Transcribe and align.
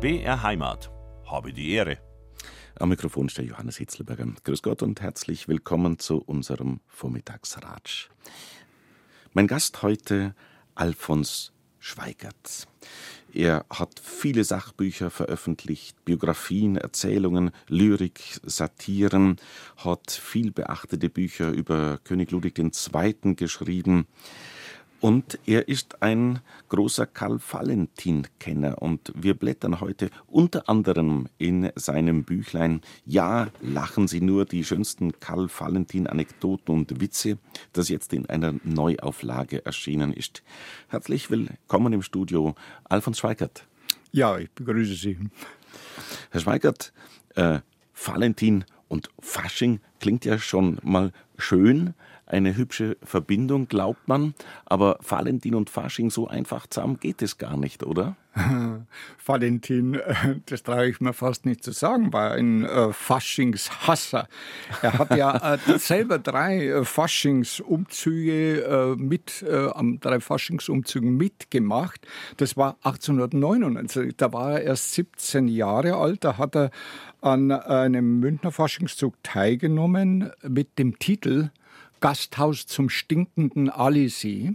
BR 0.00 0.44
Heimat. 0.44 0.92
Habe 1.26 1.52
die 1.52 1.72
Ehre. 1.72 1.98
Am 2.78 2.90
Mikrofon 2.90 3.26
der 3.36 3.44
Johannes 3.44 3.78
Hitzlberger. 3.78 4.28
Grüß 4.44 4.62
Gott 4.62 4.80
und 4.84 5.00
herzlich 5.00 5.48
willkommen 5.48 5.98
zu 5.98 6.18
unserem 6.18 6.78
Vormittagsratsch. 6.86 8.08
Mein 9.32 9.48
Gast 9.48 9.82
heute 9.82 10.36
Alfons 10.76 11.50
Schweigert. 11.80 12.68
Er 13.34 13.66
hat 13.70 14.00
viele 14.00 14.44
Sachbücher 14.44 15.10
veröffentlicht, 15.10 16.04
Biografien, 16.04 16.76
Erzählungen, 16.76 17.50
Lyrik, 17.66 18.38
Satiren, 18.44 19.38
hat 19.78 20.12
viel 20.12 20.52
beachtete 20.52 21.10
Bücher 21.10 21.50
über 21.50 21.98
König 22.04 22.30
Ludwig 22.30 22.56
II. 22.56 23.34
geschrieben. 23.34 24.06
Und 25.00 25.38
er 25.46 25.68
ist 25.68 26.02
ein 26.02 26.40
großer 26.68 27.06
Karl 27.06 27.38
Valentin-Kenner 27.38 28.82
und 28.82 29.12
wir 29.14 29.34
blättern 29.34 29.80
heute 29.80 30.10
unter 30.26 30.68
anderem 30.68 31.28
in 31.38 31.70
seinem 31.76 32.24
Büchlein 32.24 32.80
Ja, 33.06 33.48
lachen 33.60 34.08
Sie 34.08 34.20
nur 34.20 34.44
die 34.44 34.64
schönsten 34.64 35.12
Karl 35.20 35.48
Valentin-Anekdoten 35.48 36.74
und 36.74 37.00
Witze, 37.00 37.38
das 37.72 37.88
jetzt 37.88 38.12
in 38.12 38.28
einer 38.28 38.54
Neuauflage 38.64 39.64
erschienen 39.64 40.12
ist. 40.12 40.42
Herzlich 40.88 41.30
willkommen 41.30 41.92
im 41.92 42.02
Studio, 42.02 42.56
Alfons 42.82 43.18
Schweigert. 43.18 43.68
Ja, 44.10 44.36
ich 44.36 44.50
begrüße 44.50 44.94
Sie. 44.94 45.16
Herr 46.30 46.40
Schweigert, 46.40 46.92
äh, 47.36 47.60
Valentin 47.94 48.64
und 48.88 49.10
Fasching 49.20 49.78
klingt 50.00 50.24
ja 50.24 50.38
schon 50.38 50.78
mal 50.82 51.12
schön 51.36 51.94
eine 52.28 52.56
hübsche 52.56 52.96
Verbindung, 53.02 53.68
glaubt 53.68 54.06
man. 54.06 54.34
Aber 54.66 54.98
Valentin 55.06 55.54
und 55.54 55.70
Fasching 55.70 56.10
so 56.10 56.28
einfach 56.28 56.66
zusammen 56.66 56.98
geht 57.00 57.22
es 57.22 57.38
gar 57.38 57.56
nicht, 57.56 57.84
oder? 57.84 58.16
Valentin, 59.24 59.94
äh, 59.94 60.36
das 60.46 60.62
traue 60.62 60.88
ich 60.88 61.00
mir 61.00 61.12
fast 61.12 61.46
nicht 61.46 61.64
zu 61.64 61.72
sagen, 61.72 62.12
war 62.12 62.32
ein 62.32 62.64
äh, 62.64 62.92
Faschingshasser. 62.92 64.28
Er 64.82 64.98
hat 64.98 65.16
ja 65.16 65.54
äh, 65.54 65.58
selber 65.78 66.18
drei 66.18 66.66
äh, 66.66 66.84
Faschingsumzüge 66.84 68.96
mit, 68.98 69.44
am 69.74 70.00
drei 70.00 70.20
Faschingsumzügen 70.20 71.16
mitgemacht. 71.16 72.06
Das 72.36 72.56
war 72.56 72.76
1899. 72.82 74.14
Da 74.16 74.32
war 74.32 74.52
er 74.52 74.62
erst 74.62 74.94
17 74.94 75.48
Jahre 75.48 75.96
alt. 75.96 76.24
Da 76.24 76.38
hat 76.38 76.56
er 76.56 76.70
an 77.20 77.50
einem 77.50 78.20
Münchner 78.20 78.52
Faschingszug 78.52 79.14
teilgenommen 79.22 80.30
mit 80.46 80.78
dem 80.78 80.98
Titel 80.98 81.50
Gasthaus 82.00 82.66
zum 82.66 82.88
stinkenden 82.88 83.70
Alisee. 83.70 84.54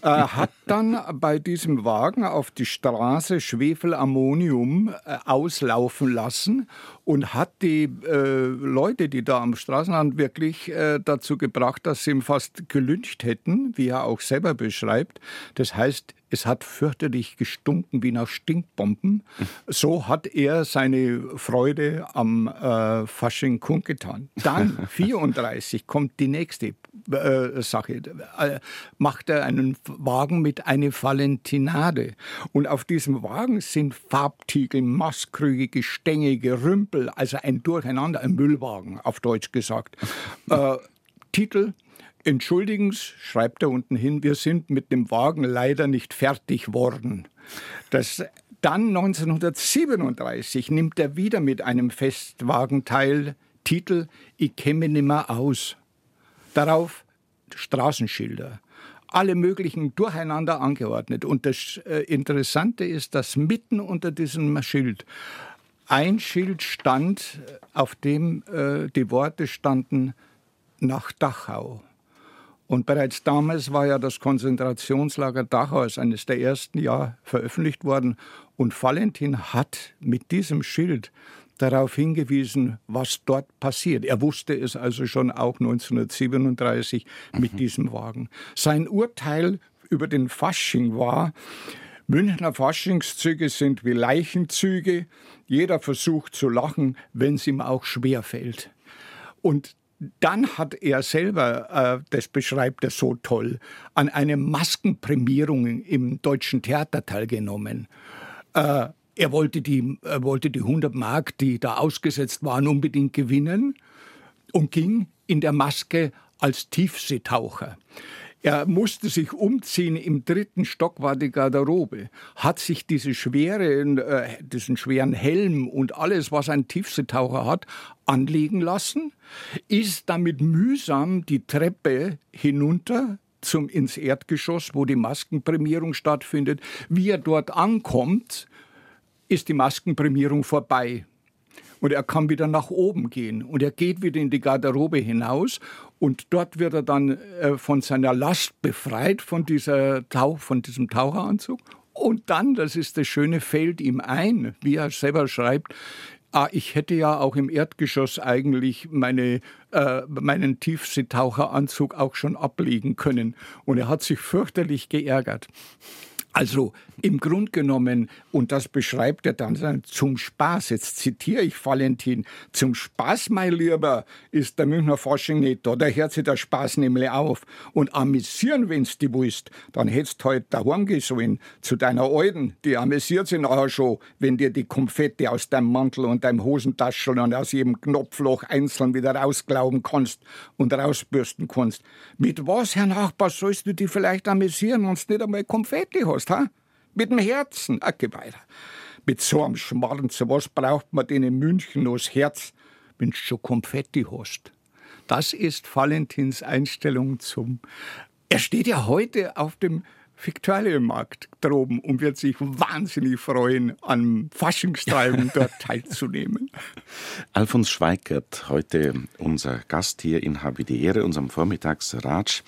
Er 0.00 0.34
hat 0.34 0.50
dann 0.66 0.98
bei 1.20 1.38
diesem 1.38 1.84
Wagen 1.84 2.24
auf 2.24 2.50
die 2.50 2.66
Straße 2.66 3.40
Schwefelammonium 3.40 4.88
äh, 4.88 5.18
auslaufen 5.26 6.12
lassen 6.12 6.68
und 7.04 7.34
hat 7.34 7.52
die 7.62 7.84
äh, 7.84 8.46
Leute, 8.46 9.08
die 9.08 9.22
da 9.22 9.40
am 9.40 9.54
Straßenrand 9.54 10.18
wirklich 10.18 10.72
äh, 10.72 10.98
dazu 10.98 11.38
gebracht, 11.38 11.86
dass 11.86 12.02
sie 12.02 12.10
ihn 12.10 12.22
fast 12.22 12.68
gelyncht 12.68 13.22
hätten, 13.22 13.76
wie 13.76 13.88
er 13.88 14.04
auch 14.04 14.20
selber 14.20 14.54
beschreibt. 14.54 15.20
Das 15.54 15.76
heißt, 15.76 16.14
es 16.32 16.46
hat 16.46 16.64
fürchterlich 16.64 17.36
gestunken 17.36 18.02
wie 18.02 18.10
nach 18.10 18.26
Stinkbomben. 18.26 19.22
So 19.66 20.08
hat 20.08 20.26
er 20.26 20.64
seine 20.64 21.36
Freude 21.36 22.06
am 22.14 22.48
äh, 22.48 23.06
Fasching 23.06 23.60
kundgetan. 23.60 24.30
Dann, 24.36 24.86
34, 24.88 25.86
kommt 25.86 26.18
die 26.18 26.28
nächste 26.28 26.74
äh, 27.10 27.60
Sache. 27.60 28.00
Äh, 28.38 28.60
macht 28.96 29.28
er 29.28 29.44
einen 29.44 29.76
Wagen 29.86 30.40
mit 30.40 30.66
einer 30.66 30.90
Valentinade. 30.90 32.14
Und 32.52 32.66
auf 32.66 32.84
diesem 32.84 33.22
Wagen 33.22 33.60
sind 33.60 33.94
Farbtiegel, 33.94 34.80
Mastkrüge, 34.80 35.68
Gestänge, 35.68 36.38
Gerümpel, 36.38 37.10
also 37.10 37.36
ein 37.42 37.62
Durcheinander, 37.62 38.20
ein 38.20 38.34
Müllwagen, 38.34 39.00
auf 39.00 39.20
Deutsch 39.20 39.52
gesagt. 39.52 39.96
Äh, 40.48 40.76
Titel 41.32 41.74
Entschuldigen 42.24 42.92
Sie, 42.92 43.12
schreibt 43.20 43.62
er 43.62 43.70
unten 43.70 43.96
hin, 43.96 44.22
wir 44.22 44.34
sind 44.34 44.70
mit 44.70 44.92
dem 44.92 45.10
Wagen 45.10 45.44
leider 45.44 45.86
nicht 45.86 46.14
fertig 46.14 46.72
worden. 46.72 47.28
Das, 47.90 48.22
dann 48.60 48.88
1937 48.88 50.70
nimmt 50.70 50.98
er 50.98 51.16
wieder 51.16 51.40
mit 51.40 51.62
einem 51.62 51.90
Festwagen 51.90 52.84
teil, 52.84 53.34
Titel 53.64 54.06
Ich 54.36 54.56
kenne 54.56 54.88
nimmer 54.88 55.30
aus. 55.30 55.76
Darauf 56.54 57.04
Straßenschilder 57.54 58.60
alle 59.12 59.34
möglichen 59.34 59.94
durcheinander 59.94 60.60
angeordnet. 60.60 61.24
Und 61.24 61.46
das 61.46 61.80
äh, 61.84 62.04
Interessante 62.04 62.84
ist, 62.84 63.14
dass 63.14 63.36
mitten 63.36 63.80
unter 63.80 64.10
diesem 64.10 64.60
Schild 64.62 65.04
ein 65.86 66.18
Schild 66.18 66.62
stand, 66.62 67.40
auf 67.74 67.94
dem 67.94 68.42
äh, 68.50 68.88
die 68.88 69.10
Worte 69.10 69.46
standen 69.46 70.14
nach 70.80 71.12
Dachau. 71.12 71.82
Und 72.72 72.86
bereits 72.86 73.22
damals 73.22 73.70
war 73.70 73.86
ja 73.86 73.98
das 73.98 74.18
Konzentrationslager 74.18 75.44
Dachau 75.44 75.80
als 75.80 75.98
eines 75.98 76.24
der 76.24 76.40
ersten 76.40 76.78
Jahre 76.78 77.18
veröffentlicht 77.22 77.84
worden. 77.84 78.16
Und 78.56 78.82
Valentin 78.82 79.52
hat 79.52 79.92
mit 80.00 80.30
diesem 80.30 80.62
Schild 80.62 81.12
darauf 81.58 81.94
hingewiesen, 81.94 82.78
was 82.86 83.20
dort 83.26 83.46
passiert. 83.60 84.06
Er 84.06 84.22
wusste 84.22 84.54
es 84.54 84.74
also 84.74 85.04
schon 85.04 85.30
auch 85.30 85.60
1937 85.60 87.04
mit 87.38 87.52
mhm. 87.52 87.56
diesem 87.58 87.92
Wagen. 87.92 88.30
Sein 88.54 88.88
Urteil 88.88 89.60
über 89.90 90.08
den 90.08 90.30
Fasching 90.30 90.96
war, 90.96 91.34
Münchner 92.06 92.54
Faschingszüge 92.54 93.50
sind 93.50 93.84
wie 93.84 93.92
Leichenzüge. 93.92 95.04
Jeder 95.46 95.78
versucht 95.78 96.34
zu 96.34 96.48
lachen, 96.48 96.96
wenn 97.12 97.34
es 97.34 97.46
ihm 97.46 97.60
auch 97.60 97.84
schwer 97.84 98.22
fällt. 98.22 98.70
Und 99.42 99.76
dann 100.20 100.46
hat 100.58 100.74
er 100.74 101.02
selber, 101.02 102.00
äh, 102.00 102.04
das 102.10 102.28
beschreibt 102.28 102.84
er 102.84 102.90
so 102.90 103.16
toll, 103.22 103.58
an 103.94 104.08
einer 104.08 104.36
Maskenprämierung 104.36 105.82
im 105.82 106.20
Deutschen 106.22 106.62
Theater 106.62 107.04
teilgenommen. 107.04 107.88
Äh, 108.54 108.88
er 109.14 109.32
wollte 109.32 109.60
die, 109.62 109.98
er 110.02 110.22
wollte 110.22 110.50
die 110.50 110.60
100 110.60 110.94
Mark, 110.94 111.36
die 111.38 111.58
da 111.58 111.74
ausgesetzt 111.74 112.42
waren, 112.42 112.66
unbedingt 112.66 113.12
gewinnen 113.12 113.74
und 114.52 114.70
ging 114.70 115.06
in 115.26 115.40
der 115.40 115.52
Maske 115.52 116.12
als 116.38 116.70
Tiefseetaucher. 116.70 117.76
Er 118.44 118.66
musste 118.66 119.08
sich 119.08 119.32
umziehen, 119.32 119.94
im 119.94 120.24
dritten 120.24 120.64
Stock 120.64 121.00
war 121.00 121.14
die 121.14 121.30
Garderobe, 121.30 122.10
hat 122.34 122.58
sich 122.58 122.86
diese 122.86 123.14
schwere, 123.14 123.82
äh, 123.82 124.42
diesen 124.42 124.76
schweren 124.76 125.12
Helm 125.12 125.68
und 125.68 125.96
alles, 125.96 126.32
was 126.32 126.48
ein 126.48 126.66
Tiefseetaucher 126.66 127.46
hat, 127.46 127.66
anlegen 128.04 128.60
lassen, 128.60 129.12
ist 129.68 130.08
damit 130.08 130.40
mühsam 130.40 131.24
die 131.24 131.46
Treppe 131.46 132.18
hinunter 132.32 133.18
zum 133.42 133.68
ins 133.68 133.96
Erdgeschoss, 133.96 134.70
wo 134.74 134.84
die 134.86 134.96
Maskenprämierung 134.96 135.94
stattfindet. 135.94 136.60
Wie 136.88 137.10
er 137.10 137.18
dort 137.18 137.52
ankommt, 137.52 138.48
ist 139.28 139.48
die 139.48 139.54
Maskenprämierung 139.54 140.42
vorbei. 140.42 141.06
Und 141.82 141.92
er 141.92 142.04
kann 142.04 142.30
wieder 142.30 142.46
nach 142.46 142.70
oben 142.70 143.10
gehen. 143.10 143.42
Und 143.42 143.60
er 143.60 143.72
geht 143.72 144.02
wieder 144.02 144.20
in 144.20 144.30
die 144.30 144.40
Garderobe 144.40 144.98
hinaus. 144.98 145.58
Und 145.98 146.28
dort 146.30 146.60
wird 146.60 146.74
er 146.74 146.82
dann 146.82 147.18
äh, 147.40 147.58
von 147.58 147.80
seiner 147.80 148.14
Last 148.14 148.62
befreit, 148.62 149.20
von, 149.20 149.44
dieser 149.44 150.08
Tauch, 150.08 150.38
von 150.38 150.62
diesem 150.62 150.88
Taucheranzug. 150.88 151.58
Und 151.92 152.30
dann, 152.30 152.54
das 152.54 152.76
ist 152.76 152.96
das 152.98 153.08
Schöne, 153.08 153.40
fällt 153.40 153.80
ihm 153.80 154.00
ein, 154.00 154.54
wie 154.62 154.76
er 154.76 154.90
selber 154.90 155.26
schreibt, 155.26 155.74
Ah, 156.34 156.48
ich 156.50 156.74
hätte 156.74 156.94
ja 156.94 157.18
auch 157.18 157.36
im 157.36 157.50
Erdgeschoss 157.50 158.18
eigentlich 158.18 158.88
meine, 158.90 159.42
äh, 159.70 160.00
meinen 160.08 160.60
Tiefseetaucheranzug 160.60 161.94
auch 161.94 162.14
schon 162.14 162.36
ablegen 162.36 162.96
können. 162.96 163.36
Und 163.66 163.76
er 163.76 163.88
hat 163.88 164.02
sich 164.02 164.18
fürchterlich 164.18 164.88
geärgert. 164.88 165.48
Also 166.32 166.72
im 167.02 167.18
Grund 167.18 167.52
genommen, 167.52 168.08
und 168.30 168.52
das 168.52 168.68
beschreibt 168.68 169.26
er 169.26 169.34
dann 169.34 169.82
zum 169.84 170.16
Spaß, 170.16 170.70
jetzt 170.70 170.98
zitiere 170.98 171.42
ich 171.42 171.66
Valentin, 171.66 172.24
zum 172.52 172.74
Spaß, 172.74 173.28
mein 173.30 173.52
Lieber, 173.52 174.06
ist 174.30 174.58
der 174.58 174.66
Münchner 174.66 174.96
Fasching 174.96 175.40
nicht 175.40 175.66
da, 175.66 175.76
da 175.76 175.86
hört 175.86 176.12
sich 176.12 176.24
der 176.24 176.36
Spaß 176.36 176.78
nämlich 176.78 177.10
auf. 177.10 177.42
Und 177.74 177.94
amüsieren, 177.94 178.68
wenn's 178.68 178.98
die 178.98 179.12
willst, 179.12 179.50
dann 179.72 179.88
hättest 179.88 180.24
halt 180.24 180.46
daheim 180.50 180.86
gehen 180.86 181.00
sollen, 181.00 181.38
zu 181.60 181.76
deiner 181.76 182.04
Alten, 182.04 182.56
die 182.64 182.76
amüsiert 182.76 183.26
sich 183.26 183.40
nachher 183.40 183.68
schon, 183.68 183.98
wenn 184.18 184.36
dir 184.36 184.50
die 184.50 184.64
Konfetti 184.64 185.26
aus 185.26 185.48
deinem 185.48 185.72
Mantel 185.72 186.04
und 186.04 186.24
deinem 186.24 186.44
Hosentaschen 186.44 187.18
und 187.18 187.34
aus 187.34 187.52
jedem 187.52 187.80
Knopfloch 187.80 188.44
einzeln 188.44 188.94
wieder 188.94 189.14
rausglauben 189.14 189.82
kannst 189.82 190.22
und 190.56 190.72
rausbürsten 190.72 191.48
kannst. 191.48 191.82
Mit 192.16 192.46
was, 192.46 192.76
Herr 192.76 192.86
Nachbar, 192.86 193.30
sollst 193.30 193.66
du 193.66 193.74
dich 193.74 193.90
vielleicht 193.90 194.28
amüsieren, 194.28 194.86
wenn 194.86 194.94
du 194.94 195.12
nicht 195.12 195.22
einmal 195.22 195.44
Konfetti 195.44 196.00
hast, 196.06 196.21
ha? 196.30 196.48
Mit 196.94 197.10
dem 197.10 197.18
Herzen, 197.18 197.78
ach, 197.80 197.92
geh 197.96 198.12
weiter. 198.12 198.40
Mit 199.06 199.20
so 199.20 199.42
einem 199.42 199.56
Schmarrn, 199.56 200.10
zu 200.10 200.28
was 200.28 200.48
braucht 200.48 200.92
man 200.92 201.06
denn 201.06 201.22
in 201.22 201.38
München 201.38 201.84
noch 201.84 201.96
das 201.96 202.14
Herz, 202.14 202.52
wenn 202.98 203.10
du 203.10 203.16
schon 203.16 203.42
Konfetti 203.42 204.04
hast? 204.10 204.52
Das 205.06 205.32
ist 205.32 205.74
Valentins 205.74 206.42
Einstellung 206.42 207.18
zum. 207.18 207.60
Er 208.28 208.38
steht 208.38 208.66
ja 208.66 208.86
heute 208.86 209.36
auf 209.36 209.56
dem 209.56 209.82
Viktualienmarkt 210.24 211.28
droben 211.40 211.80
und 211.80 212.00
wird 212.00 212.16
sich 212.16 212.36
wahnsinnig 212.38 213.18
freuen, 213.18 213.74
am 213.82 214.30
Faschingstreiben 214.32 215.30
dort 215.34 215.52
teilzunehmen. 215.60 216.50
Alfons 217.32 217.70
Schweigert, 217.70 218.48
heute 218.48 218.94
unser 219.18 219.58
Gast 219.68 220.02
hier 220.02 220.22
in 220.22 220.42
Habe 220.42 220.64
die 220.64 220.82
Ehre, 220.82 221.04
unserem 221.04 221.28
Vormittagsratsch. 221.28 222.42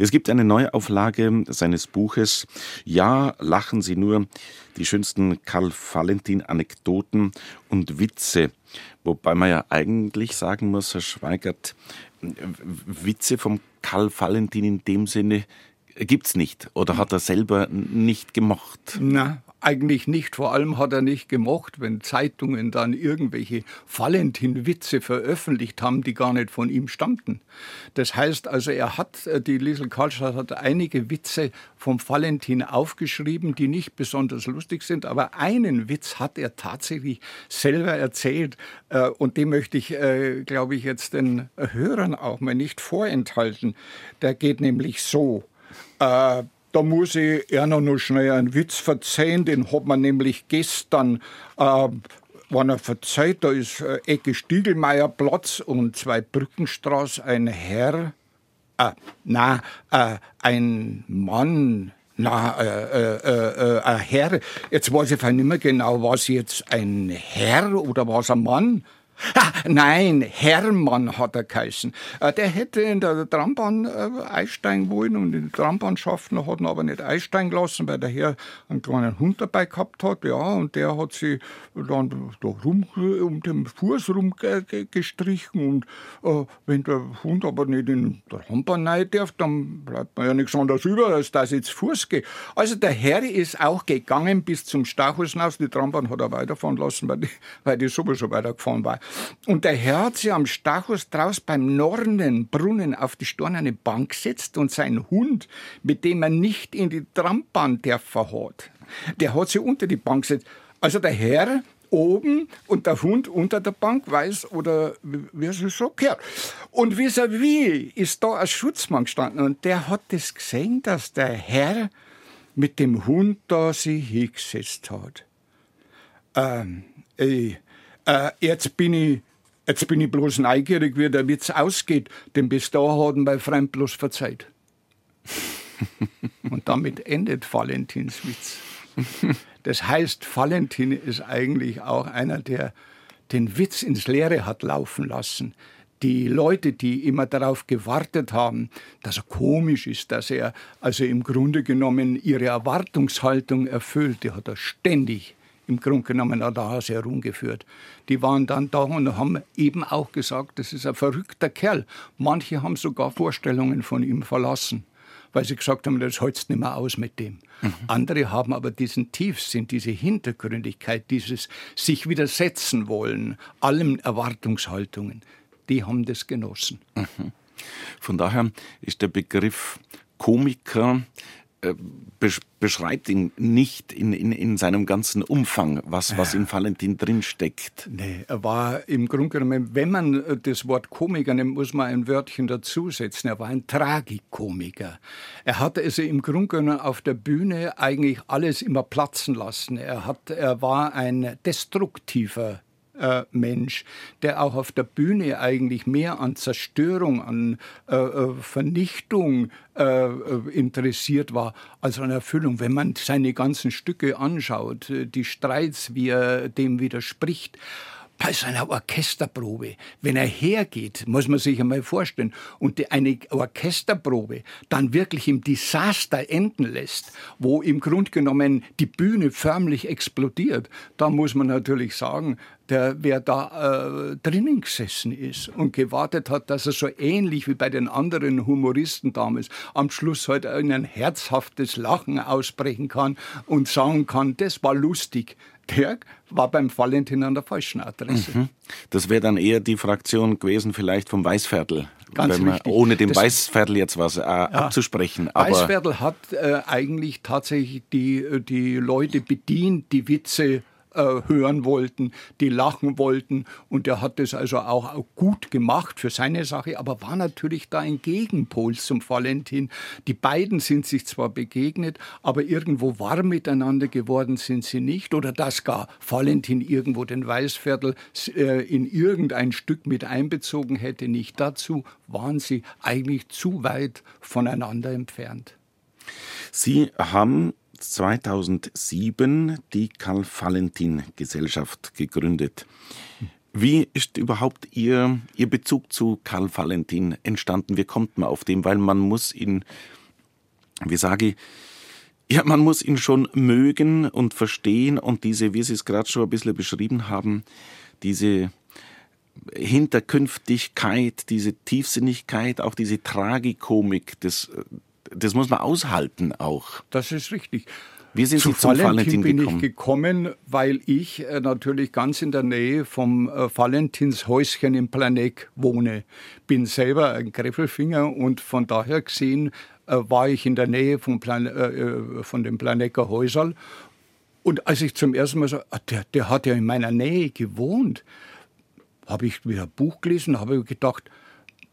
Es 0.00 0.12
gibt 0.12 0.30
eine 0.30 0.44
Neuauflage 0.44 1.44
seines 1.48 1.88
Buches 1.88 2.46
Ja, 2.84 3.34
lachen 3.40 3.82
Sie 3.82 3.96
nur, 3.96 4.26
die 4.76 4.86
schönsten 4.86 5.42
Karl-Valentin-Anekdoten 5.44 7.32
und 7.68 7.98
Witze. 7.98 8.52
Wobei 9.02 9.34
man 9.34 9.50
ja 9.50 9.64
eigentlich 9.70 10.36
sagen 10.36 10.70
muss, 10.70 10.94
Herr 10.94 11.00
Schweigert, 11.00 11.74
Witze 12.20 13.38
vom 13.38 13.58
Karl 13.82 14.10
Valentin 14.16 14.64
in 14.64 14.84
dem 14.84 15.08
Sinne 15.08 15.44
gibt's 15.96 16.36
nicht 16.36 16.70
oder 16.74 16.96
hat 16.96 17.12
er 17.12 17.18
selber 17.18 17.66
nicht 17.68 18.34
gemocht? 18.34 18.98
Na, 19.00 19.42
eigentlich 19.60 20.06
nicht. 20.06 20.36
Vor 20.36 20.52
allem 20.52 20.78
hat 20.78 20.92
er 20.92 21.02
nicht 21.02 21.28
gemocht, 21.28 21.80
wenn 21.80 22.00
Zeitungen 22.00 22.70
dann 22.70 22.92
irgendwelche 22.92 23.64
Valentin-Witze 23.94 25.00
veröffentlicht 25.00 25.82
haben, 25.82 26.02
die 26.02 26.14
gar 26.14 26.32
nicht 26.32 26.50
von 26.50 26.70
ihm 26.70 26.88
stammten. 26.88 27.40
Das 27.94 28.14
heißt 28.14 28.48
also, 28.48 28.70
er 28.70 28.96
hat, 28.98 29.26
äh, 29.26 29.40
die 29.40 29.58
Liesel 29.58 29.88
Karlstadt 29.88 30.34
hat 30.34 30.52
einige 30.52 31.10
Witze 31.10 31.50
vom 31.76 31.98
Valentin 32.06 32.62
aufgeschrieben, 32.62 33.54
die 33.54 33.68
nicht 33.68 33.96
besonders 33.96 34.46
lustig 34.46 34.82
sind, 34.82 35.06
aber 35.06 35.34
einen 35.34 35.88
Witz 35.88 36.18
hat 36.18 36.38
er 36.38 36.56
tatsächlich 36.56 37.20
selber 37.48 37.92
erzählt 37.92 38.56
äh, 38.90 39.08
und 39.08 39.36
den 39.36 39.48
möchte 39.48 39.76
ich, 39.76 39.92
äh, 39.92 40.42
glaube 40.44 40.76
ich, 40.76 40.84
jetzt 40.84 41.14
den 41.14 41.48
Hörern 41.56 42.14
auch 42.14 42.40
mal 42.40 42.54
nicht 42.54 42.80
vorenthalten. 42.80 43.74
Der 44.22 44.34
geht 44.34 44.60
nämlich 44.60 45.02
so. 45.02 45.44
Äh, 45.98 46.44
da 46.72 46.82
muss 46.82 47.14
ich 47.14 47.50
eher 47.50 47.66
noch 47.66 47.98
schnell 47.98 48.32
einen 48.32 48.54
Witz 48.54 48.78
verzeihen, 48.78 49.44
den 49.44 49.70
hat 49.72 49.86
man 49.86 50.00
nämlich 50.00 50.48
gestern, 50.48 51.22
äh, 51.56 51.88
wenn 52.50 52.68
er 52.68 52.78
verzeiht, 52.78 53.44
da 53.44 53.50
ist 53.50 53.80
äh, 53.80 53.98
Ecke 54.06 54.34
Stiegelmeier 54.34 55.08
Platz 55.08 55.60
und 55.60 55.96
zwei 55.96 56.20
Brückenstraße, 56.20 57.24
ein 57.24 57.46
Herr, 57.46 58.12
äh, 58.78 58.92
na, 59.24 59.62
äh, 59.90 60.16
ein 60.40 61.04
Mann, 61.08 61.92
na, 62.16 62.60
äh, 62.60 63.16
äh, 63.16 63.76
äh, 63.76 63.80
ein 63.82 63.98
Herr, 63.98 64.40
jetzt 64.70 64.92
weiß 64.92 65.12
ich 65.12 65.22
nicht 65.22 65.44
mehr 65.44 65.58
genau, 65.58 66.02
war 66.02 66.14
es 66.14 66.28
jetzt 66.28 66.70
ein 66.72 67.10
Herr 67.10 67.74
oder 67.74 68.06
war 68.06 68.20
es 68.20 68.30
ein 68.30 68.42
Mann? 68.42 68.84
Ah, 69.34 69.52
nein, 69.66 70.22
Hermann 70.22 71.18
hat 71.18 71.34
er 71.34 71.44
geheißen. 71.44 71.92
Äh, 72.20 72.32
der 72.32 72.48
hätte 72.48 72.80
in 72.82 73.00
der 73.00 73.28
Trambahn 73.28 73.84
äh, 73.84 74.10
einsteigen 74.30 74.90
wollen 74.90 75.16
und 75.16 75.34
in 75.34 75.46
die 75.46 75.50
Trambahnschaften 75.50 76.46
hat 76.46 76.60
ihn 76.60 76.66
aber 76.66 76.84
nicht 76.84 77.00
einsteigen 77.00 77.50
lassen, 77.50 77.88
weil 77.88 77.98
der 77.98 78.10
Herr 78.10 78.36
einen 78.68 78.82
kleinen 78.82 79.18
Hund 79.18 79.40
dabei 79.40 79.66
gehabt 79.66 80.02
hat. 80.02 80.24
Ja, 80.24 80.34
und 80.34 80.74
der 80.76 80.96
hat 80.96 81.12
sie 81.12 81.38
dann 81.74 82.10
da 82.40 82.48
rum 82.48 82.86
um 82.96 83.40
den 83.40 83.66
Fuß 83.66 84.10
rumgestrichen. 84.10 85.68
Und 85.68 85.84
äh, 86.22 86.46
wenn 86.66 86.84
der 86.84 87.02
Hund 87.24 87.44
aber 87.44 87.66
nicht 87.66 87.88
in 87.88 88.22
der 88.30 88.40
Trambahn 88.46 88.86
rein 88.86 89.10
darf, 89.10 89.32
dann 89.32 89.84
bleibt 89.84 90.16
man 90.16 90.26
ja 90.26 90.34
nichts 90.34 90.54
anderes 90.54 90.84
über, 90.84 91.08
als 91.08 91.30
dass 91.30 91.52
ich 91.52 91.64
zu 91.64 91.74
Fuß 91.74 92.08
gehe. 92.08 92.22
Also 92.54 92.76
der 92.76 92.92
Herr 92.92 93.22
ist 93.22 93.60
auch 93.60 93.84
gegangen 93.86 94.42
bis 94.42 94.64
zum 94.64 94.84
Stachus 94.84 95.32
hinaus. 95.32 95.58
Die 95.58 95.68
Trambahn 95.68 96.08
hat 96.08 96.20
er 96.20 96.30
weiterfahren 96.30 96.76
lassen, 96.76 97.08
weil 97.08 97.18
die, 97.18 97.30
weil 97.64 97.78
die 97.78 97.88
sowieso 97.88 98.30
weitergefahren 98.30 98.84
war. 98.84 99.00
Und 99.46 99.64
der 99.64 99.74
Herr 99.74 100.06
hat 100.06 100.16
sich 100.16 100.32
am 100.32 100.46
Stachus 100.46 101.08
draus 101.10 101.40
beim 101.40 101.76
Nornenbrunnen 101.76 102.94
auf 102.94 103.16
die 103.16 103.24
steinerne 103.24 103.72
Bank 103.72 104.10
gesetzt 104.10 104.58
und 104.58 104.70
sein 104.70 105.08
Hund, 105.10 105.48
mit 105.82 106.04
dem 106.04 106.22
er 106.22 106.30
nicht 106.30 106.74
in 106.74 106.90
die 106.90 107.06
Trambahn 107.14 107.80
dürfen 107.82 108.32
hat, 108.32 108.70
der 109.16 109.34
hat 109.34 109.48
sich 109.48 109.60
unter 109.60 109.86
die 109.86 109.96
Bank 109.96 110.22
gesetzt. 110.22 110.46
Also 110.80 110.98
der 110.98 111.12
Herr 111.12 111.62
oben 111.90 112.48
und 112.66 112.86
der 112.86 113.00
Hund 113.02 113.28
unter 113.28 113.60
der 113.60 113.72
Bank 113.72 114.10
weiß 114.10 114.52
oder 114.52 114.94
wie 115.02 115.46
es 115.46 115.58
so 115.58 115.90
gehört. 115.90 116.20
Und 116.70 116.94
vis-à-vis 116.94 117.92
ist 117.94 118.22
da 118.22 118.34
ein 118.34 118.46
Schutzmann 118.46 119.04
gestanden 119.04 119.40
und 119.40 119.64
der 119.64 119.88
hat 119.88 120.02
das 120.08 120.34
gesehen, 120.34 120.82
dass 120.82 121.12
der 121.12 121.32
Herr 121.32 121.90
mit 122.54 122.78
dem 122.78 123.06
Hund 123.06 123.38
da 123.48 123.72
sich 123.72 124.08
hingesetzt 124.08 124.90
hat. 124.90 125.24
Ähm, 126.34 126.84
ey, 127.16 127.58
äh, 128.08 128.30
jetzt 128.40 128.76
bin 128.76 128.94
ich 128.94 129.20
Jetzt 129.68 129.86
bin 129.86 130.00
ich 130.00 130.10
bloß 130.10 130.38
neugierig, 130.38 130.96
wie 130.96 131.10
der 131.10 131.28
Witz 131.28 131.50
ausgeht, 131.50 132.08
denn 132.34 132.48
bis 132.48 132.70
da 132.70 132.80
hat 132.80 133.16
mein 133.16 133.38
Freund 133.38 133.70
bloß 133.70 133.92
verzeiht. 133.92 134.46
Und 136.50 136.66
damit 136.66 137.06
endet 137.06 137.52
Valentins 137.52 138.26
Witz. 138.26 138.56
Das 139.64 139.86
heißt, 139.86 140.26
Valentin 140.34 140.92
ist 140.92 141.20
eigentlich 141.20 141.82
auch 141.82 142.06
einer, 142.06 142.38
der 142.38 142.72
den 143.32 143.58
Witz 143.58 143.82
ins 143.82 144.06
Leere 144.06 144.46
hat 144.46 144.62
laufen 144.62 145.06
lassen. 145.06 145.54
Die 146.02 146.28
Leute, 146.28 146.72
die 146.72 147.06
immer 147.06 147.26
darauf 147.26 147.66
gewartet 147.66 148.32
haben, 148.32 148.70
dass 149.02 149.18
er 149.18 149.24
komisch 149.24 149.86
ist, 149.86 150.12
dass 150.12 150.30
er 150.30 150.54
also 150.80 151.04
im 151.04 151.22
Grunde 151.22 151.62
genommen 151.62 152.16
ihre 152.16 152.46
Erwartungshaltung 152.46 153.66
erfüllt, 153.66 154.22
die 154.22 154.30
hat 154.30 154.48
er 154.48 154.56
ständig 154.56 155.34
im 155.68 155.78
Grunde 155.78 156.02
genommen 156.02 156.42
an 156.42 156.54
der 156.54 156.64
Hase 156.64 156.94
herumgeführt. 156.94 157.64
Die 158.08 158.22
waren 158.22 158.46
dann 158.46 158.70
da 158.70 158.80
und 158.80 159.16
haben 159.16 159.42
eben 159.56 159.84
auch 159.84 160.10
gesagt, 160.12 160.58
das 160.58 160.72
ist 160.72 160.86
ein 160.86 160.94
verrückter 160.94 161.50
Kerl. 161.50 161.86
Manche 162.16 162.62
haben 162.62 162.76
sogar 162.76 163.10
Vorstellungen 163.10 163.82
von 163.82 164.02
ihm 164.02 164.22
verlassen, 164.22 164.84
weil 165.32 165.44
sie 165.44 165.56
gesagt 165.56 165.86
haben, 165.86 166.00
das 166.00 166.20
hältst 166.20 166.48
nicht 166.48 166.58
mehr 166.58 166.76
aus 166.76 166.96
mit 166.96 167.18
dem. 167.18 167.38
Mhm. 167.60 167.74
Andere 167.86 168.30
haben 168.30 168.52
aber 168.52 168.70
diesen 168.70 169.12
Tiefsinn, 169.12 169.68
diese 169.68 169.90
Hintergründigkeit, 169.90 171.10
dieses 171.10 171.48
sich 171.76 172.08
widersetzen 172.08 172.88
wollen, 172.88 173.36
allen 173.60 173.98
Erwartungshaltungen, 174.00 175.22
die 175.68 175.84
haben 175.84 176.04
das 176.04 176.26
genossen. 176.26 176.80
Mhm. 176.94 177.32
Von 178.00 178.16
daher 178.16 178.50
ist 178.80 179.02
der 179.02 179.08
Begriff 179.08 179.78
Komiker 180.18 181.02
beschreibt 182.60 183.08
ihn 183.08 183.32
nicht 183.36 183.92
in, 183.92 184.12
in, 184.12 184.32
in 184.32 184.56
seinem 184.56 184.86
ganzen 184.86 185.22
Umfang, 185.22 185.80
was, 185.84 186.16
was 186.16 186.34
in 186.34 186.50
Valentin 186.50 186.96
drinsteckt. 186.96 187.88
Nee, 187.90 188.24
er 188.26 188.44
war 188.44 188.88
im 188.88 189.06
Grunde 189.06 189.28
genommen, 189.28 189.70
wenn 189.74 189.90
man 189.90 190.24
äh, 190.24 190.36
das 190.36 190.68
Wort 190.68 190.90
Komiker 190.90 191.34
nimmt, 191.34 191.54
muss 191.54 191.74
man 191.74 191.88
ein 191.88 192.08
Wörtchen 192.08 192.46
dazusetzen. 192.46 193.28
Er 193.28 193.38
war 193.38 193.48
ein 193.48 193.66
Tragikomiker. 193.66 194.98
Er 195.44 195.58
hatte 195.58 195.82
also 195.82 196.02
im 196.02 196.22
Grunde 196.22 196.48
genommen 196.48 196.80
auf 196.80 197.00
der 197.00 197.14
Bühne 197.14 197.78
eigentlich 197.78 198.20
alles 198.28 198.62
immer 198.62 198.82
platzen 198.82 199.34
lassen. 199.34 199.76
Er, 199.76 200.06
hat, 200.06 200.30
er 200.30 200.62
war 200.62 200.94
ein 200.94 201.38
destruktiver 201.44 202.62
äh, 202.98 203.24
Mensch, 203.32 203.84
der 204.22 204.42
auch 204.42 204.54
auf 204.54 204.72
der 204.72 204.82
Bühne 204.82 205.40
eigentlich 205.40 205.86
mehr 205.86 206.20
an 206.20 206.36
Zerstörung, 206.36 207.22
an 207.22 207.58
äh, 207.88 207.96
äh 207.96 208.34
Vernichtung 208.40 209.50
äh, 209.76 209.84
äh, 209.84 210.50
interessiert 210.52 211.34
war 211.34 211.54
als 211.80 212.00
an 212.00 212.10
Erfüllung. 212.10 212.60
Wenn 212.60 212.72
man 212.72 212.94
seine 212.96 213.32
ganzen 213.32 213.70
Stücke 213.70 214.18
anschaut, 214.18 214.90
äh, 214.90 215.06
die 215.06 215.24
Streits, 215.24 215.94
wie 215.94 216.08
er 216.08 216.48
dem 216.48 216.80
widerspricht, 216.80 217.58
bei 218.18 218.32
seiner 218.32 218.68
Orchesterprobe, 218.68 219.76
wenn 220.02 220.16
er 220.16 220.26
hergeht, 220.26 221.04
muss 221.06 221.28
man 221.28 221.38
sich 221.38 221.60
einmal 221.60 221.82
vorstellen, 221.82 222.34
und 222.58 222.90
eine 222.90 223.18
Orchesterprobe 223.30 224.42
dann 224.68 224.92
wirklich 224.92 225.28
im 225.28 225.42
Desaster 225.42 226.28
enden 226.28 226.64
lässt, 226.64 227.12
wo 227.38 227.62
im 227.62 227.80
Grunde 227.80 228.10
genommen 228.10 228.64
die 228.80 228.86
Bühne 228.86 229.30
förmlich 229.30 229.88
explodiert, 229.88 230.68
da 230.96 231.10
muss 231.10 231.34
man 231.34 231.46
natürlich 231.46 231.94
sagen, 231.94 232.38
der, 232.68 232.96
wer 232.98 233.20
da 233.20 234.10
äh, 234.12 234.16
drinnen 234.16 234.60
gesessen 234.60 235.12
ist 235.12 235.48
und 235.48 235.72
gewartet 235.72 236.28
hat, 236.28 236.50
dass 236.50 236.66
er 236.66 236.72
so 236.72 236.88
ähnlich 236.98 237.48
wie 237.48 237.54
bei 237.54 237.70
den 237.70 237.88
anderen 237.88 238.46
Humoristen 238.46 239.12
damals 239.12 239.48
am 239.74 239.90
Schluss 239.90 240.28
halt 240.28 240.44
ein 240.44 240.84
herzhaftes 240.84 241.76
Lachen 241.76 242.18
ausbrechen 242.18 242.88
kann 242.88 243.16
und 243.46 243.68
sagen 243.68 244.06
kann, 244.06 244.36
das 244.36 244.62
war 244.62 244.74
lustig 244.74 245.36
der 245.76 245.98
war 246.30 246.50
beim 246.50 246.70
Valentin 246.76 247.22
an 247.22 247.34
der 247.34 247.42
falschen 247.42 247.80
Adresse. 247.80 248.30
Mhm. 248.32 248.48
Das 248.90 249.08
wäre 249.08 249.20
dann 249.20 249.36
eher 249.36 249.60
die 249.60 249.76
Fraktion 249.76 250.38
gewesen, 250.38 250.72
vielleicht 250.72 251.08
vom 251.08 251.24
Weißviertel. 251.24 251.88
Ganz 252.14 252.38
man, 252.38 252.52
richtig. 252.52 252.72
Ohne 252.72 252.96
dem 252.96 253.10
das, 253.10 253.22
Weißviertel 253.22 253.76
jetzt 253.76 253.98
was 253.98 254.16
äh, 254.16 254.20
ja, 254.20 254.46
abzusprechen. 254.46 255.30
Aber 255.34 255.50
Weißviertel 255.50 256.00
hat 256.00 256.16
äh, 256.32 256.60
eigentlich 256.66 257.20
tatsächlich 257.22 257.82
die, 257.92 258.24
die 258.40 258.76
Leute 258.76 259.20
bedient, 259.20 259.92
die 259.92 260.08
Witze 260.08 260.62
äh, 260.94 261.22
hören 261.26 261.64
wollten, 261.64 262.12
die 262.40 262.48
lachen 262.48 262.98
wollten. 262.98 263.44
Und 263.68 263.86
er 263.86 264.00
hat 264.00 264.18
das 264.18 264.34
also 264.34 264.58
auch 264.58 265.04
gut 265.14 265.50
gemacht 265.50 266.00
für 266.00 266.10
seine 266.10 266.44
Sache, 266.44 266.78
aber 266.78 267.00
war 267.02 267.16
natürlich 267.16 267.68
da 267.68 267.80
ein 267.80 268.00
Gegenpol 268.02 268.74
zum 268.74 269.02
Valentin. 269.06 269.70
Die 270.06 270.14
beiden 270.14 270.60
sind 270.60 270.86
sich 270.86 271.06
zwar 271.06 271.28
begegnet, 271.28 271.98
aber 272.22 272.42
irgendwo 272.42 272.98
warm 272.98 273.28
miteinander 273.28 273.88
geworden 273.88 274.36
sind 274.36 274.64
sie 274.64 274.80
nicht. 274.80 275.14
Oder 275.14 275.32
dass 275.32 275.64
gar 275.64 275.88
Valentin 276.06 276.60
irgendwo 276.60 277.04
den 277.04 277.26
Weißviertel 277.26 277.94
äh, 278.34 278.64
in 278.64 278.86
irgendein 278.86 279.52
Stück 279.52 279.86
mit 279.86 280.04
einbezogen 280.04 280.76
hätte, 280.76 281.08
nicht 281.08 281.38
dazu 281.40 281.84
waren 282.06 282.38
sie 282.38 282.62
eigentlich 282.80 283.28
zu 283.28 283.62
weit 283.62 284.02
voneinander 284.20 284.92
entfernt. 284.92 285.56
Sie 286.52 286.90
haben 286.98 287.52
2007 287.78 289.58
die 289.72 289.88
Karl-Valentin-Gesellschaft 289.88 291.94
gegründet. 291.94 292.66
Wie 293.52 293.88
ist 293.94 294.18
überhaupt 294.18 294.76
Ihr, 294.76 295.20
Ihr 295.34 295.48
Bezug 295.48 295.92
zu 295.92 296.20
Karl 296.22 296.50
Valentin 296.54 297.16
entstanden? 297.22 297.76
Wie 297.76 297.84
kommt 297.84 298.18
man 298.18 298.28
auf 298.28 298.44
den? 298.44 298.64
Weil 298.64 298.78
man 298.78 298.98
muss 298.98 299.34
ihn, 299.34 299.64
wie 300.84 300.96
sage 300.96 301.28
ich, 301.28 301.36
ja, 302.30 302.44
man 302.44 302.60
muss 302.60 302.82
ihn 302.82 302.98
schon 302.98 303.26
mögen 303.32 304.06
und 304.06 304.34
verstehen 304.34 304.98
und 304.98 305.24
diese, 305.24 305.54
wie 305.54 305.62
Sie 305.62 305.72
es 305.72 305.86
gerade 305.86 306.08
schon 306.08 306.24
ein 306.24 306.30
bisschen 306.30 306.54
beschrieben 306.54 307.08
haben, 307.08 307.42
diese 308.02 308.52
Hinterkünftigkeit, 309.54 311.30
diese 311.30 311.54
Tiefsinnigkeit, 311.54 312.60
auch 312.60 312.74
diese 312.74 313.02
Tragikomik, 313.02 314.20
das, 314.20 314.50
das 315.14 315.34
muss 315.34 315.48
man 315.50 315.60
aushalten 315.60 316.32
auch. 316.32 316.82
Das 316.90 317.12
ist 317.12 317.32
richtig. 317.32 317.66
Wie 318.14 318.24
sind 318.24 318.40
Zu 318.40 318.52
Sie 318.52 318.58
zum 318.58 318.78
Valentin, 318.78 319.20
bin 319.20 319.36
gekommen? 319.36 319.56
ich 319.56 319.62
gekommen, 319.62 320.28
weil 320.46 320.80
ich 320.86 321.26
äh, 321.26 321.40
natürlich 321.40 321.92
ganz 321.92 322.22
in 322.22 322.32
der 322.32 322.42
Nähe 322.42 322.84
vom 322.84 323.28
äh, 323.28 323.54
Valentinshäuschen 323.54 324.74
im 324.74 324.88
Planek 324.88 325.50
wohne. 325.54 326.04
Bin 326.46 326.66
selber 326.66 327.12
ein 327.12 327.32
Greffelfinger 327.32 328.16
und 328.16 328.40
von 328.40 328.66
daher 328.66 329.02
gesehen 329.02 329.50
äh, 329.86 329.96
war 329.96 330.28
ich 330.28 330.46
in 330.46 330.56
der 330.56 330.66
Nähe 330.66 330.98
vom 330.98 331.20
Plan 331.20 331.46
äh, 331.46 331.50
äh, 331.50 332.22
von 332.22 332.42
dem 332.42 332.58
Planecker 332.58 333.08
Häuserl. 333.08 333.54
Und 334.42 334.66
als 334.66 334.80
ich 334.80 334.94
zum 334.94 335.14
ersten 335.14 335.40
Mal 335.40 335.48
so, 335.48 335.58
ah, 335.70 335.78
der, 335.90 336.04
der 336.14 336.30
hat 336.30 336.46
ja 336.46 336.54
in 336.54 336.64
meiner 336.64 336.90
Nähe 336.90 337.30
gewohnt, 337.30 338.04
habe 339.06 339.26
ich 339.26 339.46
wieder 339.46 339.64
ein 339.64 339.70
Buch 339.74 340.00
gelesen, 340.00 340.40
habe 340.40 340.64
gedacht, 340.64 341.10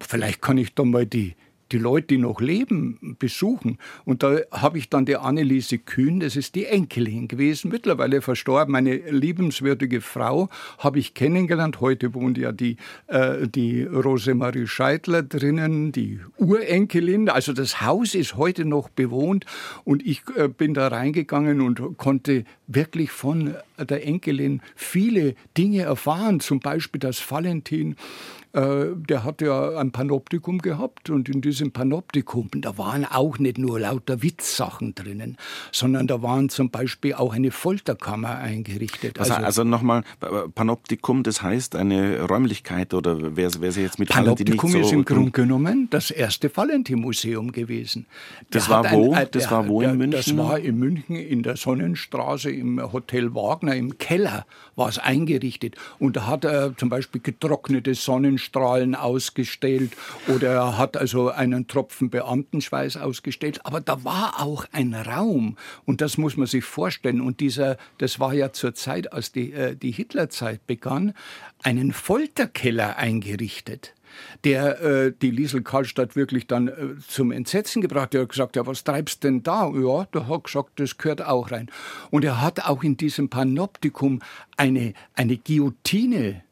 vielleicht 0.01 0.41
kann 0.41 0.57
ich 0.57 0.75
da 0.75 0.83
mal 0.83 1.05
die, 1.05 1.35
die 1.71 1.77
Leute, 1.77 2.07
die 2.07 2.17
noch 2.17 2.41
leben, 2.41 3.15
besuchen. 3.19 3.77
Und 4.03 4.23
da 4.23 4.37
habe 4.51 4.77
ich 4.77 4.89
dann 4.89 5.05
die 5.05 5.17
Anneliese 5.17 5.77
Kühn, 5.79 6.19
das 6.19 6.35
ist 6.35 6.55
die 6.55 6.65
Enkelin 6.65 7.27
gewesen, 7.27 7.71
mittlerweile 7.71 8.21
verstorben, 8.21 8.75
eine 8.75 8.95
liebenswürdige 8.95 10.01
Frau, 10.01 10.49
habe 10.77 10.99
ich 10.99 11.13
kennengelernt. 11.13 11.81
Heute 11.81 12.13
wohnt 12.13 12.37
ja 12.37 12.51
die, 12.51 12.77
äh, 13.07 13.47
die 13.47 13.83
Rosemarie 13.83 14.67
Scheidler 14.67 15.23
drinnen, 15.23 15.91
die 15.91 16.19
Urenkelin. 16.37 17.29
Also 17.29 17.53
das 17.53 17.81
Haus 17.81 18.15
ist 18.15 18.35
heute 18.35 18.65
noch 18.65 18.89
bewohnt 18.89 19.45
und 19.83 20.05
ich 20.05 20.23
äh, 20.35 20.47
bin 20.47 20.73
da 20.73 20.87
reingegangen 20.87 21.61
und 21.61 21.97
konnte 21.97 22.43
wirklich 22.67 23.11
von 23.11 23.55
der 23.77 24.05
Enkelin 24.05 24.61
viele 24.75 25.35
Dinge 25.57 25.83
erfahren, 25.83 26.39
zum 26.39 26.59
Beispiel, 26.59 26.99
dass 26.99 27.29
Valentin 27.29 27.95
der 28.55 29.23
hat 29.23 29.41
ja 29.41 29.77
ein 29.77 29.91
Panoptikum 29.91 30.59
gehabt 30.59 31.09
und 31.09 31.27
in 31.27 31.41
diesem 31.41 31.71
Panoptikum, 31.71 32.49
da 32.53 32.77
waren 32.77 33.03
auch 33.03 33.37
nicht 33.37 33.57
nur 33.57 33.81
lauter 33.81 34.21
Witzsachen 34.21 34.95
drinnen, 34.95 35.37
sondern 35.73 36.07
da 36.07 36.21
waren 36.21 36.47
zum 36.47 36.69
Beispiel 36.69 37.15
auch 37.15 37.33
eine 37.33 37.51
Folterkammer 37.51 38.37
eingerichtet. 38.37 39.19
Also, 39.19 39.33
also, 39.33 39.63
nochmal, 39.65 40.03
Panoptikum, 40.55 41.23
das 41.23 41.41
heißt 41.41 41.75
eine 41.75 42.21
Räumlichkeit 42.21 42.93
oder 42.93 43.35
wer, 43.35 43.51
wer 43.59 43.71
sie 43.73 43.81
jetzt 43.81 43.99
mit 43.99 44.09
Panoptikum 44.09 44.71
so 44.71 44.79
ist 44.79 44.91
im 44.93 45.03
Grunde 45.03 45.31
genommen 45.31 45.89
das 45.89 46.09
erste 46.11 46.55
Valentin-Museum 46.55 47.51
gewesen. 47.51 48.05
Das 48.51 48.69
war 48.69 48.89
wo? 48.91 49.13
Ein, 49.13 49.27
das 49.31 49.51
war 49.51 49.67
wo 49.67 49.81
in 49.81 49.97
München? 49.97 50.11
Das 50.11 50.37
war 50.37 50.59
in 50.59 50.77
München 50.77 51.17
in 51.17 51.43
der 51.43 51.57
Sonnenstraße 51.57 52.51
im 52.51 52.81
Hotel 52.93 53.35
Wagner 53.35 53.75
im 53.75 53.97
Keller 53.97 54.45
war 54.75 54.89
es 54.89 54.97
eingerichtet 54.97 55.75
und 55.99 56.15
da 56.15 56.27
hat 56.27 56.45
er 56.45 56.75
zum 56.77 56.89
Beispiel 56.89 57.21
getrocknete 57.21 57.95
Sonnenstrahlen 57.95 58.44
Sonnenstrahlen 58.45 58.95
ausgestellt 58.95 59.91
oder 60.27 60.53
er 60.53 60.77
hat 60.77 60.97
also 60.97 61.29
einen 61.29 61.67
Tropfen 61.67 62.09
Beamtenschweiß 62.09 62.97
ausgestellt. 62.97 63.61
Aber 63.63 63.81
da 63.81 64.03
war 64.03 64.41
auch 64.41 64.65
ein 64.71 64.93
Raum 64.93 65.57
und 65.85 66.01
das 66.01 66.17
muss 66.17 66.37
man 66.37 66.47
sich 66.47 66.63
vorstellen. 66.63 67.21
Und 67.21 67.39
dieser, 67.39 67.77
das 67.97 68.19
war 68.19 68.33
ja 68.33 68.51
zur 68.51 68.73
Zeit, 68.73 69.11
als 69.13 69.31
die, 69.31 69.51
äh, 69.53 69.75
die 69.75 69.91
Hitlerzeit 69.91 70.65
begann, 70.67 71.13
einen 71.63 71.91
Folterkeller 71.91 72.97
eingerichtet 72.97 73.93
der 74.45 74.81
äh, 74.81 75.13
die 75.21 75.29
Liesel 75.29 75.61
Karlstadt 75.61 76.15
wirklich 76.15 76.47
dann 76.47 76.69
äh, 76.69 76.73
zum 77.05 77.33
Entsetzen 77.33 77.81
gebracht. 77.81 78.15
Er 78.15 78.21
hat 78.21 78.29
gesagt, 78.29 78.55
ja, 78.55 78.65
was 78.65 78.85
treibst 78.85 79.25
denn 79.25 79.43
da? 79.43 79.69
Ja, 79.75 80.05
der 80.05 80.29
hat 80.29 80.45
gesagt, 80.45 80.79
das 80.79 80.97
gehört 80.97 81.21
auch 81.21 81.51
rein. 81.51 81.69
Und 82.11 82.23
er 82.23 82.41
hat 82.41 82.65
auch 82.65 82.83
in 82.83 82.95
diesem 82.95 83.29
Panoptikum 83.29 84.21
eine, 84.55 84.93
eine 85.15 85.35
Guillotine 85.35 86.44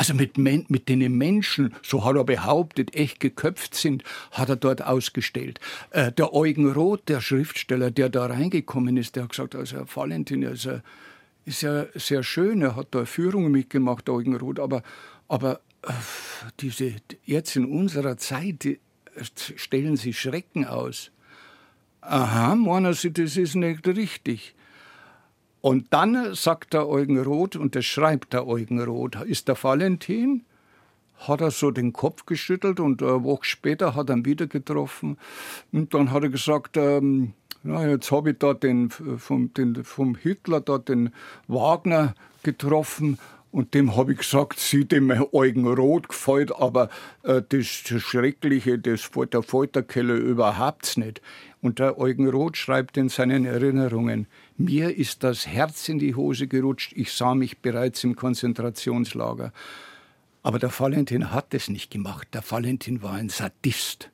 also 0.00 0.14
mit, 0.14 0.38
mit 0.38 0.88
denen 0.88 1.18
Menschen, 1.18 1.74
so 1.82 2.06
hat 2.06 2.16
er 2.16 2.24
behauptet, 2.24 2.96
echt 2.96 3.20
geköpft 3.20 3.74
sind, 3.74 4.02
hat 4.30 4.48
er 4.48 4.56
dort 4.56 4.80
ausgestellt. 4.80 5.60
Äh, 5.90 6.10
der 6.10 6.32
Eugen 6.32 6.72
Roth, 6.72 7.06
der 7.10 7.20
Schriftsteller, 7.20 7.90
der 7.90 8.08
da 8.08 8.24
reingekommen 8.24 8.96
ist, 8.96 9.14
der 9.14 9.24
hat 9.24 9.30
gesagt, 9.32 9.54
also 9.54 9.76
Herr 9.76 9.86
Valentin, 9.94 10.46
also, 10.46 10.80
ist 11.44 11.60
ja 11.60 11.84
sehr 11.94 12.22
schön, 12.22 12.62
er 12.62 12.76
hat 12.76 12.88
da 12.92 13.04
Führungen 13.04 13.52
mitgemacht, 13.52 14.08
Eugen 14.08 14.36
Roth, 14.36 14.58
aber, 14.58 14.82
aber 15.28 15.60
äh, 15.82 15.92
diese, 16.60 16.94
jetzt 17.26 17.54
in 17.56 17.66
unserer 17.66 18.16
Zeit 18.16 18.64
die, 18.64 18.80
stellen 19.34 19.98
sie 19.98 20.14
Schrecken 20.14 20.64
aus. 20.64 21.10
Aha, 22.00 22.54
meinen 22.54 22.94
Sie, 22.94 23.12
das 23.12 23.36
ist 23.36 23.54
nicht 23.54 23.86
richtig. 23.86 24.54
Und 25.60 25.86
dann 25.90 26.34
sagt 26.34 26.72
der 26.72 26.88
Eugen 26.88 27.20
Roth, 27.20 27.56
und 27.56 27.76
das 27.76 27.84
schreibt 27.84 28.32
der 28.32 28.46
Eugen 28.46 28.80
Roth, 28.80 29.16
ist 29.22 29.48
der 29.48 29.62
Valentin, 29.62 30.44
hat 31.18 31.42
er 31.42 31.50
so 31.50 31.70
den 31.70 31.92
Kopf 31.92 32.24
geschüttelt 32.24 32.80
und 32.80 33.02
eine 33.02 33.24
Woche 33.24 33.44
später 33.44 33.94
hat 33.94 34.08
er 34.08 34.16
ihn 34.16 34.24
wieder 34.24 34.46
getroffen. 34.46 35.18
Und 35.70 35.92
dann 35.92 36.10
hat 36.12 36.22
er 36.22 36.30
gesagt, 36.30 36.78
ähm, 36.78 37.34
ja, 37.62 37.86
jetzt 37.86 38.10
habe 38.10 38.30
ich 38.30 38.38
da 38.38 38.54
den 38.54 38.90
vom, 38.90 39.52
den, 39.52 39.84
vom 39.84 40.14
Hitler 40.14 40.62
da 40.62 40.78
den 40.78 41.12
Wagner 41.46 42.14
getroffen 42.42 43.18
und 43.52 43.74
dem 43.74 43.96
habe 43.96 44.12
ich 44.12 44.18
gesagt, 44.18 44.60
sie 44.60 44.84
dem 44.84 45.10
Eugen 45.32 45.66
Roth 45.66 46.08
gefällt, 46.08 46.54
aber 46.54 46.88
äh, 47.22 47.42
das, 47.48 47.66
Schreckliche, 47.66 48.78
das 48.78 49.10
der 49.32 49.42
Folterkeller 49.42 50.14
überhaupt 50.14 50.96
nicht. 50.96 51.20
Und 51.60 51.78
der 51.78 51.98
Eugen 51.98 52.28
Roth 52.28 52.56
schreibt 52.56 52.96
in 52.96 53.08
seinen 53.08 53.44
Erinnerungen, 53.44 54.26
mir 54.56 54.96
ist 54.96 55.24
das 55.24 55.46
Herz 55.46 55.88
in 55.88 55.98
die 55.98 56.14
Hose 56.14 56.46
gerutscht, 56.46 56.92
ich 56.94 57.12
sah 57.12 57.34
mich 57.34 57.58
bereits 57.58 58.04
im 58.04 58.16
Konzentrationslager. 58.16 59.52
Aber 60.42 60.58
der 60.58 60.70
Valentin 60.78 61.32
hat 61.32 61.52
es 61.52 61.68
nicht 61.68 61.90
gemacht. 61.90 62.28
Der 62.32 62.42
Valentin 62.48 63.02
war 63.02 63.12
ein 63.12 63.28
Sadist. 63.28 64.10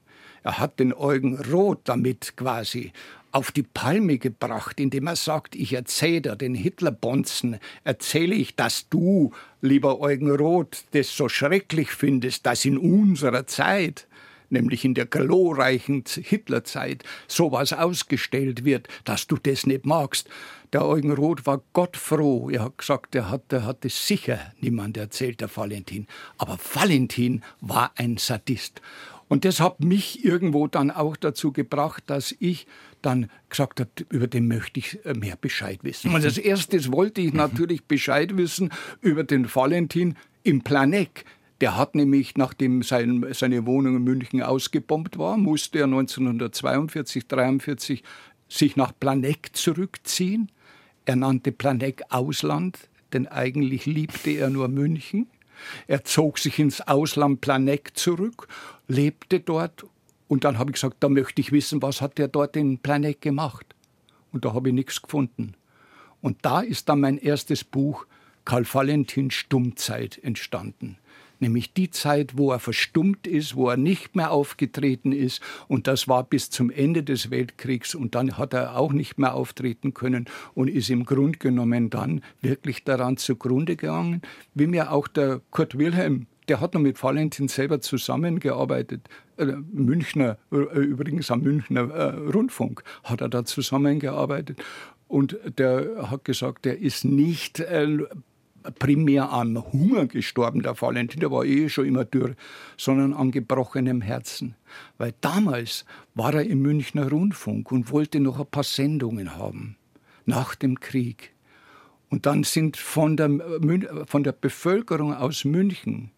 Er 0.46 0.60
hat 0.60 0.78
den 0.78 0.94
Eugen 0.94 1.40
Roth 1.40 1.80
damit 1.88 2.36
quasi 2.36 2.92
auf 3.32 3.50
die 3.50 3.64
Palme 3.64 4.18
gebracht, 4.18 4.78
indem 4.78 5.08
er 5.08 5.16
sagt, 5.16 5.56
ich 5.56 5.72
erzähle 5.72 6.20
dir 6.20 6.36
den 6.36 6.54
Hitlerbonzen, 6.54 7.58
erzähle 7.82 8.36
ich, 8.36 8.54
dass 8.54 8.88
du, 8.88 9.32
lieber 9.60 9.98
Eugen 9.98 10.30
Roth, 10.30 10.84
das 10.92 11.16
so 11.16 11.28
schrecklich 11.28 11.90
findest, 11.90 12.46
dass 12.46 12.64
in 12.64 12.78
unserer 12.78 13.48
Zeit 13.48 14.06
nämlich 14.48 14.84
in 14.84 14.94
der 14.94 15.06
glorreichen 15.06 16.04
Hitlerzeit, 16.06 17.02
sowas 17.26 17.72
ausgestellt 17.72 18.64
wird, 18.64 18.86
dass 19.04 19.26
du 19.26 19.36
das 19.42 19.66
nicht 19.66 19.84
magst. 19.84 20.28
Der 20.72 20.84
Eugen 20.84 21.10
Roth 21.12 21.46
war 21.46 21.62
gottfroh. 21.72 22.48
Er 22.50 22.62
hat 22.62 22.78
gesagt, 22.78 23.16
er 23.16 23.28
hat, 23.28 23.52
er 23.52 23.64
hat 23.64 23.84
es 23.84 24.06
sicher 24.06 24.52
niemand 24.60 24.96
erzählt, 24.96 25.40
der 25.40 25.54
Valentin. 25.56 26.06
Aber 26.38 26.58
Valentin 26.74 27.42
war 27.60 27.90
ein 27.96 28.18
Sadist. 28.18 28.80
Und 29.28 29.44
das 29.44 29.60
hat 29.60 29.80
mich 29.80 30.24
irgendwo 30.24 30.68
dann 30.68 30.90
auch 30.90 31.16
dazu 31.16 31.52
gebracht, 31.52 32.04
dass 32.06 32.34
ich 32.38 32.66
dann 33.02 33.28
gesagt 33.48 33.80
habe, 33.80 33.90
über 34.08 34.26
den 34.26 34.46
möchte 34.46 34.78
ich 34.78 35.04
äh, 35.04 35.14
mehr 35.14 35.36
Bescheid 35.36 35.80
wissen. 35.82 36.14
Und 36.14 36.24
als 36.24 36.38
erstes 36.38 36.92
wollte 36.92 37.20
ich 37.20 37.32
natürlich 37.32 37.84
Bescheid 37.84 38.36
wissen 38.36 38.70
über 39.00 39.24
den 39.24 39.52
Valentin 39.52 40.16
im 40.42 40.62
Planek. 40.62 41.24
Der 41.60 41.76
hat 41.76 41.94
nämlich, 41.94 42.36
nachdem 42.36 42.82
sein, 42.82 43.24
seine 43.32 43.66
Wohnung 43.66 43.96
in 43.96 44.04
München 44.04 44.42
ausgebombt 44.42 45.18
war, 45.18 45.36
musste 45.36 45.78
er 45.78 45.84
1942, 45.84 47.26
43 47.26 48.02
sich 48.48 48.76
nach 48.76 48.92
Planegg 48.98 49.50
zurückziehen. 49.52 50.52
Er 51.04 51.16
nannte 51.16 51.52
Planegg 51.52 52.02
Ausland, 52.10 52.88
denn 53.12 53.26
eigentlich 53.26 53.86
liebte 53.86 54.30
er 54.30 54.50
nur 54.50 54.68
München. 54.68 55.28
Er 55.86 56.04
zog 56.04 56.38
sich 56.38 56.58
ins 56.58 56.80
Ausland 56.80 57.40
Planegg 57.40 57.90
zurück, 57.94 58.48
lebte 58.88 59.40
dort 59.40 59.86
und 60.28 60.44
dann 60.44 60.58
habe 60.58 60.70
ich 60.70 60.74
gesagt, 60.74 60.96
da 61.00 61.08
möchte 61.08 61.40
ich 61.40 61.52
wissen, 61.52 61.82
was 61.82 62.00
hat 62.00 62.18
er 62.18 62.28
dort 62.28 62.56
in 62.56 62.78
Planegg 62.78 63.20
gemacht? 63.20 63.66
Und 64.32 64.44
da 64.44 64.54
habe 64.54 64.68
ich 64.68 64.74
nichts 64.74 65.02
gefunden. 65.02 65.54
Und 66.20 66.44
da 66.44 66.60
ist 66.60 66.88
dann 66.88 67.00
mein 67.00 67.18
erstes 67.18 67.64
Buch 67.64 68.06
Karl 68.44 68.66
Valentin 68.70 69.30
Stummzeit 69.30 70.18
entstanden 70.22 70.98
nämlich 71.40 71.72
die 71.72 71.90
Zeit, 71.90 72.36
wo 72.36 72.50
er 72.50 72.58
verstummt 72.58 73.26
ist, 73.26 73.56
wo 73.56 73.68
er 73.68 73.76
nicht 73.76 74.16
mehr 74.16 74.30
aufgetreten 74.30 75.12
ist. 75.12 75.40
Und 75.68 75.86
das 75.86 76.08
war 76.08 76.24
bis 76.24 76.50
zum 76.50 76.70
Ende 76.70 77.02
des 77.02 77.30
Weltkriegs. 77.30 77.94
Und 77.94 78.14
dann 78.14 78.38
hat 78.38 78.54
er 78.54 78.76
auch 78.76 78.92
nicht 78.92 79.18
mehr 79.18 79.34
auftreten 79.34 79.94
können 79.94 80.26
und 80.54 80.68
ist 80.68 80.90
im 80.90 81.04
Grunde 81.04 81.38
genommen 81.38 81.90
dann 81.90 82.22
wirklich 82.40 82.84
daran 82.84 83.16
zugrunde 83.16 83.76
gegangen, 83.76 84.22
wie 84.54 84.66
mir 84.66 84.92
auch 84.92 85.08
der 85.08 85.40
Kurt 85.50 85.78
Wilhelm 85.78 86.26
der 86.48 86.60
hat 86.60 86.74
noch 86.74 86.80
mit 86.80 87.02
Valentin 87.02 87.48
selber 87.48 87.80
zusammengearbeitet. 87.80 89.08
Äh, 89.36 89.46
Münchner, 89.72 90.38
äh, 90.52 90.56
übrigens 90.56 91.30
am 91.30 91.40
Münchner 91.40 91.90
äh, 91.90 92.30
Rundfunk 92.30 92.82
hat 93.04 93.20
er 93.20 93.28
da 93.28 93.44
zusammengearbeitet. 93.44 94.62
Und 95.08 95.38
der 95.58 96.10
hat 96.10 96.24
gesagt, 96.24 96.64
der 96.64 96.78
ist 96.78 97.04
nicht 97.04 97.60
primär 98.78 99.32
an 99.32 99.62
Hunger 99.72 100.06
gestorben, 100.06 100.62
der 100.62 100.80
Valentin, 100.80 101.20
der 101.20 101.30
war 101.30 101.44
eh 101.44 101.68
schon 101.68 101.86
immer 101.86 102.04
dürr, 102.04 102.34
sondern 102.76 103.12
an 103.12 103.30
gebrochenem 103.30 104.00
Herzen. 104.00 104.54
Weil 104.98 105.14
damals 105.20 105.84
war 106.14 106.34
er 106.34 106.44
im 106.44 106.62
Münchner 106.62 107.10
Rundfunk 107.10 107.72
und 107.72 107.90
wollte 107.90 108.20
noch 108.20 108.38
ein 108.38 108.46
paar 108.46 108.64
Sendungen 108.64 109.36
haben, 109.36 109.76
nach 110.24 110.54
dem 110.54 110.80
Krieg. 110.80 111.32
Und 112.08 112.26
dann 112.26 112.44
sind 112.44 112.76
von 112.76 113.16
der, 113.16 113.30
von 114.06 114.22
der 114.22 114.32
Bevölkerung 114.32 115.12
aus 115.12 115.44
München 115.44 116.10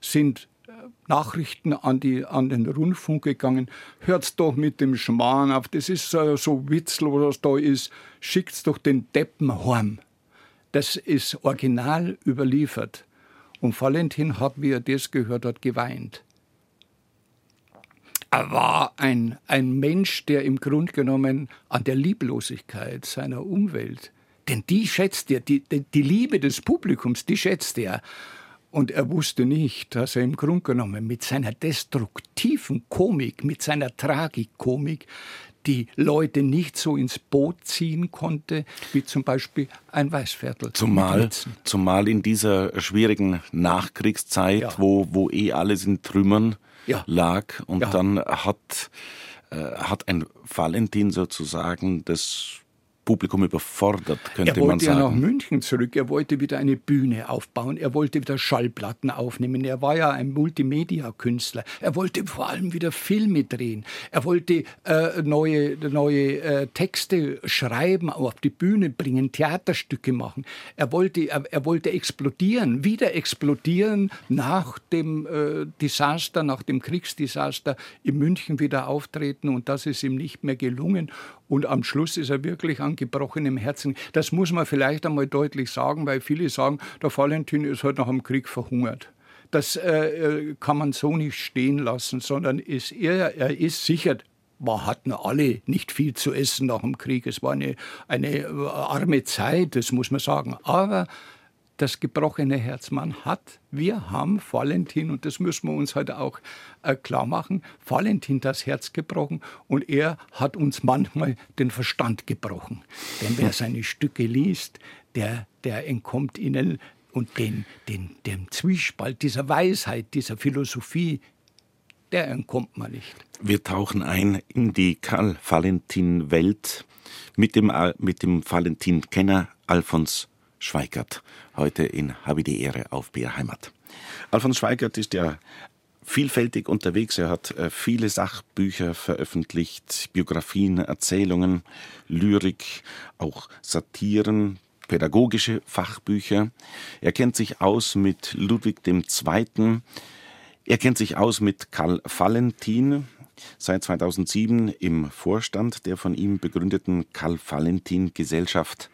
sind 0.00 0.48
äh, 0.68 0.72
Nachrichten 1.08 1.72
an, 1.72 1.98
die, 1.98 2.24
an 2.24 2.48
den 2.48 2.66
Rundfunk 2.66 3.24
gegangen. 3.24 3.68
Hört's 4.00 4.36
doch 4.36 4.54
mit 4.54 4.80
dem 4.80 4.96
Schmarrn 4.96 5.50
auf, 5.50 5.66
das 5.68 5.88
ist 5.88 6.10
so, 6.10 6.36
so 6.36 6.68
Witzel, 6.68 7.08
was 7.08 7.40
da 7.40 7.56
ist. 7.56 7.90
Schickt's 8.20 8.62
doch 8.62 8.78
den 8.78 9.10
Deppen 9.12 9.64
heim. 9.64 9.98
Das 10.74 10.96
ist 10.96 11.44
original 11.44 12.18
überliefert. 12.26 13.04
Und 13.60 13.80
Valentin 13.80 14.40
hat, 14.40 14.54
wie 14.56 14.72
er 14.72 14.80
das 14.80 15.12
gehört 15.12 15.44
hat, 15.44 15.62
geweint. 15.62 16.24
Er 18.32 18.50
war 18.50 18.92
ein, 18.96 19.38
ein 19.46 19.78
Mensch, 19.78 20.26
der 20.26 20.42
im 20.42 20.58
Grunde 20.58 20.92
genommen 20.92 21.48
an 21.68 21.84
der 21.84 21.94
Lieblosigkeit 21.94 23.04
seiner 23.04 23.46
Umwelt, 23.46 24.10
denn 24.48 24.64
die 24.68 24.88
schätzt 24.88 25.30
er, 25.30 25.38
die, 25.38 25.62
die, 25.62 26.02
Liebe 26.02 26.40
des 26.40 26.60
Publikums, 26.60 27.24
die 27.24 27.36
schätzt 27.36 27.78
er. 27.78 28.02
Und 28.72 28.90
er 28.90 29.08
wusste 29.08 29.46
nicht, 29.46 29.94
dass 29.94 30.16
er 30.16 30.22
im 30.22 30.34
Grunde 30.34 30.62
genommen 30.62 31.06
mit 31.06 31.22
seiner 31.22 31.52
destruktiven 31.52 32.82
Komik, 32.88 33.44
mit 33.44 33.62
seiner 33.62 33.96
Tragikomik 33.96 35.06
die 35.66 35.86
Leute 35.96 36.42
nicht 36.42 36.76
so 36.76 36.96
ins 36.96 37.18
Boot 37.18 37.56
ziehen 37.64 38.10
konnte, 38.10 38.64
wie 38.92 39.04
zum 39.04 39.24
Beispiel 39.24 39.68
ein 39.90 40.12
Weißviertel. 40.12 40.72
Zumal, 40.72 41.30
zumal 41.64 42.08
in 42.08 42.22
dieser 42.22 42.78
schwierigen 42.80 43.42
Nachkriegszeit, 43.52 44.60
ja. 44.60 44.74
wo, 44.78 45.06
wo 45.10 45.30
eh 45.30 45.52
alles 45.52 45.86
in 45.86 46.02
Trümmern 46.02 46.56
ja. 46.86 47.04
lag 47.06 47.46
und 47.66 47.80
ja. 47.80 47.90
dann 47.90 48.18
hat, 48.18 48.90
äh, 49.50 49.56
hat 49.56 50.08
ein 50.08 50.24
Valentin 50.44 51.10
sozusagen 51.10 52.04
das 52.04 52.63
Publikum 53.04 53.44
überfordert, 53.44 54.18
könnte 54.34 54.52
man 54.52 54.54
sagen. 54.54 54.60
Er 54.60 54.68
wollte 54.68 54.84
ja 54.86 54.94
nach 54.94 55.10
München 55.10 55.62
zurück, 55.62 55.96
er 55.96 56.08
wollte 56.08 56.40
wieder 56.40 56.58
eine 56.58 56.76
Bühne 56.76 57.28
aufbauen, 57.28 57.76
er 57.76 57.94
wollte 57.94 58.20
wieder 58.20 58.38
Schallplatten 58.38 59.10
aufnehmen, 59.10 59.64
er 59.64 59.82
war 59.82 59.96
ja 59.96 60.10
ein 60.10 60.32
Multimedia-Künstler, 60.32 61.64
er 61.80 61.94
wollte 61.94 62.24
vor 62.26 62.48
allem 62.48 62.72
wieder 62.72 62.92
Filme 62.92 63.44
drehen, 63.44 63.84
er 64.10 64.24
wollte 64.24 64.64
äh, 64.84 65.22
neue, 65.22 65.76
neue 65.90 66.40
äh, 66.40 66.66
Texte 66.68 67.40
schreiben, 67.44 68.10
auf 68.10 68.34
die 68.34 68.50
Bühne 68.50 68.90
bringen, 68.90 69.32
Theaterstücke 69.32 70.12
machen. 70.12 70.44
Er 70.76 70.92
wollte, 70.92 71.28
er, 71.28 71.44
er 71.50 71.64
wollte 71.64 71.90
explodieren, 71.92 72.84
wieder 72.84 73.14
explodieren 73.14 74.10
nach 74.28 74.78
dem 74.78 75.26
äh, 75.26 75.66
Desaster, 75.80 76.42
nach 76.42 76.62
dem 76.62 76.80
Kriegsdesaster 76.80 77.76
in 78.02 78.18
München 78.18 78.60
wieder 78.60 78.88
auftreten. 78.88 79.48
Und 79.48 79.68
das 79.68 79.86
ist 79.86 80.02
ihm 80.02 80.16
nicht 80.16 80.44
mehr 80.44 80.56
gelungen 80.56 81.10
und 81.54 81.66
am 81.66 81.84
Schluss 81.84 82.16
ist 82.16 82.30
er 82.30 82.42
wirklich 82.42 82.80
an 82.80 82.96
gebrochenem 82.96 83.56
Herzen. 83.56 83.94
Das 84.12 84.32
muss 84.32 84.50
man 84.50 84.66
vielleicht 84.66 85.06
einmal 85.06 85.28
deutlich 85.28 85.70
sagen, 85.70 86.04
weil 86.04 86.20
viele 86.20 86.48
sagen, 86.48 86.78
der 87.00 87.16
Valentin 87.16 87.64
ist 87.64 87.84
halt 87.84 87.98
nach 87.98 88.08
dem 88.08 88.24
Krieg 88.24 88.48
verhungert. 88.48 89.12
Das 89.52 89.76
äh, 89.76 89.90
äh 89.90 90.56
kann 90.58 90.78
man 90.78 90.92
so 90.92 91.16
nicht 91.16 91.38
stehen 91.38 91.78
lassen, 91.78 92.20
sondern 92.20 92.58
ist 92.58 92.90
er, 92.90 93.36
er 93.36 93.56
ist 93.56 93.84
sicher 93.84 94.16
wir 94.60 94.86
hatten 94.86 95.12
alle 95.12 95.60
nicht 95.66 95.92
viel 95.92 96.14
zu 96.14 96.32
essen 96.32 96.68
nach 96.68 96.80
dem 96.80 96.96
Krieg. 96.96 97.26
Es 97.26 97.42
war 97.42 97.52
eine, 97.52 97.74
eine 98.08 98.38
äh, 98.38 98.46
arme 98.68 99.24
Zeit, 99.24 99.76
das 99.76 99.92
muss 99.92 100.10
man 100.10 100.20
sagen. 100.20 100.56
Aber 100.62 101.06
das 101.76 102.00
gebrochene 102.00 102.56
Herz. 102.56 102.90
Man 102.90 103.14
hat, 103.24 103.60
wir 103.70 104.10
haben 104.10 104.40
Valentin, 104.50 105.10
und 105.10 105.24
das 105.24 105.40
müssen 105.40 105.68
wir 105.68 105.76
uns 105.76 105.94
heute 105.94 106.18
auch 106.18 106.40
äh, 106.82 106.94
klar 106.94 107.26
machen, 107.26 107.62
Valentin 107.86 108.40
das 108.40 108.66
Herz 108.66 108.92
gebrochen 108.92 109.40
und 109.66 109.88
er 109.88 110.18
hat 110.32 110.56
uns 110.56 110.82
manchmal 110.82 111.36
den 111.58 111.70
Verstand 111.70 112.26
gebrochen. 112.26 112.84
Denn 113.20 113.36
wer 113.38 113.52
seine 113.52 113.82
Stücke 113.82 114.26
liest, 114.26 114.78
der, 115.14 115.46
der 115.64 115.88
entkommt 115.88 116.38
ihnen 116.38 116.78
und 117.12 117.38
den, 117.38 117.64
den, 117.88 118.16
dem 118.26 118.50
Zwiespalt 118.50 119.22
dieser 119.22 119.48
Weisheit, 119.48 120.14
dieser 120.14 120.36
Philosophie, 120.36 121.20
der 122.12 122.28
entkommt 122.28 122.76
man 122.76 122.92
nicht. 122.92 123.14
Wir 123.40 123.62
tauchen 123.62 124.02
ein 124.02 124.40
in 124.48 124.72
die 124.72 124.96
Karl-Valentin-Welt 124.96 126.84
mit 127.36 127.56
dem, 127.56 127.70
äh, 127.70 127.94
mit 127.98 128.22
dem 128.22 128.48
Valentin-Kenner 128.48 129.48
Alfons 129.66 130.28
Schweigert, 130.64 131.22
heute 131.58 131.84
in 131.84 132.14
Habe 132.24 132.42
die 132.42 132.62
Ehre 132.62 132.90
auf 132.90 133.12
BR 133.12 133.36
Heimat. 133.36 133.70
Alfons 134.30 134.56
Schweigert 134.56 134.96
ist 134.96 135.12
ja 135.12 135.38
vielfältig 136.02 136.70
unterwegs. 136.70 137.18
Er 137.18 137.28
hat 137.28 137.50
äh, 137.50 137.68
viele 137.68 138.08
Sachbücher 138.08 138.94
veröffentlicht, 138.94 140.08
Biografien, 140.14 140.78
Erzählungen, 140.78 141.64
Lyrik, 142.08 142.82
auch 143.18 143.50
Satiren, 143.60 144.58
pädagogische 144.88 145.60
Fachbücher. 145.66 146.50
Er 147.02 147.12
kennt 147.12 147.36
sich 147.36 147.60
aus 147.60 147.94
mit 147.94 148.32
Ludwig 148.32 148.80
II. 148.86 149.82
Er 150.64 150.78
kennt 150.78 150.96
sich 150.96 151.18
aus 151.18 151.42
mit 151.42 151.72
Karl 151.72 152.00
Valentin, 152.04 153.06
seit 153.58 153.84
2007 153.84 154.68
im 154.68 155.10
Vorstand 155.10 155.84
der 155.84 155.98
von 155.98 156.14
ihm 156.14 156.38
begründeten 156.38 157.04
Karl 157.12 157.38
Valentin 157.46 158.14
Gesellschaft. 158.14 158.88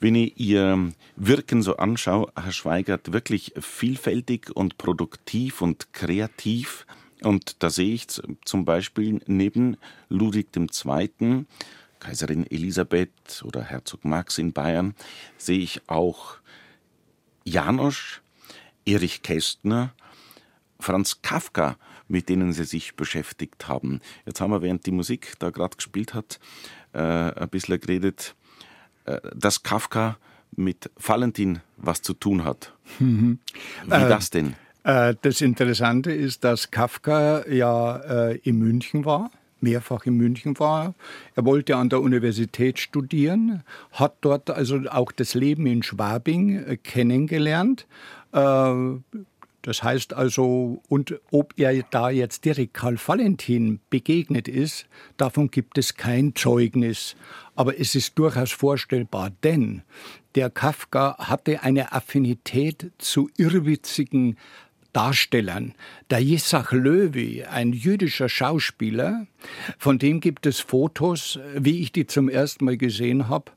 Wenn 0.00 0.14
ich 0.14 0.38
Ihr 0.38 0.92
Wirken 1.16 1.62
so 1.62 1.76
anschaue, 1.76 2.32
Herr 2.36 2.52
Schweigert, 2.52 3.12
wirklich 3.12 3.52
vielfältig 3.58 4.54
und 4.54 4.78
produktiv 4.78 5.60
und 5.60 5.92
kreativ. 5.92 6.86
Und 7.22 7.62
da 7.62 7.70
sehe 7.70 7.94
ich 7.94 8.06
zum 8.44 8.64
Beispiel 8.64 9.20
neben 9.26 9.76
Ludwig 10.08 10.48
II., 10.56 11.46
Kaiserin 11.98 12.46
Elisabeth 12.48 13.42
oder 13.44 13.64
Herzog 13.64 14.04
Max 14.04 14.38
in 14.38 14.52
Bayern, 14.52 14.94
sehe 15.36 15.58
ich 15.58 15.80
auch 15.88 16.36
Janosch, 17.42 18.22
Erich 18.86 19.22
Kästner, 19.22 19.94
Franz 20.78 21.22
Kafka, 21.22 21.76
mit 22.06 22.28
denen 22.28 22.52
sie 22.52 22.62
sich 22.62 22.94
beschäftigt 22.94 23.66
haben. 23.66 24.00
Jetzt 24.26 24.40
haben 24.40 24.52
wir, 24.52 24.62
während 24.62 24.86
die 24.86 24.92
Musik 24.92 25.34
da 25.40 25.50
gerade 25.50 25.76
gespielt 25.76 26.14
hat, 26.14 26.38
äh, 26.92 27.00
ein 27.00 27.48
bisschen 27.48 27.80
geredet 27.80 28.36
dass 29.34 29.62
Kafka 29.62 30.16
mit 30.56 30.90
Valentin 30.96 31.60
was 31.76 32.02
zu 32.02 32.14
tun 32.14 32.44
hat. 32.44 32.72
Mhm. 32.98 33.38
Wie 33.86 33.94
äh, 33.94 34.08
das 34.08 34.30
denn? 34.30 34.54
Äh, 34.84 35.14
das 35.22 35.40
Interessante 35.40 36.12
ist, 36.12 36.44
dass 36.44 36.70
Kafka 36.70 37.46
ja 37.48 37.96
äh, 37.96 38.36
in 38.38 38.58
München 38.58 39.04
war 39.04 39.30
mehrfach 39.60 40.06
in 40.06 40.14
München 40.16 40.56
war. 40.60 40.94
Er 41.34 41.44
wollte 41.44 41.74
an 41.74 41.88
der 41.88 42.00
Universität 42.00 42.78
studieren, 42.78 43.64
hat 43.90 44.14
dort 44.20 44.50
also 44.50 44.78
auch 44.88 45.10
das 45.10 45.34
Leben 45.34 45.66
in 45.66 45.82
Schwabing 45.82 46.64
äh, 46.64 46.76
kennengelernt. 46.76 47.88
Das 48.30 49.82
heißt 49.82 50.14
also, 50.14 50.80
und 50.88 51.18
ob 51.30 51.54
er 51.56 51.82
da 51.90 52.10
jetzt 52.10 52.44
direkt 52.44 52.74
Karl 52.74 52.96
Valentin 53.04 53.80
begegnet 53.90 54.48
ist, 54.48 54.86
davon 55.16 55.50
gibt 55.50 55.78
es 55.78 55.96
kein 55.96 56.34
Zeugnis. 56.34 57.16
Aber 57.58 57.80
es 57.80 57.96
ist 57.96 58.16
durchaus 58.16 58.52
vorstellbar, 58.52 59.30
denn 59.42 59.82
der 60.36 60.48
Kafka 60.48 61.16
hatte 61.18 61.64
eine 61.64 61.90
Affinität 61.90 62.92
zu 62.98 63.30
irrwitzigen 63.36 64.36
Darstellern. 64.92 65.74
Der 66.08 66.20
Jesach 66.20 66.70
Löwy, 66.70 67.42
ein 67.42 67.72
jüdischer 67.72 68.28
Schauspieler, 68.28 69.26
von 69.76 69.98
dem 69.98 70.20
gibt 70.20 70.46
es 70.46 70.60
Fotos, 70.60 71.40
wie 71.52 71.80
ich 71.80 71.90
die 71.90 72.06
zum 72.06 72.28
ersten 72.28 72.64
Mal 72.64 72.76
gesehen 72.76 73.28
habe, 73.28 73.50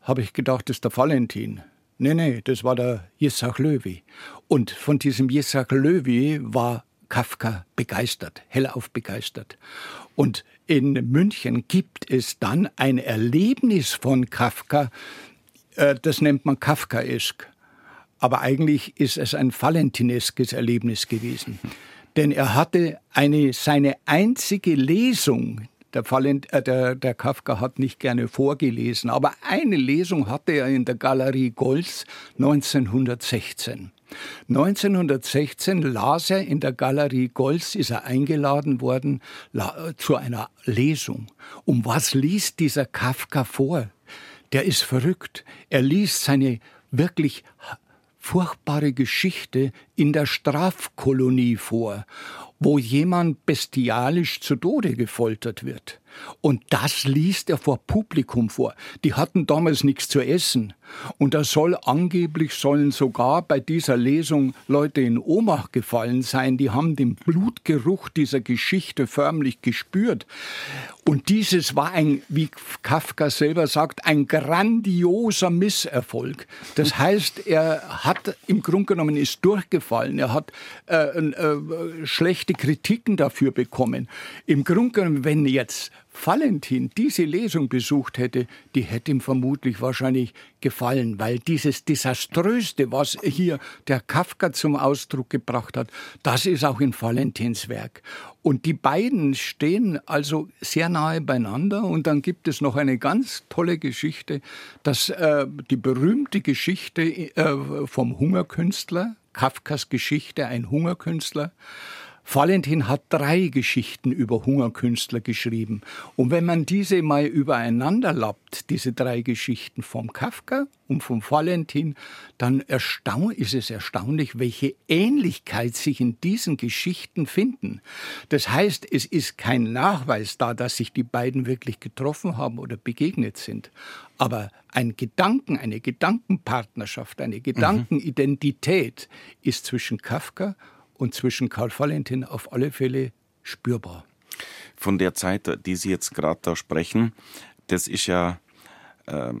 habe 0.00 0.22
ich 0.22 0.32
gedacht, 0.32 0.68
das 0.68 0.78
ist 0.78 0.84
der 0.84 0.96
Valentin. 0.96 1.60
Nee, 1.98 2.14
nee, 2.14 2.40
das 2.42 2.64
war 2.64 2.74
der 2.74 3.06
Jesach 3.16 3.60
Löwy. 3.60 4.02
Und 4.48 4.72
von 4.72 4.98
diesem 4.98 5.28
Jesach 5.28 5.70
Löwy 5.70 6.40
war 6.42 6.84
Kafka 7.10 7.66
begeistert, 7.76 8.42
hellauf 8.48 8.90
begeistert. 8.90 9.58
Und 10.16 10.44
in 10.66 10.92
München 11.10 11.66
gibt 11.68 12.10
es 12.10 12.38
dann 12.38 12.70
ein 12.76 12.96
Erlebnis 12.96 13.92
von 13.92 14.30
Kafka, 14.30 14.90
äh, 15.76 15.94
das 16.00 16.22
nennt 16.22 16.46
man 16.46 16.58
Kafkaesk. 16.58 17.46
Aber 18.18 18.40
eigentlich 18.40 18.98
ist 18.98 19.18
es 19.18 19.34
ein 19.34 19.52
valentineskes 19.52 20.54
Erlebnis 20.54 21.08
gewesen. 21.08 21.58
Denn 22.16 22.32
er 22.32 22.54
hatte 22.54 22.98
eine, 23.12 23.52
seine 23.52 23.96
einzige 24.04 24.74
Lesung, 24.74 25.68
der, 25.94 26.08
Valent, 26.10 26.52
äh, 26.52 26.62
der, 26.62 26.94
der, 26.94 27.14
Kafka 27.14 27.60
hat 27.60 27.78
nicht 27.78 27.98
gerne 28.00 28.28
vorgelesen, 28.28 29.10
aber 29.10 29.32
eine 29.48 29.76
Lesung 29.76 30.28
hatte 30.28 30.52
er 30.52 30.68
in 30.68 30.84
der 30.84 30.96
Galerie 30.96 31.50
Golz 31.50 32.04
1916. 32.38 33.92
1916 34.48 35.82
las 35.82 36.30
er 36.30 36.42
in 36.42 36.60
der 36.60 36.72
Galerie 36.72 37.28
Golz, 37.28 37.74
ist 37.74 37.90
er 37.90 38.04
eingeladen 38.04 38.80
worden 38.80 39.20
zu 39.96 40.16
einer 40.16 40.50
Lesung. 40.64 41.26
Um 41.64 41.84
was 41.84 42.14
liest 42.14 42.58
dieser 42.58 42.86
Kafka 42.86 43.44
vor? 43.44 43.88
Der 44.52 44.64
ist 44.64 44.82
verrückt. 44.82 45.44
Er 45.68 45.82
liest 45.82 46.24
seine 46.24 46.58
wirklich 46.90 47.44
furchtbare 48.18 48.92
Geschichte 48.92 49.72
in 49.96 50.12
der 50.12 50.26
Strafkolonie 50.26 51.56
vor, 51.56 52.04
wo 52.58 52.78
jemand 52.78 53.46
bestialisch 53.46 54.40
zu 54.40 54.56
Tode 54.56 54.94
gefoltert 54.94 55.64
wird. 55.64 55.99
Und 56.40 56.62
das 56.70 57.04
liest 57.04 57.50
er 57.50 57.58
vor 57.58 57.78
Publikum 57.86 58.50
vor. 58.50 58.74
Die 59.04 59.14
hatten 59.14 59.46
damals 59.46 59.84
nichts 59.84 60.08
zu 60.08 60.20
essen. 60.20 60.74
Und 61.18 61.34
da 61.34 61.44
soll 61.44 61.76
angeblich 61.84 62.54
sollen 62.54 62.90
sogar 62.90 63.42
bei 63.42 63.60
dieser 63.60 63.96
Lesung 63.96 64.54
Leute 64.68 65.00
in 65.00 65.18
Ohnmacht 65.18 65.72
gefallen 65.72 66.22
sein. 66.22 66.56
Die 66.56 66.70
haben 66.70 66.96
den 66.96 67.14
Blutgeruch 67.14 68.08
dieser 68.08 68.40
Geschichte 68.40 69.06
förmlich 69.06 69.62
gespürt. 69.62 70.26
Und 71.06 71.28
dieses 71.28 71.74
war 71.76 71.92
ein, 71.92 72.22
wie 72.28 72.50
Kafka 72.82 73.30
selber 73.30 73.66
sagt, 73.66 74.06
ein 74.06 74.26
grandioser 74.26 75.50
Misserfolg. 75.50 76.46
Das 76.74 76.98
heißt, 76.98 77.46
er 77.46 78.04
hat 78.04 78.36
im 78.46 78.62
Grunde 78.62 78.86
genommen 78.86 79.16
ist 79.16 79.44
durchgefallen. 79.44 80.18
Er 80.18 80.32
hat 80.32 80.52
äh, 80.86 80.96
äh, 80.96 82.06
schlechte 82.06 82.52
Kritiken 82.52 83.16
dafür 83.16 83.50
bekommen. 83.50 84.08
Im 84.46 84.64
Grunde 84.64 84.92
genommen, 84.92 85.24
wenn 85.24 85.46
jetzt 85.46 85.90
Valentin 86.12 86.90
diese 86.96 87.24
Lesung 87.24 87.68
besucht 87.68 88.18
hätte, 88.18 88.46
die 88.74 88.82
hätte 88.82 89.10
ihm 89.10 89.20
vermutlich 89.20 89.80
wahrscheinlich 89.80 90.34
gefallen, 90.60 91.18
weil 91.18 91.38
dieses 91.38 91.84
Desaströste, 91.84 92.92
was 92.92 93.16
hier 93.22 93.58
der 93.88 94.00
Kafka 94.00 94.52
zum 94.52 94.76
Ausdruck 94.76 95.30
gebracht 95.30 95.76
hat, 95.76 95.88
das 96.22 96.46
ist 96.46 96.64
auch 96.64 96.80
in 96.80 96.94
Valentins 96.98 97.68
Werk. 97.68 98.02
Und 98.42 98.64
die 98.64 98.72
beiden 98.72 99.34
stehen 99.34 99.98
also 100.06 100.48
sehr 100.60 100.88
nahe 100.88 101.20
beieinander. 101.20 101.84
Und 101.84 102.06
dann 102.06 102.22
gibt 102.22 102.48
es 102.48 102.60
noch 102.60 102.76
eine 102.76 102.98
ganz 102.98 103.44
tolle 103.48 103.78
Geschichte, 103.78 104.40
dass 104.82 105.10
äh, 105.10 105.46
die 105.70 105.76
berühmte 105.76 106.40
Geschichte 106.40 107.02
äh, 107.02 107.86
vom 107.86 108.18
Hungerkünstler, 108.18 109.16
Kafkas 109.32 109.90
Geschichte, 109.90 110.46
ein 110.46 110.70
Hungerkünstler, 110.70 111.52
Valentin 112.24 112.86
hat 112.86 113.02
drei 113.08 113.48
Geschichten 113.48 114.12
über 114.12 114.46
Hungerkünstler 114.46 115.20
geschrieben. 115.20 115.80
Und 116.16 116.30
wenn 116.30 116.44
man 116.44 116.64
diese 116.66 117.02
mal 117.02 117.26
übereinander 117.26 118.12
lappt, 118.12 118.70
diese 118.70 118.92
drei 118.92 119.22
Geschichten 119.22 119.82
vom 119.82 120.12
Kafka 120.12 120.66
und 120.86 121.02
vom 121.02 121.22
Valentin, 121.28 121.94
dann 122.38 122.60
ist 122.60 123.54
es 123.54 123.70
erstaunlich, 123.70 124.38
welche 124.38 124.74
Ähnlichkeit 124.88 125.74
sich 125.74 126.00
in 126.00 126.20
diesen 126.20 126.56
Geschichten 126.56 127.26
finden. 127.26 127.80
Das 128.28 128.48
heißt, 128.48 128.86
es 128.92 129.06
ist 129.06 129.36
kein 129.38 129.72
Nachweis 129.72 130.38
da, 130.38 130.54
dass 130.54 130.76
sich 130.76 130.92
die 130.92 131.02
beiden 131.02 131.46
wirklich 131.46 131.80
getroffen 131.80 132.36
haben 132.36 132.58
oder 132.58 132.76
begegnet 132.76 133.38
sind. 133.38 133.70
Aber 134.18 134.50
ein 134.72 134.96
Gedanken, 134.96 135.56
eine 135.56 135.80
Gedankenpartnerschaft, 135.80 137.20
eine 137.20 137.40
Gedankenidentität 137.40 139.08
ist 139.42 139.66
zwischen 139.66 139.98
Kafka 139.98 140.54
und 141.00 141.14
zwischen 141.14 141.48
Karl 141.48 141.70
Valentin 141.76 142.24
auf 142.24 142.52
alle 142.52 142.70
Fälle 142.70 143.12
spürbar. 143.42 144.04
Von 144.76 144.98
der 144.98 145.14
Zeit, 145.14 145.66
die 145.66 145.74
Sie 145.74 145.90
jetzt 145.90 146.14
gerade 146.14 146.40
da 146.42 146.54
sprechen, 146.54 147.12
das 147.68 147.88
ist 147.88 148.06
ja 148.06 148.38
äh, 149.06 149.32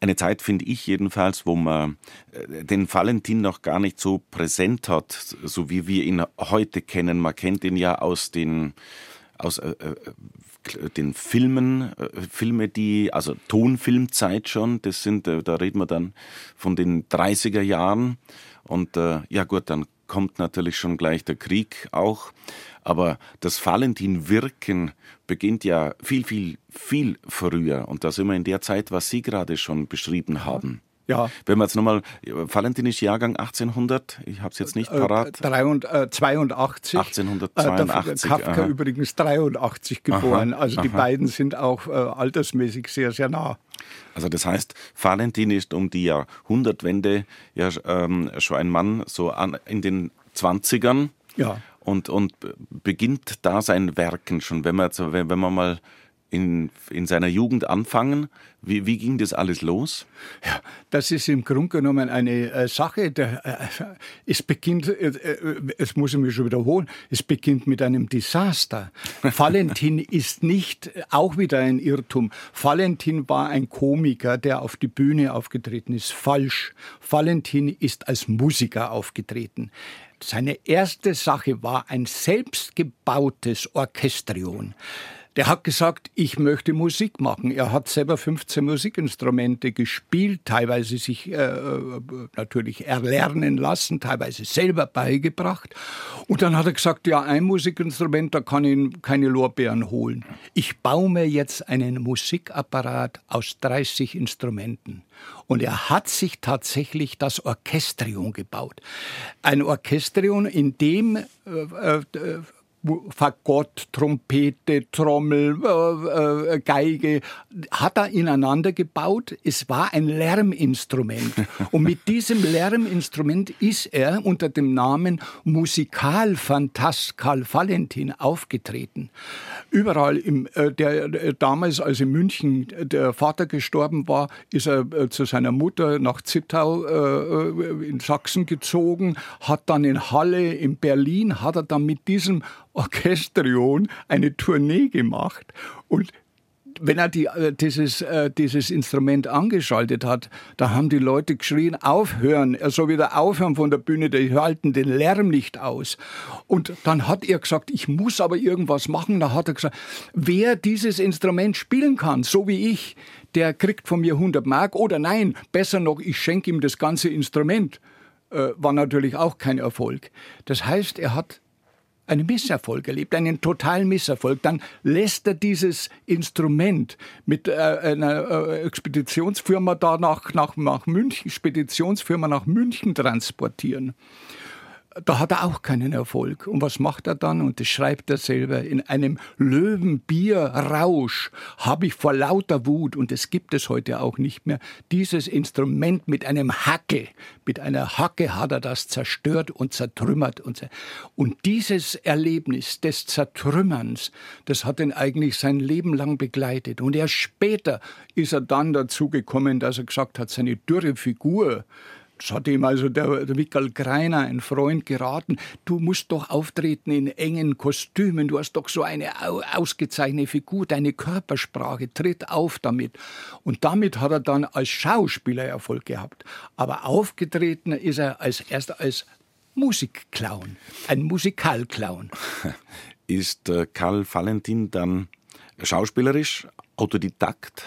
eine 0.00 0.16
Zeit, 0.16 0.42
finde 0.42 0.64
ich 0.64 0.86
jedenfalls, 0.86 1.46
wo 1.46 1.54
man 1.54 1.98
äh, 2.32 2.64
den 2.64 2.92
Valentin 2.92 3.40
noch 3.40 3.62
gar 3.62 3.78
nicht 3.78 4.00
so 4.00 4.22
präsent 4.30 4.88
hat, 4.88 5.12
so 5.12 5.70
wie 5.70 5.86
wir 5.86 6.02
ihn 6.02 6.22
heute 6.38 6.82
kennen. 6.82 7.20
Man 7.20 7.34
kennt 7.36 7.62
ihn 7.62 7.76
ja 7.76 7.96
aus 7.98 8.30
den 8.30 8.74
aus 9.38 9.58
äh, 9.58 9.70
äh 9.70 9.94
den 10.96 11.12
Filmen, 11.12 11.92
äh, 11.98 12.22
Filme, 12.30 12.68
die, 12.68 13.12
also 13.12 13.34
Tonfilmzeit 13.48 14.48
schon, 14.48 14.80
das 14.80 15.02
sind, 15.02 15.28
äh, 15.28 15.42
da 15.42 15.56
reden 15.56 15.78
wir 15.78 15.84
dann 15.84 16.14
von 16.56 16.74
den 16.74 17.06
30er 17.06 17.60
Jahren. 17.60 18.16
Und 18.66 18.96
ja 18.96 19.44
gut, 19.44 19.68
dann 19.68 19.84
kommt 20.06 20.38
natürlich 20.38 20.76
schon 20.76 20.96
gleich 20.96 21.24
der 21.24 21.36
Krieg 21.36 21.88
auch. 21.92 22.32
Aber 22.82 23.18
das 23.40 23.64
Valentin-Wirken 23.64 24.92
beginnt 25.26 25.64
ja 25.64 25.94
viel, 26.02 26.24
viel, 26.24 26.58
viel 26.68 27.18
früher. 27.26 27.88
Und 27.88 28.04
da 28.04 28.12
sind 28.12 28.26
wir 28.26 28.34
in 28.34 28.44
der 28.44 28.60
Zeit, 28.60 28.90
was 28.90 29.08
Sie 29.08 29.22
gerade 29.22 29.56
schon 29.56 29.88
beschrieben 29.88 30.44
haben. 30.44 30.82
Ja. 31.06 31.30
Wenn 31.44 31.58
wir 31.58 31.64
jetzt 31.64 31.76
nochmal, 31.76 32.02
Valentin 32.24 32.86
ist 32.86 33.00
Jahrgang 33.00 33.36
1800, 33.36 34.20
ich 34.24 34.40
habe 34.40 34.52
es 34.52 34.58
jetzt 34.58 34.74
nicht 34.74 34.90
äh, 34.90 34.98
parat. 34.98 35.40
Äh, 35.44 36.08
82. 36.10 36.98
1882. 36.98 38.24
Äh, 38.24 38.28
Kafka 38.28 38.62
aha. 38.62 38.66
übrigens 38.66 39.14
83 39.14 40.02
geboren. 40.02 40.54
Aha, 40.54 40.62
also 40.62 40.80
die 40.80 40.88
aha. 40.88 40.96
beiden 40.96 41.26
sind 41.26 41.56
auch 41.56 41.86
äh, 41.86 41.92
altersmäßig 41.92 42.88
sehr, 42.88 43.12
sehr 43.12 43.28
nah. 43.28 43.58
Also 44.14 44.28
das 44.28 44.46
heißt, 44.46 44.74
Valentin 45.00 45.50
ist 45.50 45.74
um 45.74 45.90
die 45.90 46.04
Jahrhundertwende 46.04 47.26
ja 47.54 47.68
ähm, 47.84 48.30
schon 48.38 48.56
ein 48.56 48.70
Mann 48.70 49.02
so 49.06 49.30
an, 49.30 49.58
in 49.66 49.82
den 49.82 50.10
20ern. 50.36 51.10
Ja. 51.36 51.60
Und, 51.80 52.08
und 52.08 52.32
beginnt 52.70 53.44
da 53.44 53.60
sein 53.60 53.96
Werken 53.98 54.40
schon, 54.40 54.64
wenn 54.64 54.76
man, 54.76 54.90
wenn 54.96 55.38
man 55.38 55.54
mal 55.54 55.80
in, 56.34 56.70
in 56.90 57.06
seiner 57.06 57.28
Jugend 57.28 57.68
anfangen. 57.68 58.28
Wie, 58.60 58.86
wie 58.86 58.96
ging 58.96 59.18
das 59.18 59.32
alles 59.32 59.62
los? 59.62 60.06
Ja, 60.44 60.60
das 60.90 61.10
ist 61.10 61.28
im 61.28 61.44
Grunde 61.44 61.68
genommen 61.68 62.08
eine 62.08 62.50
äh, 62.50 62.68
Sache. 62.68 63.10
Der, 63.10 63.44
äh, 63.44 63.84
es 64.26 64.42
beginnt, 64.42 64.88
äh, 64.88 65.08
äh, 65.08 65.72
es 65.78 65.96
muss 65.96 66.14
ich 66.14 66.18
mich 66.18 66.34
schon 66.34 66.46
wiederholen, 66.46 66.88
es 67.10 67.22
beginnt 67.22 67.66
mit 67.66 67.82
einem 67.82 68.08
Desaster. 68.08 68.90
Valentin 69.22 69.98
ist 69.98 70.42
nicht, 70.42 70.90
auch 71.10 71.36
wieder 71.36 71.58
ein 71.58 71.78
Irrtum. 71.78 72.30
Valentin 72.60 73.28
war 73.28 73.50
ein 73.50 73.68
Komiker, 73.68 74.38
der 74.38 74.62
auf 74.62 74.76
die 74.76 74.88
Bühne 74.88 75.34
aufgetreten 75.34 75.94
ist. 75.94 76.12
Falsch. 76.12 76.74
Valentin 77.08 77.68
ist 77.68 78.08
als 78.08 78.28
Musiker 78.28 78.92
aufgetreten. 78.92 79.70
Seine 80.22 80.58
erste 80.64 81.12
Sache 81.12 81.62
war 81.62 81.84
ein 81.90 82.06
selbstgebautes 82.06 83.74
Orchestrion. 83.74 84.74
Der 85.36 85.48
hat 85.48 85.64
gesagt, 85.64 86.12
ich 86.14 86.38
möchte 86.38 86.72
Musik 86.72 87.20
machen. 87.20 87.50
Er 87.50 87.72
hat 87.72 87.88
selber 87.88 88.16
15 88.16 88.64
Musikinstrumente 88.64 89.72
gespielt, 89.72 90.42
teilweise 90.44 90.96
sich 90.98 91.32
äh, 91.32 91.34
äh, 91.34 92.00
natürlich 92.36 92.86
erlernen 92.86 93.56
lassen, 93.56 93.98
teilweise 93.98 94.44
selber 94.44 94.86
beigebracht. 94.86 95.74
Und 96.28 96.42
dann 96.42 96.56
hat 96.56 96.66
er 96.66 96.72
gesagt, 96.72 97.08
ja, 97.08 97.20
ein 97.22 97.42
Musikinstrument, 97.42 98.34
da 98.34 98.42
kann 98.42 98.64
ich 98.64 99.02
keine 99.02 99.28
Lorbeeren 99.28 99.90
holen. 99.90 100.24
Ich 100.54 100.78
baue 100.78 101.10
mir 101.10 101.28
jetzt 101.28 101.68
einen 101.68 102.02
Musikapparat 102.02 103.20
aus 103.26 103.58
30 103.60 104.14
Instrumenten. 104.14 105.02
Und 105.46 105.62
er 105.62 105.90
hat 105.90 106.08
sich 106.08 106.40
tatsächlich 106.40 107.18
das 107.18 107.44
Orchestrion 107.44 108.32
gebaut. 108.32 108.80
Ein 109.42 109.62
Orchestrion, 109.62 110.46
in 110.46 110.78
dem 110.78 111.16
äh, 111.16 111.26
äh, 111.48 112.40
Fagott, 113.10 113.88
Trompete, 113.92 114.90
Trommel, 114.90 115.56
äh, 115.64 116.54
äh, 116.54 116.60
Geige, 116.60 117.20
hat 117.70 117.96
er 117.96 118.08
ineinander 118.10 118.72
gebaut. 118.72 119.34
Es 119.42 119.68
war 119.70 119.94
ein 119.94 120.06
Lärminstrument. 120.06 121.32
Und 121.70 121.82
mit 121.82 122.06
diesem 122.08 122.42
Lärminstrument 122.42 123.50
ist 123.60 123.86
er 123.86 124.24
unter 124.26 124.50
dem 124.50 124.74
Namen 124.74 125.20
Musikalfantast 125.44 127.16
Karl 127.16 127.44
Valentin 127.50 128.12
aufgetreten. 128.12 129.08
Überall, 129.70 130.18
im, 130.18 130.46
äh, 130.54 130.70
der, 130.70 131.04
äh, 131.04 131.34
damals, 131.38 131.80
als 131.80 132.00
in 132.00 132.10
München 132.10 132.66
der 132.78 133.14
Vater 133.14 133.46
gestorben 133.46 134.06
war, 134.08 134.28
ist 134.52 134.66
er 134.66 135.08
zu 135.10 135.24
seiner 135.24 135.52
Mutter 135.52 135.98
nach 135.98 136.20
Zittau 136.22 136.84
in 136.84 138.00
Sachsen 138.00 138.46
gezogen, 138.46 139.16
hat 139.40 139.62
dann 139.66 139.84
in 139.84 140.10
Halle, 140.10 140.52
in 140.54 140.76
Berlin, 140.76 141.40
hat 141.40 141.56
er 141.56 141.62
dann 141.62 141.86
mit 141.86 142.06
diesem 142.08 142.42
Orchestrion 142.74 143.88
eine 144.08 144.36
Tournee 144.36 144.88
gemacht 144.88 145.52
und 145.88 146.12
wenn 146.80 146.98
er 146.98 147.08
die, 147.08 147.26
äh, 147.26 147.52
dieses, 147.52 148.02
äh, 148.02 148.30
dieses 148.30 148.70
Instrument 148.70 149.26
angeschaltet 149.26 150.04
hat, 150.04 150.30
da 150.56 150.70
haben 150.70 150.88
die 150.88 150.98
Leute 150.98 151.36
geschrien, 151.36 151.76
aufhören, 151.76 152.54
er 152.54 152.70
soll 152.70 152.88
wieder 152.88 153.16
aufhören 153.16 153.56
von 153.56 153.70
der 153.70 153.78
Bühne, 153.78 154.10
die 154.10 154.34
halten 154.34 154.72
den 154.72 154.88
Lärm 154.88 155.28
nicht 155.28 155.58
aus. 155.58 155.96
Und 156.46 156.72
dann 156.84 157.08
hat 157.08 157.24
er 157.24 157.38
gesagt, 157.38 157.70
ich 157.70 157.88
muss 157.88 158.20
aber 158.20 158.36
irgendwas 158.36 158.88
machen. 158.88 159.20
Da 159.20 159.32
hat 159.32 159.48
er 159.48 159.54
gesagt, 159.54 159.76
wer 160.14 160.56
dieses 160.56 160.98
Instrument 160.98 161.56
spielen 161.56 161.96
kann, 161.96 162.22
so 162.22 162.46
wie 162.48 162.70
ich, 162.70 162.96
der 163.34 163.54
kriegt 163.54 163.88
von 163.88 164.00
mir 164.00 164.14
100 164.14 164.46
Mark 164.46 164.74
oder 164.76 164.98
nein, 164.98 165.34
besser 165.52 165.80
noch, 165.80 166.00
ich 166.00 166.18
schenke 166.18 166.50
ihm 166.50 166.60
das 166.60 166.78
ganze 166.78 167.08
Instrument. 167.08 167.80
Äh, 168.30 168.48
war 168.56 168.72
natürlich 168.72 169.16
auch 169.16 169.38
kein 169.38 169.58
Erfolg. 169.58 170.10
Das 170.44 170.66
heißt, 170.66 170.98
er 170.98 171.14
hat 171.14 171.40
einen 172.06 172.26
Misserfolg 172.26 172.88
erlebt, 172.88 173.14
einen 173.14 173.40
totalen 173.40 173.88
Misserfolg, 173.88 174.42
dann 174.42 174.62
lässt 174.82 175.26
er 175.26 175.34
dieses 175.34 175.88
Instrument 176.06 176.98
mit 177.26 177.48
äh, 177.48 177.52
einer 177.54 178.30
äh, 178.30 178.62
Expeditionsfirma 178.62 179.74
da 179.74 179.98
nach, 179.98 180.34
nach, 180.34 180.56
nach 180.56 180.86
München, 180.86 181.30
Speditionsfirma 181.30 182.28
nach 182.28 182.46
München 182.46 182.94
transportieren 182.94 183.94
da 185.04 185.18
hat 185.18 185.32
er 185.32 185.44
auch 185.44 185.62
keinen 185.62 185.92
Erfolg. 185.92 186.46
Und 186.46 186.62
was 186.62 186.78
macht 186.78 187.06
er 187.06 187.14
dann? 187.14 187.40
Und 187.40 187.60
das 187.60 187.68
schreibt 187.68 188.10
er 188.10 188.16
selber. 188.16 188.62
In 188.62 188.82
einem 188.82 189.18
Löwenbierrausch 189.38 191.30
habe 191.58 191.86
ich 191.86 191.94
vor 191.94 192.12
lauter 192.12 192.66
Wut, 192.66 192.96
und 192.96 193.10
es 193.10 193.30
gibt 193.30 193.54
es 193.54 193.68
heute 193.68 194.00
auch 194.00 194.18
nicht 194.18 194.46
mehr, 194.46 194.58
dieses 194.92 195.26
Instrument 195.26 196.06
mit 196.06 196.24
einem 196.24 196.52
Hacke, 196.52 197.08
mit 197.46 197.60
einer 197.60 197.98
Hacke 197.98 198.36
hat 198.36 198.52
er 198.52 198.60
das 198.60 198.88
zerstört 198.88 199.50
und 199.50 199.74
zertrümmert. 199.74 200.40
Und, 200.40 200.66
und 201.16 201.36
dieses 201.44 201.94
Erlebnis 201.94 202.80
des 202.80 203.06
Zertrümmerns, 203.06 204.12
das 204.44 204.64
hat 204.64 204.80
ihn 204.80 204.92
eigentlich 204.92 205.36
sein 205.36 205.60
Leben 205.60 205.94
lang 205.94 206.18
begleitet. 206.18 206.80
Und 206.80 206.96
erst 206.96 207.14
später 207.14 207.80
ist 208.14 208.32
er 208.32 208.40
dann 208.40 208.72
dazu 208.72 209.08
gekommen, 209.08 209.60
dass 209.60 209.78
er 209.78 209.84
gesagt 209.84 210.18
hat, 210.18 210.30
seine 210.30 210.56
dürre 210.56 210.96
Figur, 210.96 211.64
das 212.18 212.30
hat 212.30 212.48
ihm 212.48 212.64
also 212.64 212.88
der, 212.88 213.26
der 213.26 213.36
Mikkel 213.36 213.70
Greiner, 213.70 214.18
ein 214.20 214.40
Freund, 214.40 214.86
geraten. 214.86 215.36
Du 215.64 215.78
musst 215.78 216.12
doch 216.12 216.30
auftreten 216.30 216.90
in 216.90 217.08
engen 217.08 217.58
Kostümen. 217.58 218.28
Du 218.28 218.38
hast 218.38 218.52
doch 218.52 218.68
so 218.68 218.82
eine 218.82 219.10
ausgezeichnete 219.54 220.28
Figur, 220.28 220.66
deine 220.66 220.92
Körpersprache. 220.92 221.92
Tritt 221.92 222.28
auf 222.30 222.58
damit. 222.58 222.98
Und 223.42 223.64
damit 223.64 224.00
hat 224.00 224.12
er 224.12 224.20
dann 224.20 224.44
als 224.44 224.68
Schauspieler 224.68 225.44
Erfolg 225.44 225.84
gehabt. 225.86 226.24
Aber 226.56 226.86
aufgetreten 226.86 227.72
ist 227.72 227.98
er 227.98 228.20
als 228.20 228.40
erster 228.40 228.80
als 228.80 229.06
Musikclown, 229.54 230.56
ein 230.88 231.02
Musikalclown. 231.02 232.10
Ist 233.06 233.48
äh, 233.48 233.66
Karl 233.72 234.04
Valentin 234.10 234.70
dann 234.70 235.08
schauspielerisch 235.62 236.48
Autodidakt? 236.76 237.64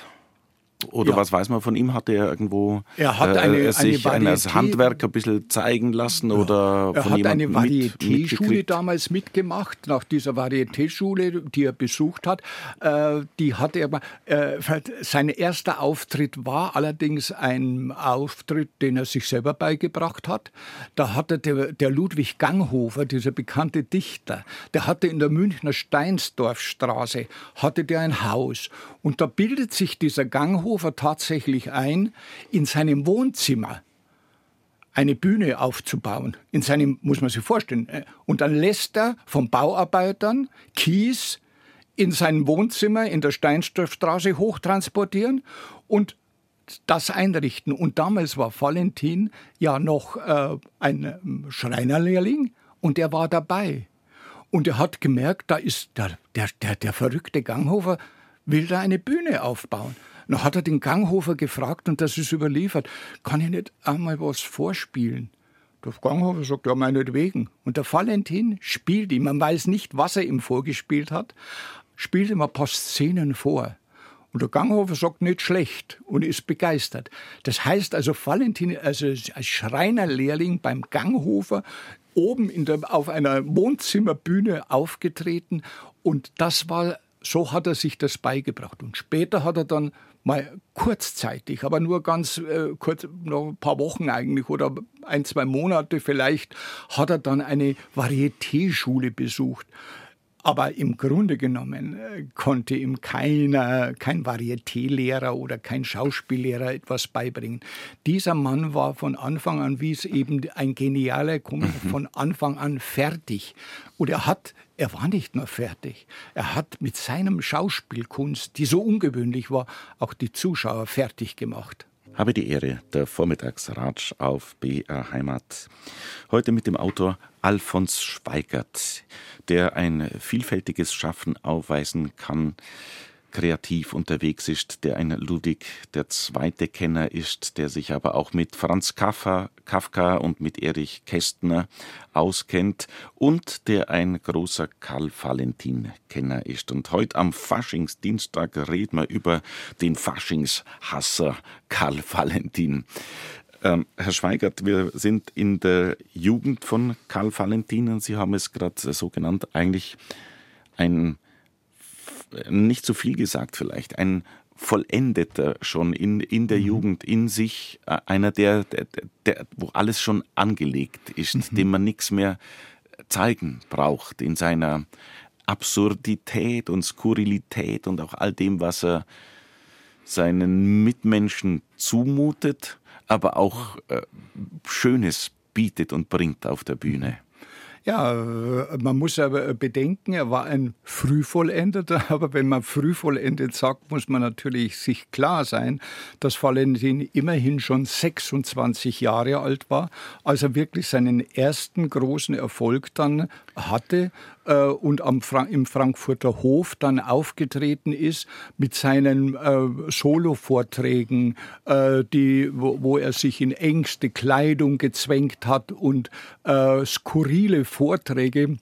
Oder 0.91 1.11
ja. 1.11 1.17
was 1.17 1.31
weiß 1.31 1.49
man 1.49 1.61
von 1.61 1.75
ihm? 1.75 1.95
Hat 1.95 2.07
er 2.07 2.29
irgendwo 2.29 2.83
er 2.97 3.17
hat 3.17 3.35
eine, 3.35 3.57
äh, 3.57 3.71
sich 3.71 4.07
eine 4.07 4.29
als 4.29 4.53
Handwerker 4.53 5.07
ein 5.07 5.11
bisschen 5.11 5.49
zeigen 5.49 5.91
lassen? 5.91 6.31
Oder 6.31 6.91
er 6.93 7.09
hat 7.09 7.25
eine 7.25 7.47
Varieté-Schule 7.47 8.63
damals 8.63 9.09
mitgemacht, 9.09 9.87
nach 9.87 10.03
dieser 10.03 10.33
Varieté-Schule, 10.33 11.41
die 11.41 11.63
er 11.63 11.71
besucht 11.71 12.27
hat. 12.27 12.43
Äh, 12.79 13.21
die 13.39 13.55
hat 13.55 13.75
er, 13.75 13.89
äh, 14.25 14.59
sein 15.01 15.29
erster 15.29 15.81
Auftritt 15.81 16.45
war 16.45 16.75
allerdings 16.75 17.31
ein 17.31 17.91
Auftritt, 17.91 18.69
den 18.79 18.97
er 18.97 19.05
sich 19.05 19.27
selber 19.27 19.55
beigebracht 19.55 20.27
hat. 20.27 20.51
Da 20.93 21.15
hatte 21.15 21.39
der, 21.39 21.73
der 21.73 21.89
Ludwig 21.89 22.37
Ganghofer, 22.37 23.05
dieser 23.05 23.31
bekannte 23.31 23.83
Dichter, 23.83 24.45
der 24.75 24.85
hatte 24.85 25.07
in 25.07 25.17
der 25.17 25.29
Münchner 25.29 25.73
Steinsdorfstraße, 25.73 27.25
hatte 27.55 27.83
der 27.83 28.01
ein 28.01 28.23
Haus. 28.23 28.69
Und 29.07 29.21
da 29.21 29.25
bildet 29.25 29.73
sich 29.73 29.97
dieser 29.97 30.25
Ganghofer 30.25 30.97
tatsächlich 30.97 31.71
ein, 31.71 32.13
in 32.51 32.65
seinem 32.65 33.07
Wohnzimmer 33.07 33.81
eine 34.91 35.15
Bühne 35.15 35.61
aufzubauen. 35.61 36.35
In 36.51 36.61
seinem, 36.61 36.99
muss 37.01 37.21
man 37.21 37.29
sich 37.29 37.41
vorstellen. 37.41 37.87
Äh, 37.87 38.03
und 38.25 38.41
dann 38.41 38.53
lässt 38.53 38.97
er 38.97 39.15
von 39.25 39.49
Bauarbeitern 39.49 40.49
Kies 40.75 41.39
in 41.95 42.11
sein 42.11 42.47
Wohnzimmer 42.47 43.05
in 43.05 43.21
der 43.21 43.31
Steinstoffstraße 43.31 44.37
hochtransportieren 44.37 45.41
und 45.87 46.17
das 46.85 47.09
einrichten. 47.09 47.71
Und 47.71 47.99
damals 47.99 48.35
war 48.35 48.51
Valentin 48.59 49.29
ja 49.57 49.79
noch 49.79 50.17
äh, 50.17 50.57
ein 50.79 51.05
ähm, 51.05 51.45
Schreinerlehrling 51.47 52.51
und 52.81 52.99
er 52.99 53.13
war 53.13 53.29
dabei. 53.29 53.87
Und 54.51 54.67
er 54.67 54.77
hat 54.77 54.99
gemerkt, 54.99 55.49
da 55.49 55.55
ist 55.55 55.91
der, 55.95 56.17
der, 56.35 56.49
der, 56.61 56.75
der 56.75 56.91
verrückte 56.91 57.41
Ganghofer, 57.41 57.97
will 58.47 58.65
da 58.65 58.79
eine 58.79 58.97
Bühne 58.97 59.43
aufbauen. 59.43 59.95
Dann 60.27 60.43
hat 60.43 60.55
er 60.55 60.61
den 60.61 60.79
Ganghofer 60.79 61.35
gefragt 61.35 61.87
und 61.87 62.01
das 62.01 62.17
ist 62.17 62.31
überliefert. 62.31 62.89
Kann 63.23 63.41
ich 63.41 63.49
nicht 63.49 63.71
einmal 63.83 64.19
was 64.19 64.41
vorspielen? 64.41 65.29
Der 65.85 65.93
Ganghofer 66.01 66.43
sagt, 66.43 66.65
ja, 66.65 66.75
meinetwegen. 66.75 67.49
Und 67.63 67.77
der 67.77 67.85
Valentin 67.89 68.57
spielt 68.59 69.11
ihm, 69.11 69.23
man 69.23 69.39
weiß 69.39 69.67
nicht, 69.67 69.95
was 69.95 70.15
er 70.15 70.23
ihm 70.23 70.39
vorgespielt 70.39 71.11
hat, 71.11 71.35
spielt 71.95 72.29
ihm 72.29 72.41
ein 72.41 72.51
paar 72.51 72.67
Szenen 72.67 73.35
vor. 73.35 73.77
Und 74.33 74.41
der 74.41 74.49
Ganghofer 74.49 74.95
sagt 74.95 75.21
nicht 75.21 75.41
schlecht 75.41 75.99
und 76.05 76.23
ist 76.23 76.45
begeistert. 76.45 77.09
Das 77.43 77.63
heißt 77.63 77.95
also, 77.95 78.13
Valentin, 78.13 78.77
also 78.77 79.07
als 79.07 79.45
Schreinerlehrling 79.45 80.59
beim 80.59 80.81
Ganghofer, 80.89 81.63
oben 82.13 82.65
der, 82.65 82.93
auf 82.93 83.09
einer 83.09 83.45
Wohnzimmerbühne 83.47 84.69
aufgetreten. 84.69 85.61
Und 86.03 86.31
das 86.37 86.67
war, 86.69 86.99
so 87.21 87.51
hat 87.51 87.67
er 87.67 87.75
sich 87.75 87.97
das 87.97 88.17
beigebracht. 88.17 88.83
Und 88.83 88.97
später 88.97 89.43
hat 89.43 89.57
er 89.57 89.65
dann 89.65 89.91
mal 90.23 90.59
kurzzeitig, 90.73 91.63
aber 91.63 91.79
nur 91.79 92.03
ganz 92.03 92.37
äh, 92.37 92.73
kurz, 92.77 93.07
noch 93.23 93.47
ein 93.47 93.57
paar 93.57 93.79
Wochen 93.79 94.09
eigentlich 94.09 94.49
oder 94.49 94.75
ein, 95.03 95.23
zwei 95.23 95.45
Monate 95.45 95.99
vielleicht, 95.99 96.55
hat 96.89 97.09
er 97.09 97.17
dann 97.17 97.41
eine 97.41 97.75
Varieté-Schule 97.95 99.11
besucht. 99.11 99.67
Aber 100.47 100.77
im 100.77 100.95
Grunde 100.95 101.35
genommen 101.35 101.99
äh, 101.99 102.23
konnte 102.33 102.73
ihm 102.73 103.01
keiner, 103.01 103.93
kein 103.93 104.23
Varieté-Lehrer 104.23 105.35
oder 105.35 105.57
kein 105.57 105.83
Schauspiellehrer 105.83 106.73
etwas 106.73 107.09
beibringen. 107.09 107.59
Dieser 108.05 108.33
Mann 108.33 108.73
war 108.73 108.93
von 108.93 109.17
Anfang 109.17 109.59
an, 109.59 109.81
wie 109.81 109.91
es 109.91 110.05
eben 110.05 110.39
ein 110.55 110.73
genialer 110.73 111.39
Komiker, 111.39 111.73
mhm. 111.83 111.89
von 111.89 112.07
Anfang 112.13 112.57
an 112.57 112.79
fertig. 112.79 113.55
Und 113.97 114.09
er 114.09 114.25
hat 114.25 114.53
er 114.77 114.93
war 114.93 115.09
nicht 115.09 115.35
nur 115.35 115.47
fertig. 115.47 116.07
Er 116.33 116.55
hat 116.55 116.77
mit 116.79 116.95
seinem 116.95 117.41
Schauspielkunst, 117.41 118.57
die 118.57 118.65
so 118.65 118.79
ungewöhnlich 118.79 119.51
war, 119.51 119.65
auch 119.99 120.13
die 120.13 120.31
Zuschauer 120.31 120.85
fertig 120.85 121.35
gemacht. 121.35 121.87
Habe 122.17 122.33
die 122.33 122.49
Ehre, 122.49 122.81
der 122.93 123.05
Vormittagsratsch 123.05 124.15
auf 124.17 124.55
BR 124.55 125.11
Heimat. 125.11 125.69
Heute 126.31 126.51
mit 126.51 126.65
dem 126.65 126.75
Autor 126.75 127.19
Alfons 127.43 128.01
Schweigert, 128.01 129.03
der 129.49 129.75
ein 129.75 130.09
vielfältiges 130.19 130.91
Schaffen 130.91 131.37
aufweisen 131.43 132.15
kann, 132.15 132.55
kreativ 133.37 133.93
unterwegs 133.93 134.47
ist, 134.47 134.83
der 134.83 134.97
ein 134.97 135.11
Ludwig 135.11 135.63
der 135.93 136.09
zweite 136.09 136.67
Kenner 136.67 137.11
ist, 137.11 137.59
der 137.59 137.69
sich 137.69 137.93
aber 137.93 138.15
auch 138.15 138.33
mit 138.33 138.55
Franz 138.55 138.95
Kafka, 138.95 139.51
Kafka 139.63 140.15
und 140.15 140.41
mit 140.41 140.57
Erich 140.57 141.03
Kästner 141.05 141.67
auskennt 142.13 142.87
und 143.13 143.67
der 143.67 143.91
ein 143.91 144.19
großer 144.19 144.67
Karl 144.79 145.11
Valentin 145.21 145.91
Kenner 146.09 146.47
ist. 146.47 146.71
Und 146.71 146.91
heute 146.91 147.15
am 147.15 147.31
Faschingsdienstag 147.31 148.57
reden 148.69 148.97
wir 148.97 149.07
über 149.07 149.43
den 149.81 149.95
Faschingshasser 149.95 151.37
Karl 151.69 152.03
Valentin. 152.11 152.85
Ähm, 153.63 153.85
Herr 153.97 154.13
Schweigert, 154.13 154.65
wir 154.65 154.89
sind 154.95 155.31
in 155.35 155.59
der 155.59 155.95
Jugend 156.11 156.65
von 156.65 156.95
Karl 157.07 157.31
Valentin 157.37 157.89
und 157.89 158.01
Sie 158.01 158.15
haben 158.15 158.33
es 158.33 158.51
gerade 158.51 158.93
so 158.93 159.11
genannt, 159.11 159.47
eigentlich 159.53 159.95
ein 160.75 161.19
nicht 162.49 162.85
zu 162.85 162.93
viel 162.93 163.15
gesagt 163.15 163.55
vielleicht, 163.55 163.97
ein 163.97 164.23
vollendeter 164.55 165.55
schon 165.61 165.93
in, 165.93 166.19
in 166.19 166.47
der 166.47 166.57
mhm. 166.59 166.65
Jugend 166.65 167.03
in 167.03 167.27
sich, 167.27 167.79
äh, 167.85 167.97
einer, 168.05 168.31
der, 168.31 168.63
der, 168.65 168.87
der, 169.25 169.45
wo 169.55 169.67
alles 169.73 170.01
schon 170.01 170.23
angelegt 170.35 171.11
ist, 171.11 171.51
mhm. 171.51 171.55
dem 171.55 171.69
man 171.69 171.83
nichts 171.83 172.11
mehr 172.11 172.39
zeigen 173.09 173.59
braucht 173.69 174.21
in 174.21 174.35
seiner 174.35 174.85
Absurdität 175.45 176.69
und 176.69 176.83
Skurrilität 176.83 177.87
und 177.87 178.01
auch 178.01 178.13
all 178.13 178.33
dem, 178.33 178.59
was 178.59 178.83
er 178.83 179.05
seinen 180.03 180.83
Mitmenschen 180.83 181.61
zumutet, 181.75 182.79
aber 183.07 183.37
auch 183.37 183.77
äh, 183.87 184.01
Schönes 184.65 185.31
bietet 185.53 185.93
und 185.93 186.09
bringt 186.09 186.45
auf 186.45 186.63
der 186.63 186.75
Bühne. 186.75 187.19
Ja, 187.87 188.11
äh, 188.11 188.77
man 188.81 188.97
muss 188.97 189.17
aber 189.17 189.53
bedenken, 189.53 190.11
er 190.11 190.29
war 190.29 190.43
ein 190.43 190.73
Frühvollendeter, 190.83 192.03
aber 192.11 192.33
wenn 192.33 192.49
man 192.49 192.61
frühvollendet 192.61 193.55
sagt, 193.55 193.89
muss 193.89 194.09
man 194.09 194.21
natürlich 194.21 194.75
sich 194.77 195.09
klar 195.11 195.45
sein, 195.45 195.79
dass 196.19 196.43
Valentin 196.43 196.99
immerhin 197.13 197.61
schon 197.61 197.85
26 197.85 198.99
Jahre 198.99 199.39
alt 199.39 199.69
war, 199.69 199.89
als 200.25 200.43
er 200.43 200.53
wirklich 200.53 200.89
seinen 200.89 201.21
ersten 201.21 201.89
großen 201.89 202.35
Erfolg 202.35 202.93
dann 202.93 203.29
hatte 203.55 204.11
äh, 204.47 204.63
und 204.63 205.01
am 205.01 205.21
Fra 205.21 205.43
im 205.43 205.65
Frankfurter 205.65 206.41
Hof 206.41 206.75
dann 206.75 206.99
aufgetreten 206.99 207.93
ist 207.93 208.27
mit 208.57 208.73
seinen 208.73 209.35
äh, 209.35 209.91
Solo-Vorträgen, 209.91 211.35
äh, 211.65 212.03
wo, 212.51 212.81
wo, 212.81 212.97
er 212.97 213.13
sich 213.13 213.41
in 213.41 213.51
engste 213.51 214.09
Kleidung 214.09 214.77
gezwängt 214.77 215.45
hat 215.45 215.71
und 215.71 216.09
äh, 216.43 216.85
skurrile 216.85 217.65
Vorträge, 217.65 218.57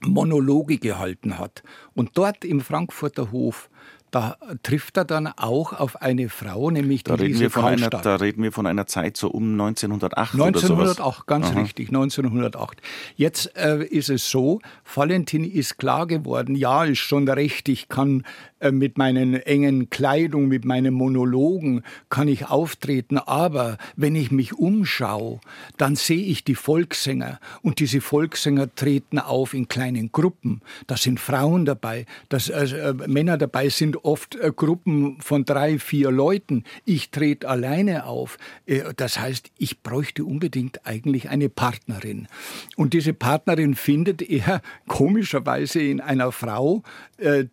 Monologe 0.00 0.78
gehalten 0.78 1.38
hat. 1.38 1.62
Und 1.94 2.10
dort 2.14 2.44
im 2.44 2.60
Frankfurter 2.60 3.32
Hof, 3.32 3.70
da 4.16 4.36
trifft 4.62 4.96
er 4.96 5.04
dann 5.04 5.26
auch 5.26 5.74
auf 5.74 6.00
eine 6.00 6.30
Frau, 6.30 6.70
nämlich 6.70 7.04
da 7.04 7.16
die 7.16 7.24
reden 7.24 7.32
Liesel 7.32 7.42
wir 7.42 7.50
von 7.50 7.64
einer. 7.66 7.90
Da 7.90 8.16
reden 8.16 8.42
wir 8.42 8.50
von 8.50 8.66
einer 8.66 8.86
Zeit 8.86 9.18
so 9.18 9.28
um 9.28 9.52
1908 9.52 10.32
1908, 10.34 10.70
oder 10.70 10.94
sowas. 10.94 11.26
ganz 11.26 11.54
richtig, 11.54 11.88
1908. 11.88 12.80
Jetzt 13.16 13.54
äh, 13.56 13.84
ist 13.84 14.08
es 14.08 14.30
so, 14.30 14.60
Valentin 14.94 15.44
ist 15.44 15.76
klar 15.76 16.06
geworden, 16.06 16.54
ja, 16.54 16.84
ist 16.84 16.98
schon 16.98 17.28
recht, 17.28 17.68
ich 17.68 17.90
kann 17.90 18.24
äh, 18.58 18.72
mit 18.72 18.96
meinen 18.96 19.34
engen 19.34 19.90
Kleidung, 19.90 20.48
mit 20.48 20.64
meinen 20.64 20.94
Monologen, 20.94 21.82
kann 22.08 22.26
ich 22.26 22.46
auftreten, 22.46 23.18
aber 23.18 23.76
wenn 23.96 24.16
ich 24.16 24.30
mich 24.30 24.54
umschaue, 24.54 25.40
dann 25.76 25.94
sehe 25.94 26.24
ich 26.24 26.42
die 26.42 26.54
Volkssänger 26.54 27.38
und 27.60 27.80
diese 27.80 28.00
Volkssänger 28.00 28.74
treten 28.74 29.18
auf 29.18 29.52
in 29.52 29.68
kleinen 29.68 30.10
Gruppen. 30.10 30.62
Da 30.86 30.96
sind 30.96 31.20
Frauen 31.20 31.66
dabei, 31.66 32.06
das, 32.30 32.48
äh, 32.48 32.94
Männer 33.06 33.36
dabei 33.36 33.68
sind 33.68 34.05
oft 34.06 34.36
äh, 34.36 34.52
Gruppen 34.54 35.20
von 35.20 35.44
drei, 35.44 35.78
vier 35.78 36.10
Leuten. 36.10 36.64
Ich 36.84 37.10
trete 37.10 37.48
alleine 37.48 38.06
auf. 38.06 38.38
Äh, 38.64 38.94
das 38.96 39.18
heißt, 39.18 39.50
ich 39.58 39.82
bräuchte 39.82 40.24
unbedingt 40.24 40.86
eigentlich 40.86 41.28
eine 41.28 41.48
Partnerin. 41.48 42.28
Und 42.76 42.94
diese 42.94 43.12
Partnerin 43.12 43.74
findet 43.74 44.22
er 44.22 44.62
komischerweise 44.86 45.80
in 45.80 46.00
einer 46.00 46.32
Frau. 46.32 46.82
Äh, 47.18 47.44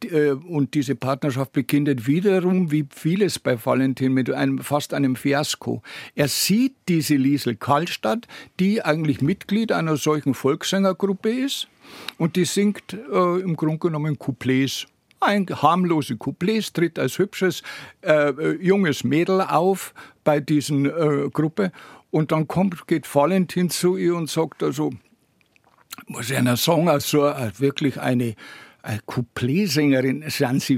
und 0.47 0.75
diese 0.75 0.95
Partnerschaft 0.95 1.53
beginnt 1.53 2.07
wiederum, 2.07 2.71
wie 2.71 2.85
vieles 2.93 3.39
bei 3.39 3.57
Valentin, 3.63 4.13
mit 4.13 4.29
einem, 4.29 4.59
fast 4.59 4.93
einem 4.93 5.15
Fiasko. 5.15 5.81
Er 6.15 6.27
sieht 6.27 6.75
diese 6.87 7.15
Liesel 7.15 7.55
Karlstadt, 7.55 8.27
die 8.59 8.83
eigentlich 8.83 9.21
Mitglied 9.21 9.71
einer 9.71 9.97
solchen 9.97 10.33
Volkssängergruppe 10.33 11.29
ist. 11.29 11.67
Und 12.17 12.35
die 12.35 12.45
singt 12.45 12.93
äh, 12.93 13.39
im 13.41 13.55
Grunde 13.55 13.79
genommen 13.79 14.17
Couplets 14.17 14.87
ein 15.25 15.47
harmlose 15.49 16.17
Couplets, 16.17 16.73
tritt 16.73 16.99
als 16.99 17.17
hübsches 17.17 17.63
äh, 18.01 18.31
junges 18.61 19.03
Mädel 19.03 19.41
auf 19.41 19.93
bei 20.23 20.39
diesen 20.39 20.85
äh, 20.85 21.29
Gruppe. 21.31 21.71
Und 22.11 22.31
dann 22.31 22.47
kommt, 22.47 22.87
geht 22.87 23.13
Valentin 23.13 23.69
zu 23.69 23.97
ihr 23.97 24.15
und 24.15 24.29
sagt 24.29 24.61
also, 24.61 24.91
muss 26.07 26.29
ich 26.29 26.37
einer 26.37 26.57
sagen, 26.57 26.89
also 26.89 27.27
äh, 27.27 27.51
wirklich 27.57 27.99
eine, 27.99 28.35
eine 28.81 28.99
Couplet-Sängerin 29.05 30.23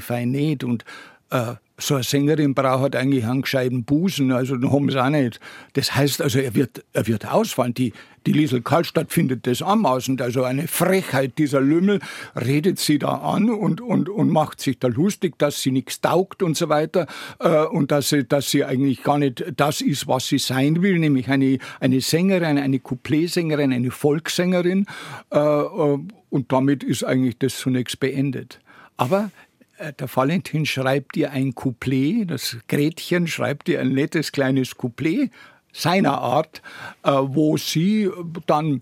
fein 0.01 0.31
nicht. 0.31 0.63
Und 0.63 0.86
äh, 1.31 1.55
so 1.78 1.96
eine 1.96 2.04
Sängerin 2.04 2.54
braucht 2.54 2.96
eigentlich 2.96 3.26
einen 3.26 3.42
gescheiten 3.42 3.84
Busen, 3.84 4.32
also 4.32 4.56
den 4.56 4.72
haben 4.72 4.90
sie 4.90 5.04
auch 5.04 5.10
nicht. 5.10 5.40
Das 5.74 5.96
heißt 5.96 6.22
also, 6.22 6.40
er 6.40 6.56
wird, 6.56 6.84
er 6.94 7.08
wird 7.08 7.28
ausfallen. 7.28 7.74
Die, 7.74 7.92
die 8.26 8.32
Liesel 8.32 8.62
Karlstadt 8.62 9.12
findet 9.12 9.46
das 9.46 9.62
anmaßend, 9.62 10.22
also 10.22 10.44
eine 10.44 10.68
Frechheit 10.68 11.38
dieser 11.38 11.60
Lümmel, 11.60 12.00
redet 12.36 12.80
sie 12.80 12.98
da 12.98 13.16
an 13.16 13.50
und, 13.50 13.82
und, 13.82 14.10
und 14.10 14.30
macht 14.30 14.62
sich 14.62 14.80
da 14.80 14.88
lustig, 14.88 15.38
dass 15.38 15.62
sie 15.62 15.72
nichts 15.72 16.00
taugt 16.02 16.42
und 16.42 16.56
so 16.56 16.70
weiter 16.70 17.08
äh, 17.40 17.66
und 17.66 17.92
dass 17.92 18.10
sie, 18.10 18.24
dass 18.24 18.50
sie 18.50 18.64
eigentlich 18.64 19.04
gar 19.04 19.20
nicht 19.20 19.44
das 19.58 19.82
ist, 19.82 20.08
was 20.08 20.28
sie 20.28 20.40
sein 20.40 20.82
will, 20.82 20.98
nämlich 20.98 21.28
eine, 21.28 21.60
eine 21.80 22.00
Sängerin, 22.00 22.58
eine 22.58 22.80
Couplet-Sängerin, 22.80 23.74
eine 23.74 23.92
Volkssängerin 23.92 24.86
äh, 25.32 25.38
äh 25.38 26.00
und 26.30 26.52
damit 26.52 26.84
ist 26.84 27.06
eigentlich 27.06 27.38
das 27.38 27.58
zunächst 27.58 28.02
beendet. 28.02 28.60
Aber 28.98 29.32
der 29.80 30.16
Valentin 30.16 30.66
schreibt 30.66 31.18
ihr 31.18 31.32
ein 31.32 31.54
Couplet, 31.56 32.30
das 32.30 32.58
Gretchen 32.68 33.28
schreibt 33.28 33.70
ihr 33.70 33.82
ein 33.82 33.90
nettes 33.90 34.32
kleines 34.32 34.76
Couplet 34.76 35.32
seiner 35.74 36.20
Art, 36.20 36.62
äh, 37.04 37.12
wo 37.12 37.58
sie 37.58 38.10
dann 38.48 38.82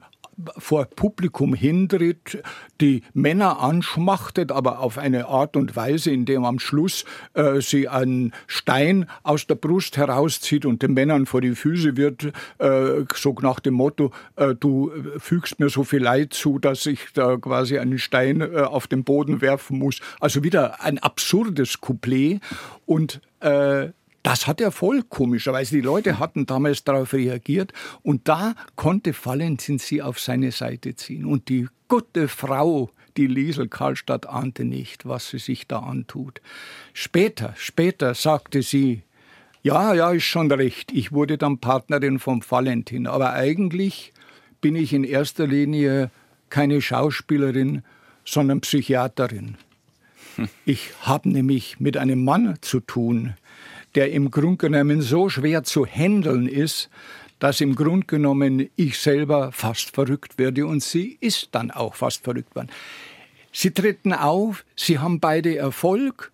vor 0.58 0.86
Publikum 0.86 1.54
hintritt, 1.54 2.42
die 2.82 3.04
Männer 3.14 3.60
anschmachtet, 3.60 4.52
aber 4.52 4.80
auf 4.80 4.98
eine 4.98 5.28
Art 5.28 5.56
und 5.56 5.76
Weise, 5.76 6.12
in 6.12 6.26
dem 6.26 6.46
am 6.46 6.60
Schluss 6.60 7.06
äh, 7.34 7.62
sie 7.62 7.88
einen 7.88 8.34
Stein 8.48 9.08
aus 9.24 9.48
der 9.48 9.56
Brust 9.56 9.98
herauszieht 9.98 10.66
und 10.66 10.82
den 10.82 10.94
Männern 10.94 11.26
vor 11.26 11.42
die 11.42 11.56
Füße 11.56 11.98
wird, 11.98 12.34
äh, 12.60 13.06
so 13.14 13.36
nach 13.42 13.60
dem 13.60 13.76
Motto, 13.76 14.12
äh, 14.36 14.56
du 14.56 14.92
fügst 15.18 15.60
mir 15.60 15.70
so 15.70 15.84
viel 15.84 16.02
Leid 16.02 16.34
zu, 16.34 16.60
dass 16.60 16.86
ich 16.86 17.00
da 17.14 17.38
quasi 17.38 17.78
einen 17.78 18.00
Stein 18.00 18.42
äh, 18.42 18.62
auf 18.62 18.88
den 18.88 19.04
Boden 19.04 19.42
werfen 19.42 19.80
muss. 19.80 20.00
Also 20.20 20.44
wieder 20.44 20.82
ein 20.82 21.00
absurdes 21.00 21.82
Couplet 21.82 22.42
und 22.86 23.22
äh, 23.40 23.90
das 24.24 24.48
hat 24.48 24.62
Erfolg, 24.62 25.10
komischerweise. 25.10 25.76
Die 25.76 25.82
Leute 25.82 26.18
hatten 26.18 26.46
damals 26.46 26.84
darauf 26.84 27.14
reagiert 27.14 27.74
und 28.02 28.28
da 28.28 28.56
konnte 28.76 29.14
Valentin 29.14 29.80
sie 29.80 30.02
auf 30.02 30.20
seine 30.20 30.52
Seite 30.52 30.96
ziehen. 30.96 31.26
Und 31.26 31.50
die 31.50 31.68
gute 31.90 32.30
Frau, 32.30 32.90
die 33.18 33.28
Liesel 33.28 33.68
Karlstadt, 33.68 34.28
ahnte 34.28 34.64
nicht, 34.64 35.06
was 35.06 35.30
sie 35.30 35.40
sich 35.40 35.68
da 35.68 35.80
antut. 35.80 36.42
Später, 36.94 37.54
später 37.58 38.16
sagte 38.16 38.62
sie, 38.62 39.04
ja, 39.62 39.94
ja, 39.94 40.12
ist 40.12 40.24
schon 40.24 40.52
recht, 40.52 40.92
ich 40.92 41.12
wurde 41.12 41.38
dann 41.38 41.60
Partnerin 41.60 42.20
vom 42.20 42.42
Valentin, 42.48 43.08
aber 43.08 43.34
eigentlich 43.34 44.14
bin 44.60 44.76
ich 44.76 44.94
in 44.94 45.04
erster 45.04 45.48
Linie 45.48 46.12
keine 46.50 46.82
Schauspielerin, 46.82 47.84
sondern 48.26 48.62
Psychiaterin. 48.62 49.58
Ich 50.66 50.90
habe 51.02 51.30
nämlich 51.30 51.80
mit 51.80 51.96
einem 51.96 52.24
Mann 52.24 52.58
zu 52.62 52.80
tun, 52.80 53.36
der 53.96 54.12
im 54.12 54.32
Grunde 54.32 54.58
genommen 54.58 55.02
so 55.02 55.30
schwer 55.30 55.64
zu 55.64 55.86
handeln 55.86 56.48
ist, 56.48 56.90
dass 57.40 57.62
im 57.62 57.76
Grunde 57.76 58.08
genommen 58.08 58.70
ich 58.76 58.98
selber 58.98 59.52
fast 59.52 59.94
verrückt 59.94 60.38
werde 60.38 60.66
und 60.66 60.82
sie 60.82 61.18
ist 61.20 61.50
dann 61.52 61.72
auch 61.72 61.96
fast 61.96 62.24
verrückt 62.24 62.56
worden. 62.56 62.70
Sie 63.52 63.72
treten 63.72 64.14
auf, 64.14 64.66
sie 64.76 65.00
haben 65.00 65.20
beide 65.20 65.58
Erfolg. 65.58 66.32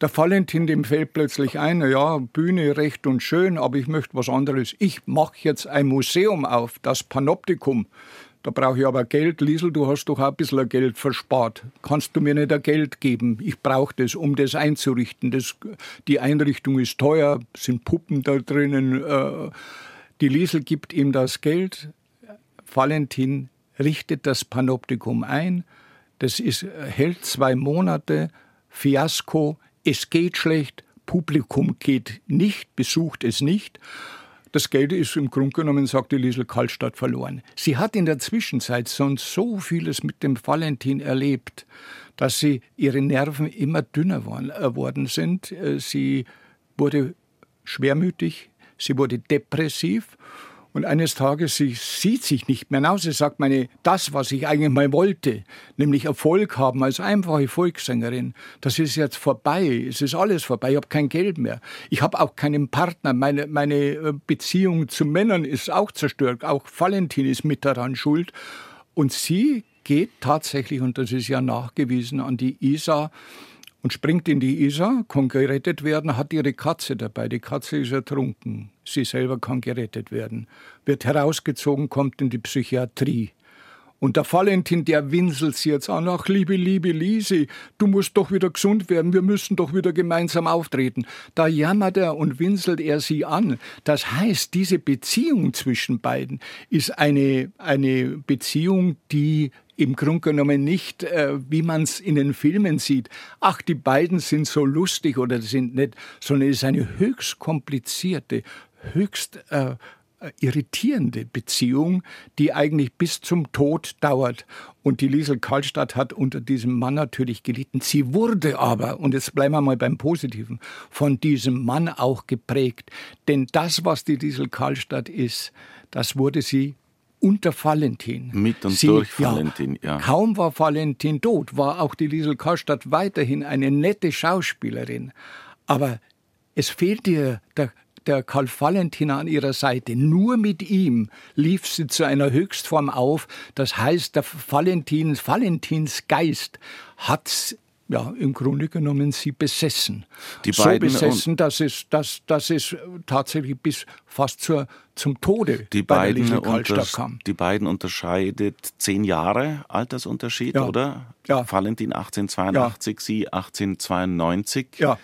Der 0.00 0.14
Valentin 0.14 0.66
dem 0.66 0.84
fällt 0.84 1.14
plötzlich 1.14 1.58
ein, 1.58 1.80
ja, 1.80 2.18
Bühne 2.18 2.76
recht 2.76 3.06
und 3.06 3.22
schön, 3.22 3.58
aber 3.58 3.76
ich 3.76 3.88
möchte 3.88 4.14
was 4.14 4.28
anderes. 4.28 4.74
Ich 4.78 5.06
mache 5.06 5.34
jetzt 5.40 5.66
ein 5.66 5.86
Museum 5.86 6.44
auf, 6.44 6.78
das 6.80 7.02
Panoptikum. 7.02 7.86
Da 8.46 8.52
brauche 8.52 8.78
ich 8.78 8.86
aber 8.86 9.04
Geld. 9.04 9.40
Liesel, 9.40 9.72
du 9.72 9.88
hast 9.88 10.04
doch 10.04 10.20
auch 10.20 10.28
ein 10.28 10.36
bisschen 10.36 10.68
Geld 10.68 10.98
verspart. 10.98 11.64
Kannst 11.82 12.14
du 12.14 12.20
mir 12.20 12.32
nicht 12.32 12.52
ein 12.52 12.62
Geld 12.62 13.00
geben? 13.00 13.38
Ich 13.42 13.58
brauche 13.58 13.92
das, 13.96 14.14
um 14.14 14.36
das 14.36 14.54
einzurichten. 14.54 15.32
Das, 15.32 15.56
die 16.06 16.20
Einrichtung 16.20 16.78
ist 16.78 16.96
teuer, 16.96 17.40
sind 17.56 17.84
Puppen 17.84 18.22
da 18.22 18.38
drinnen. 18.38 19.02
Äh, 19.02 19.50
die 20.20 20.28
Liesel 20.28 20.62
gibt 20.62 20.92
ihm 20.92 21.10
das 21.10 21.40
Geld. 21.40 21.88
Valentin 22.72 23.48
richtet 23.80 24.26
das 24.26 24.44
Panoptikum 24.44 25.24
ein. 25.24 25.64
Das 26.20 26.38
ist, 26.38 26.62
hält 26.62 27.24
zwei 27.24 27.56
Monate. 27.56 28.28
Fiasko. 28.68 29.58
Es 29.82 30.08
geht 30.08 30.36
schlecht. 30.36 30.84
Publikum 31.04 31.74
geht 31.80 32.20
nicht, 32.28 32.76
besucht 32.76 33.24
es 33.24 33.40
nicht. 33.40 33.80
Das 34.56 34.70
Geld 34.70 34.90
ist 34.90 35.16
im 35.16 35.28
Grunde 35.28 35.50
genommen, 35.50 35.86
sagt 35.86 36.12
die 36.12 36.16
Liesel 36.16 36.46
Karlstadt, 36.46 36.96
verloren. 36.96 37.42
Sie 37.56 37.76
hat 37.76 37.94
in 37.94 38.06
der 38.06 38.18
Zwischenzeit 38.18 38.88
sonst 38.88 39.30
so 39.34 39.58
vieles 39.58 40.02
mit 40.02 40.22
dem 40.22 40.38
Valentin 40.42 41.00
erlebt, 41.00 41.66
dass 42.16 42.38
sie 42.38 42.62
ihre 42.74 43.02
Nerven 43.02 43.48
immer 43.48 43.82
dünner 43.82 44.20
geworden 44.20 45.04
äh, 45.04 45.08
sind. 45.10 45.52
Äh, 45.52 45.78
sie 45.78 46.24
wurde 46.78 47.14
schwermütig, 47.64 48.48
sie 48.78 48.96
wurde 48.96 49.18
depressiv 49.18 50.16
und 50.76 50.84
eines 50.84 51.14
Tages, 51.14 51.56
sie 51.56 51.70
sieht 51.70 52.22
sich 52.22 52.48
nicht 52.48 52.70
mehr 52.70 52.92
aus. 52.92 53.00
Sie 53.00 53.12
sagt, 53.12 53.40
meine, 53.40 53.70
das, 53.82 54.12
was 54.12 54.30
ich 54.30 54.46
eigentlich 54.46 54.68
mal 54.68 54.92
wollte, 54.92 55.42
nämlich 55.78 56.04
Erfolg 56.04 56.58
haben 56.58 56.84
als 56.84 57.00
einfache 57.00 57.48
Volkssängerin, 57.48 58.34
das 58.60 58.78
ist 58.78 58.94
jetzt 58.94 59.16
vorbei. 59.16 59.86
Es 59.88 60.02
ist 60.02 60.14
alles 60.14 60.44
vorbei. 60.44 60.72
Ich 60.72 60.76
habe 60.76 60.88
kein 60.88 61.08
Geld 61.08 61.38
mehr. 61.38 61.62
Ich 61.88 62.02
habe 62.02 62.20
auch 62.20 62.36
keinen 62.36 62.68
Partner. 62.68 63.14
Meine, 63.14 63.46
meine 63.46 63.74
äh, 63.74 64.12
Beziehung 64.26 64.88
zu 64.88 65.06
Männern 65.06 65.46
ist 65.46 65.72
auch 65.72 65.92
zerstört. 65.92 66.44
Auch 66.44 66.64
Valentin 66.76 67.24
ist 67.24 67.42
mit 67.42 67.64
daran 67.64 67.96
schuld. 67.96 68.34
Und 68.92 69.14
sie 69.14 69.64
geht 69.82 70.10
tatsächlich, 70.20 70.82
und 70.82 70.98
das 70.98 71.10
ist 71.10 71.28
ja 71.28 71.40
nachgewiesen, 71.40 72.20
an 72.20 72.36
die 72.36 72.58
Isar 72.60 73.10
und 73.86 73.92
springt 73.92 74.28
in 74.28 74.40
die 74.40 74.64
Isar, 74.64 75.04
kann 75.06 75.28
gerettet 75.28 75.84
werden, 75.84 76.16
hat 76.16 76.32
ihre 76.32 76.52
Katze 76.52 76.96
dabei. 76.96 77.28
Die 77.28 77.38
Katze 77.38 77.76
ist 77.76 77.92
ertrunken. 77.92 78.70
Sie 78.84 79.04
selber 79.04 79.38
kann 79.38 79.60
gerettet 79.60 80.10
werden. 80.10 80.48
Wird 80.84 81.04
herausgezogen, 81.04 81.88
kommt 81.88 82.20
in 82.20 82.28
die 82.28 82.38
Psychiatrie. 82.38 83.30
Und 84.00 84.16
der 84.16 84.24
Valentin, 84.24 84.84
der 84.84 85.12
winselt 85.12 85.56
sie 85.56 85.70
jetzt 85.70 85.88
an. 85.88 86.08
Ach, 86.08 86.26
liebe, 86.26 86.56
liebe 86.56 86.90
Lisi, 86.90 87.46
du 87.78 87.86
musst 87.86 88.16
doch 88.16 88.32
wieder 88.32 88.50
gesund 88.50 88.90
werden. 88.90 89.12
Wir 89.12 89.22
müssen 89.22 89.54
doch 89.54 89.72
wieder 89.72 89.92
gemeinsam 89.92 90.48
auftreten. 90.48 91.06
Da 91.36 91.46
jammert 91.46 91.96
er 91.96 92.16
und 92.16 92.40
winselt 92.40 92.80
er 92.80 92.98
sie 92.98 93.24
an. 93.24 93.60
Das 93.84 94.10
heißt, 94.10 94.52
diese 94.52 94.80
Beziehung 94.80 95.54
zwischen 95.54 96.00
beiden 96.00 96.40
ist 96.70 96.98
eine, 96.98 97.52
eine 97.56 98.20
Beziehung, 98.26 98.96
die 99.12 99.52
im 99.76 99.96
Grunde 99.96 100.20
genommen 100.20 100.64
nicht, 100.64 101.02
äh, 101.04 101.38
wie 101.50 101.62
man 101.62 101.82
es 101.82 102.00
in 102.00 102.14
den 102.14 102.34
Filmen 102.34 102.78
sieht. 102.78 103.08
Ach, 103.40 103.62
die 103.62 103.74
beiden 103.74 104.18
sind 104.18 104.46
so 104.46 104.64
lustig 104.64 105.18
oder 105.18 105.40
sind 105.40 105.74
nicht, 105.74 105.94
sondern 106.20 106.48
es 106.48 106.58
ist 106.58 106.64
eine 106.64 106.98
höchst 106.98 107.38
komplizierte, 107.38 108.42
höchst 108.92 109.40
äh, 109.50 109.76
äh, 110.18 110.32
irritierende 110.40 111.26
Beziehung, 111.26 112.02
die 112.38 112.54
eigentlich 112.54 112.94
bis 112.94 113.20
zum 113.20 113.52
Tod 113.52 113.96
dauert. 114.00 114.46
Und 114.82 115.02
die 115.02 115.08
Liesel 115.08 115.38
Karlstadt 115.38 115.94
hat 115.94 116.14
unter 116.14 116.40
diesem 116.40 116.78
Mann 116.78 116.94
natürlich 116.94 117.42
gelitten. 117.42 117.82
Sie 117.82 118.14
wurde 118.14 118.58
aber, 118.58 118.98
und 118.98 119.12
jetzt 119.12 119.34
bleiben 119.34 119.52
wir 119.52 119.60
mal 119.60 119.76
beim 119.76 119.98
Positiven, 119.98 120.58
von 120.90 121.20
diesem 121.20 121.66
Mann 121.66 121.90
auch 121.90 122.26
geprägt. 122.26 122.90
Denn 123.28 123.46
das, 123.52 123.84
was 123.84 124.04
die 124.04 124.16
Liesel 124.16 124.48
Karlstadt 124.48 125.10
ist, 125.10 125.52
das 125.90 126.16
wurde 126.16 126.40
sie 126.40 126.76
unter 127.20 127.52
Valentin. 127.52 128.30
Mit 128.32 128.64
und 128.64 128.72
sie, 128.72 128.86
durch 128.86 129.18
Valentin, 129.20 129.78
ja, 129.82 129.92
ja. 129.92 129.98
Kaum 129.98 130.36
war 130.36 130.58
Valentin 130.58 131.20
tot, 131.20 131.56
war 131.56 131.80
auch 131.80 131.94
die 131.94 132.06
Liesel 132.06 132.36
Karlstadt 132.36 132.90
weiterhin 132.90 133.42
eine 133.42 133.70
nette 133.70 134.12
Schauspielerin. 134.12 135.12
Aber 135.66 136.00
es 136.54 136.68
fehlt 136.68 137.06
ihr 137.08 137.40
der 137.56 137.72
der 138.06 138.22
Karl 138.22 138.48
Valentin 138.48 139.10
an 139.10 139.26
ihrer 139.26 139.52
Seite. 139.52 139.96
Nur 139.96 140.36
mit 140.36 140.62
ihm 140.62 141.10
lief 141.34 141.66
sie 141.66 141.86
zu 141.86 142.04
einer 142.04 142.30
Höchstform 142.30 142.88
auf. 142.88 143.28
Das 143.54 143.76
heißt, 143.76 144.16
der 144.16 144.24
Valentins, 144.48 145.26
Valentins 145.26 146.06
Geist 146.08 146.58
hat 146.96 147.56
ja, 147.88 148.12
im 148.18 148.32
Grunde 148.32 148.68
genommen 148.68 149.12
sie 149.12 149.32
besessen. 149.32 150.06
Die 150.44 150.52
so 150.52 150.64
besessen, 150.78 151.36
dass 151.36 151.60
es, 151.60 151.86
dass, 151.88 152.20
dass 152.26 152.50
es 152.50 152.76
tatsächlich 153.06 153.58
bis 153.58 153.86
fast 154.06 154.40
zur, 154.40 154.66
zum 154.94 155.20
Tode 155.20 155.68
die 155.72 155.82
bei 155.82 155.96
beiden 155.96 156.28
der 156.28 156.44
unters, 156.44 156.92
kam. 156.92 157.18
Die 157.26 157.32
beiden 157.32 157.66
unterscheidet 157.66 158.56
zehn 158.78 159.04
Jahre 159.04 159.64
Altersunterschied, 159.68 160.56
ja. 160.56 160.66
oder? 160.66 161.14
Ja. 161.28 161.50
Valentin 161.50 161.92
1882, 161.92 162.96
ja. 162.96 163.00
sie 163.00 163.28
1892. 163.32 164.66
Ja. 164.78 164.98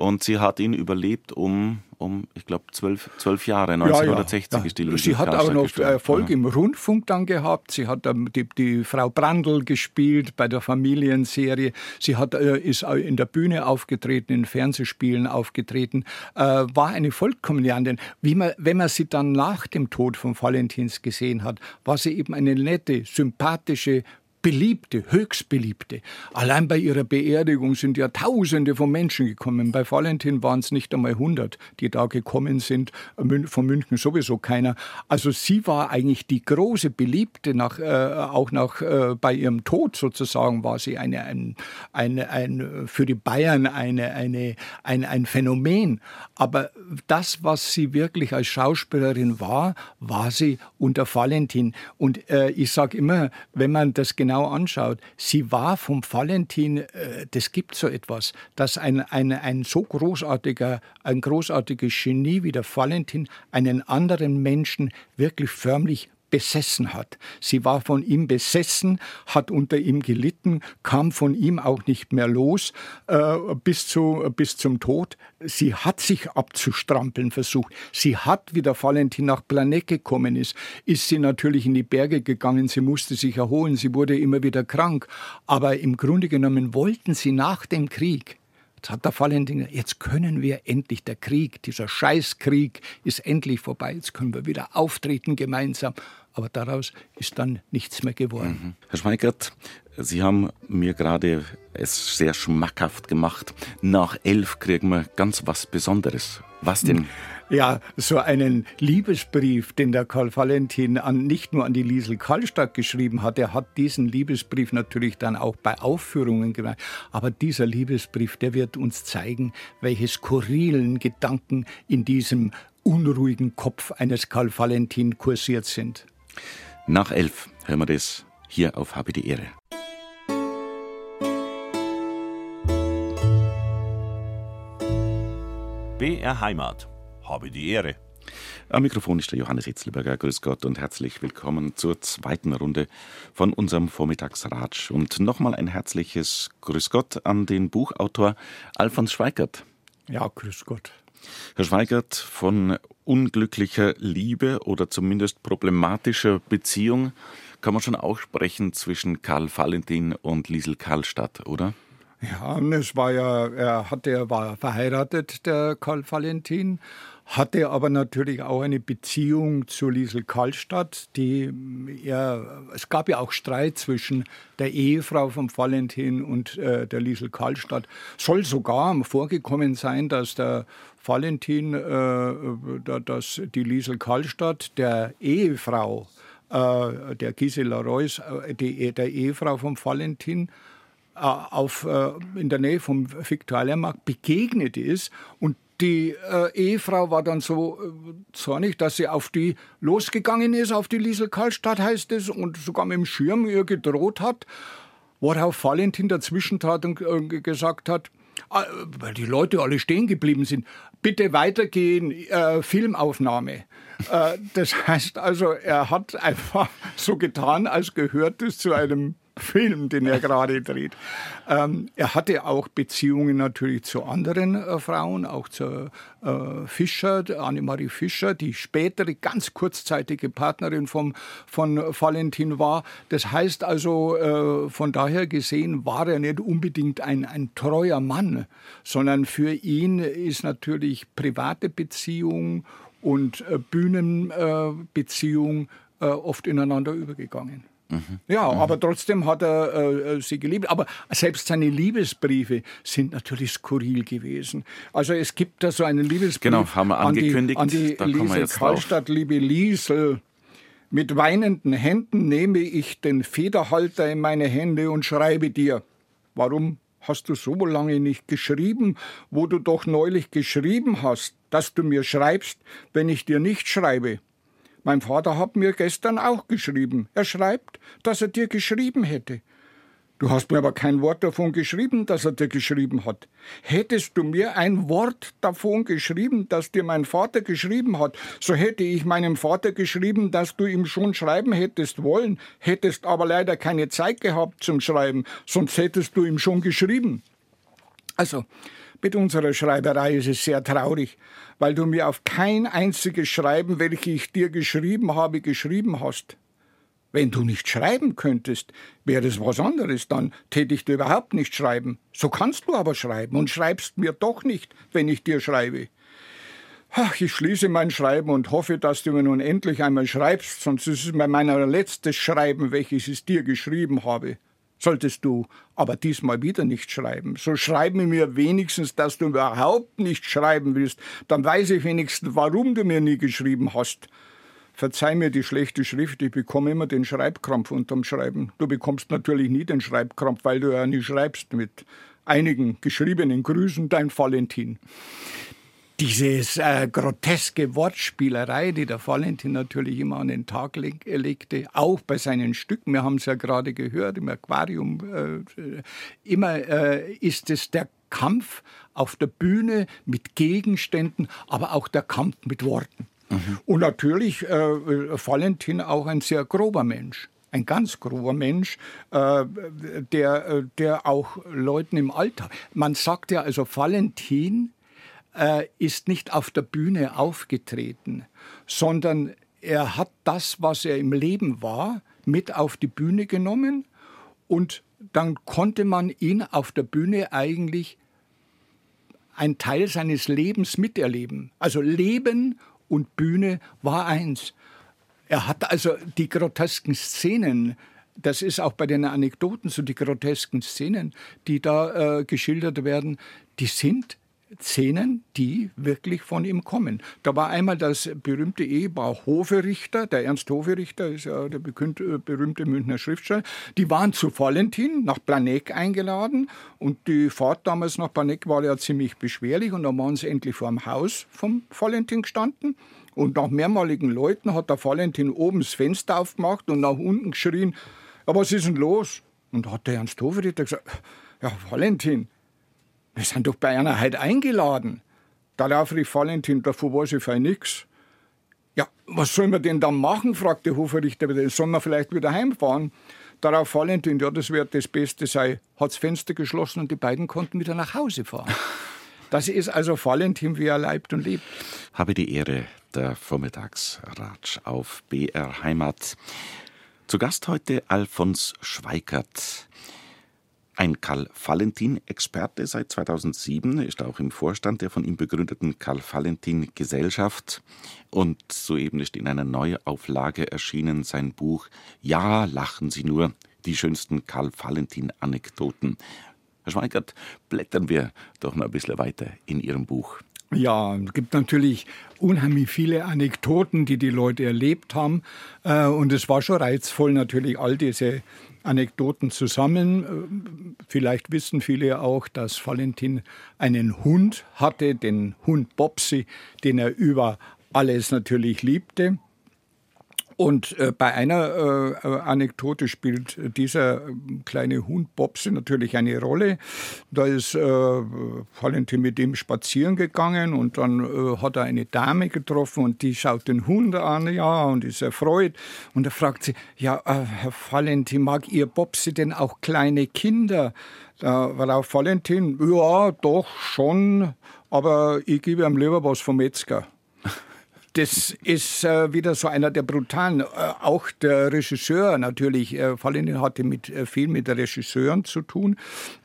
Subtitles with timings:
[0.00, 4.64] Und sie hat ihn überlebt um, um ich glaube, zwölf, zwölf Jahre, 1960 ja, ja.
[4.64, 7.70] ist die Sie hat auch noch Erfolg im Rundfunk dann gehabt.
[7.72, 11.72] Sie hat ähm, die, die, Frau Brandl gespielt bei der Familienserie.
[11.98, 16.04] Sie hat, äh, ist in der Bühne aufgetreten, in Fernsehspielen aufgetreten.
[16.34, 17.98] Äh, war eine Vollkommenjandin.
[18.22, 22.16] Wie man, wenn man sie dann nach dem Tod von Valentins gesehen hat, war sie
[22.16, 24.02] eben eine nette, sympathische,
[24.42, 26.00] Beliebte, höchst Beliebte.
[26.32, 29.70] Allein bei ihrer Beerdigung sind ja Tausende von Menschen gekommen.
[29.70, 32.90] Bei Valentin waren es nicht einmal 100, die da gekommen sind.
[33.16, 34.76] Von München sowieso keiner.
[35.08, 37.52] Also sie war eigentlich die große Beliebte.
[37.54, 41.56] Nach, äh, auch nach, äh, bei ihrem Tod sozusagen war sie eine, ein,
[41.92, 46.00] eine, ein, für die Bayern eine, eine, ein, ein Phänomen.
[46.34, 46.70] Aber
[47.06, 51.74] das, was sie wirklich als Schauspielerin war, war sie unter Valentin.
[51.98, 56.78] Und äh, ich sage immer, wenn man das genau genau anschaut, sie war vom Valentin,
[56.78, 62.52] äh, das gibt so etwas, dass ein, ein, ein so großartiger, ein großartiges Genie wie
[62.52, 67.18] der Valentin einen anderen Menschen wirklich förmlich besessen hat.
[67.40, 72.28] Sie war von ihm besessen, hat unter ihm gelitten, kam von ihm auch nicht mehr
[72.28, 72.72] los
[73.06, 75.16] äh, bis, zu, bis zum Tod.
[75.40, 77.72] Sie hat sich abzustrampeln versucht.
[77.92, 80.54] Sie hat, wie der Valentin nach Planett gekommen ist,
[80.84, 82.68] ist sie natürlich in die Berge gegangen.
[82.68, 83.76] Sie musste sich erholen.
[83.76, 85.06] Sie wurde immer wieder krank.
[85.46, 88.40] Aber im Grunde genommen wollten sie nach dem Krieg
[88.80, 93.92] Jetzt hat der Valentin jetzt können wir endlich, der Krieg, dieser Scheißkrieg ist endlich vorbei,
[93.92, 95.92] jetzt können wir wieder auftreten gemeinsam.
[96.32, 98.60] Aber daraus ist dann nichts mehr geworden.
[98.62, 98.74] Mhm.
[98.88, 99.52] Herr Schweigert,
[99.96, 103.54] Sie haben mir gerade es sehr schmackhaft gemacht.
[103.82, 106.42] Nach elf kriegen wir ganz was Besonderes.
[106.62, 107.06] Was denn?
[107.48, 112.74] Ja, so einen Liebesbrief, den der Karl Valentin an, nicht nur an die Liesel Karlstadt
[112.74, 116.78] geschrieben hat, er hat diesen Liebesbrief natürlich dann auch bei Aufführungen gemacht.
[117.10, 122.52] Aber dieser Liebesbrief, der wird uns zeigen, welche skurrilen Gedanken in diesem
[122.84, 126.06] unruhigen Kopf eines Karl Valentin kursiert sind.
[126.86, 129.46] Nach elf hören wir das hier auf Habe die Ehre.
[135.98, 136.88] BR Heimat.
[137.22, 137.96] Habe die Ehre.
[138.70, 140.16] Am Mikrofon ist der Johannes Hitzlberger.
[140.16, 142.86] Grüß Gott und herzlich willkommen zur zweiten Runde
[143.34, 144.90] von unserem Vormittagsratsch.
[144.90, 148.36] Und nochmal ein herzliches Grüß Gott an den Buchautor
[148.76, 149.64] Alfons Schweigert.
[150.08, 150.92] Ja, grüß Gott.
[151.56, 157.12] Herr Schweigert, von unglücklicher Liebe oder zumindest problematischer Beziehung
[157.60, 161.74] kann man schon auch sprechen zwischen Karl Valentin und Liesel Karlstadt, oder?
[162.22, 166.78] Ja, es war ja, er hatte, er war verheiratet, der Karl Valentin,
[167.30, 171.52] hatte aber natürlich auch eine Beziehung zu Liesel Karlstadt, die
[172.04, 174.24] er, es gab ja auch Streit zwischen
[174.58, 177.86] der Ehefrau von Valentin und äh, der Liesel Karlstadt.
[178.18, 180.66] Soll sogar vorgekommen sein, dass der
[181.04, 186.08] Valentin, äh, dass die Liesel Karlstadt der Ehefrau,
[186.50, 190.48] äh, der Gisela Reuss, äh, die, der Ehefrau von Valentin,
[191.14, 197.22] äh, auf, äh, in der Nähe vom Viktualienmarkt begegnet ist und die äh, Ehefrau war
[197.22, 202.12] dann so äh, zornig, dass sie auf die losgegangen ist, auf die Liesel Karlstadt heißt
[202.12, 204.46] es, und sogar mit dem Schirm ihr gedroht hat,
[205.20, 208.10] worauf Valentin dazwischen trat und äh, gesagt hat,
[208.52, 208.62] äh,
[208.98, 210.66] weil die Leute alle stehen geblieben sind,
[211.02, 213.64] bitte weitergehen, äh, Filmaufnahme.
[214.10, 219.88] Äh, das heißt also, er hat einfach so getan, als gehört es zu einem Film,
[219.88, 220.92] den er gerade dreht.
[221.48, 225.90] Ähm, er hatte auch Beziehungen natürlich zu anderen äh, Frauen, auch zu
[226.22, 231.14] äh, Fischer, Annemarie Fischer, die spätere, ganz kurzzeitige Partnerin vom,
[231.46, 232.84] von Valentin war.
[233.08, 238.46] Das heißt also, äh, von daher gesehen war er nicht unbedingt ein, ein treuer Mann,
[238.84, 242.64] sondern für ihn ist natürlich private Beziehung
[243.02, 245.68] und äh, Bühnenbeziehung
[246.00, 247.69] äh, oft ineinander übergegangen.
[247.90, 248.20] Mhm.
[248.28, 248.60] Ja, mhm.
[248.60, 250.70] aber trotzdem hat er äh, sie geliebt.
[250.70, 254.64] Aber selbst seine Liebesbriefe sind natürlich skurril gewesen.
[254.92, 258.18] Also es gibt da so einen Liebesbrief genau, haben wir angekündigt, an die, an die
[258.18, 260.20] Liesel Karlstadt, liebe Liesel.
[260.92, 265.82] Mit weinenden Händen nehme ich den Federhalter in meine Hände und schreibe dir.
[266.34, 268.96] Warum hast du so lange nicht geschrieben,
[269.30, 272.58] wo du doch neulich geschrieben hast, dass du mir schreibst,
[272.92, 274.20] wenn ich dir nicht schreibe?
[274.82, 277.08] Mein Vater hat mir gestern auch geschrieben.
[277.14, 279.40] Er schreibt, dass er dir geschrieben hätte.
[280.20, 283.26] Du hast mir aber kein Wort davon geschrieben, dass er dir geschrieben hat.
[283.62, 288.84] Hättest du mir ein Wort davon geschrieben, dass dir mein Vater geschrieben hat, so hätte
[288.84, 293.88] ich meinem Vater geschrieben, dass du ihm schon schreiben hättest wollen, hättest aber leider keine
[293.88, 297.22] Zeit gehabt zum Schreiben, sonst hättest du ihm schon geschrieben.
[298.16, 298.44] Also,
[299.02, 301.18] mit unserer Schreiberei ist es sehr traurig,
[301.58, 306.36] weil du mir auf kein einziges Schreiben, welches ich dir geschrieben habe, geschrieben hast.
[307.12, 308.72] Wenn du nicht schreiben könntest,
[309.04, 311.98] wäre es was anderes, dann täte ich dir überhaupt nicht schreiben.
[312.12, 315.88] So kannst du aber schreiben und schreibst mir doch nicht, wenn ich dir schreibe.
[316.92, 320.86] Ach, ich schließe mein Schreiben und hoffe, dass du mir nun endlich einmal schreibst, sonst
[320.88, 324.38] ist es mein letztes Schreiben, welches ich dir geschrieben habe.
[324.82, 330.24] Solltest du aber diesmal wieder nicht schreiben, so schreib mir wenigstens, dass du überhaupt nicht
[330.24, 334.08] schreiben willst, dann weiß ich wenigstens, warum du mir nie geschrieben hast.
[334.72, 338.52] Verzeih mir die schlechte Schrift, ich bekomme immer den Schreibkrampf unterm Schreiben.
[338.56, 341.84] Du bekommst natürlich nie den Schreibkrampf, weil du ja nie schreibst mit
[342.24, 344.78] einigen geschriebenen Grüßen, dein Valentin.
[346.00, 352.00] Dieses äh, groteske Wortspielerei, die der Valentin natürlich immer an den Tag leg legte, auch
[352.00, 355.82] bei seinen Stücken, wir haben es ja gerade gehört im Aquarium, äh,
[356.24, 358.62] immer äh, ist es der Kampf
[358.94, 363.06] auf der Bühne mit Gegenständen, aber auch der Kampf mit Worten.
[363.28, 363.58] Mhm.
[363.66, 368.78] Und natürlich äh, Valentin auch ein sehr grober Mensch ein ganz grober Mensch,
[369.10, 369.44] äh,
[370.12, 372.48] der, äh, der auch Leuten im Alltag.
[372.74, 374.72] Man sagt ja also, Valentin
[375.34, 378.26] äh, ist nicht auf der Bühne aufgetreten,
[378.66, 383.86] sondern er hat das, was er im Leben war, mit auf die Bühne genommen
[384.48, 387.96] und dann konnte man ihn auf der Bühne eigentlich
[389.34, 391.50] ein Teil seines Lebens miterleben.
[391.58, 392.58] Also Leben
[392.88, 394.52] und Bühne war eins.
[395.28, 397.76] Er hat also die grotesken Szenen,
[398.16, 401.14] das ist auch bei den Anekdoten so, die grotesken Szenen,
[401.46, 403.16] die da äh, geschildert werden,
[403.58, 404.18] die sind
[404.60, 407.02] Szenen, die wirklich von ihm kommen.
[407.22, 412.66] Da war einmal das berühmte Ehepaar Hoferichter, der Ernst Hoferichter ist ja der äh, berühmte
[412.66, 413.42] Münchner Schriftsteller,
[413.78, 416.50] die waren zu Valentin nach Planegg eingeladen.
[416.78, 419.72] Und die Fahrt damals nach Planegg war ja ziemlich beschwerlich.
[419.72, 422.76] Und dann waren sie endlich vor dem Haus vom Valentin gestanden.
[423.14, 427.74] Und nach mehrmaligen Leuten hat der Valentin oben das Fenster aufgemacht und nach unten geschrien,
[428.26, 429.22] ja, was ist denn los?
[429.52, 430.88] Und da hat der Ernst Hoferichter gesagt,
[431.42, 432.28] ja, Valentin,
[433.14, 435.02] wir sind doch bei einer heute eingeladen.
[435.56, 437.86] Darauf rief Valentin, davor weiß ich fein nix.
[438.76, 440.34] Ja, was sollen wir denn dann machen?
[440.34, 441.48] fragte Hofrichter wieder.
[441.50, 442.92] Sollen wir vielleicht wieder heimfahren?
[443.40, 447.26] Darauf Valentin, ja, das wird das Beste sei, hat das Fenster geschlossen und die beiden
[447.26, 448.52] konnten wieder nach Hause fahren.
[449.30, 451.44] Das ist also Valentin, wie er leibt und lebt.
[451.94, 452.64] Habe die Ehre,
[452.96, 456.16] der Vormittagsratsch auf BR Heimat.
[457.06, 459.68] Zu Gast heute Alfons Schweikert.
[460.80, 467.60] Ein Karl-Valentin-Experte seit 2007, ist auch im Vorstand der von ihm begründeten Karl-Valentin-Gesellschaft.
[468.08, 471.68] Und soeben ist in einer Neuauflage erschienen sein Buch
[472.00, 473.34] Ja, lachen Sie nur,
[473.66, 475.98] die schönsten Karl-Valentin-Anekdoten.
[476.64, 477.14] Herr Schweigert,
[477.50, 478.10] blättern wir
[478.40, 480.22] doch noch ein bisschen weiter in Ihrem Buch.
[480.52, 481.86] Ja, es gibt natürlich
[482.18, 485.22] unheimlich viele Anekdoten, die die Leute erlebt haben.
[485.62, 488.22] Äh, und es war schon reizvoll, natürlich all diese
[488.62, 490.76] Anekdoten zu sammeln.
[490.88, 493.22] Vielleicht wissen viele auch, dass Valentin
[493.58, 496.26] einen Hund hatte, den Hund Bobsy,
[496.64, 497.38] den er über
[497.72, 499.18] alles natürlich liebte.
[500.40, 504.00] Und äh, bei einer äh, Anekdote spielt dieser
[504.46, 506.56] kleine Hund Bobse natürlich eine Rolle.
[507.10, 512.30] Da ist äh, Valentin mit ihm spazieren gegangen und dann äh, hat er eine Dame
[512.30, 515.52] getroffen und die schaut den Hund an, ja, und ist erfreut.
[515.94, 520.72] Und er fragt sie, ja, äh, Herr Valentin, mag Ihr Bobse denn auch kleine Kinder?
[521.18, 524.32] Da war auch Valentin, ja, doch, schon,
[524.70, 526.86] aber ich gebe ihm lieber was vom Metzger.
[527.94, 530.40] Das ist äh, wieder so einer der brutalen.
[530.40, 530.44] Äh,
[530.80, 535.76] auch der Regisseur natürlich, äh, Valentin hatte mit, äh, viel mit Regisseuren zu tun.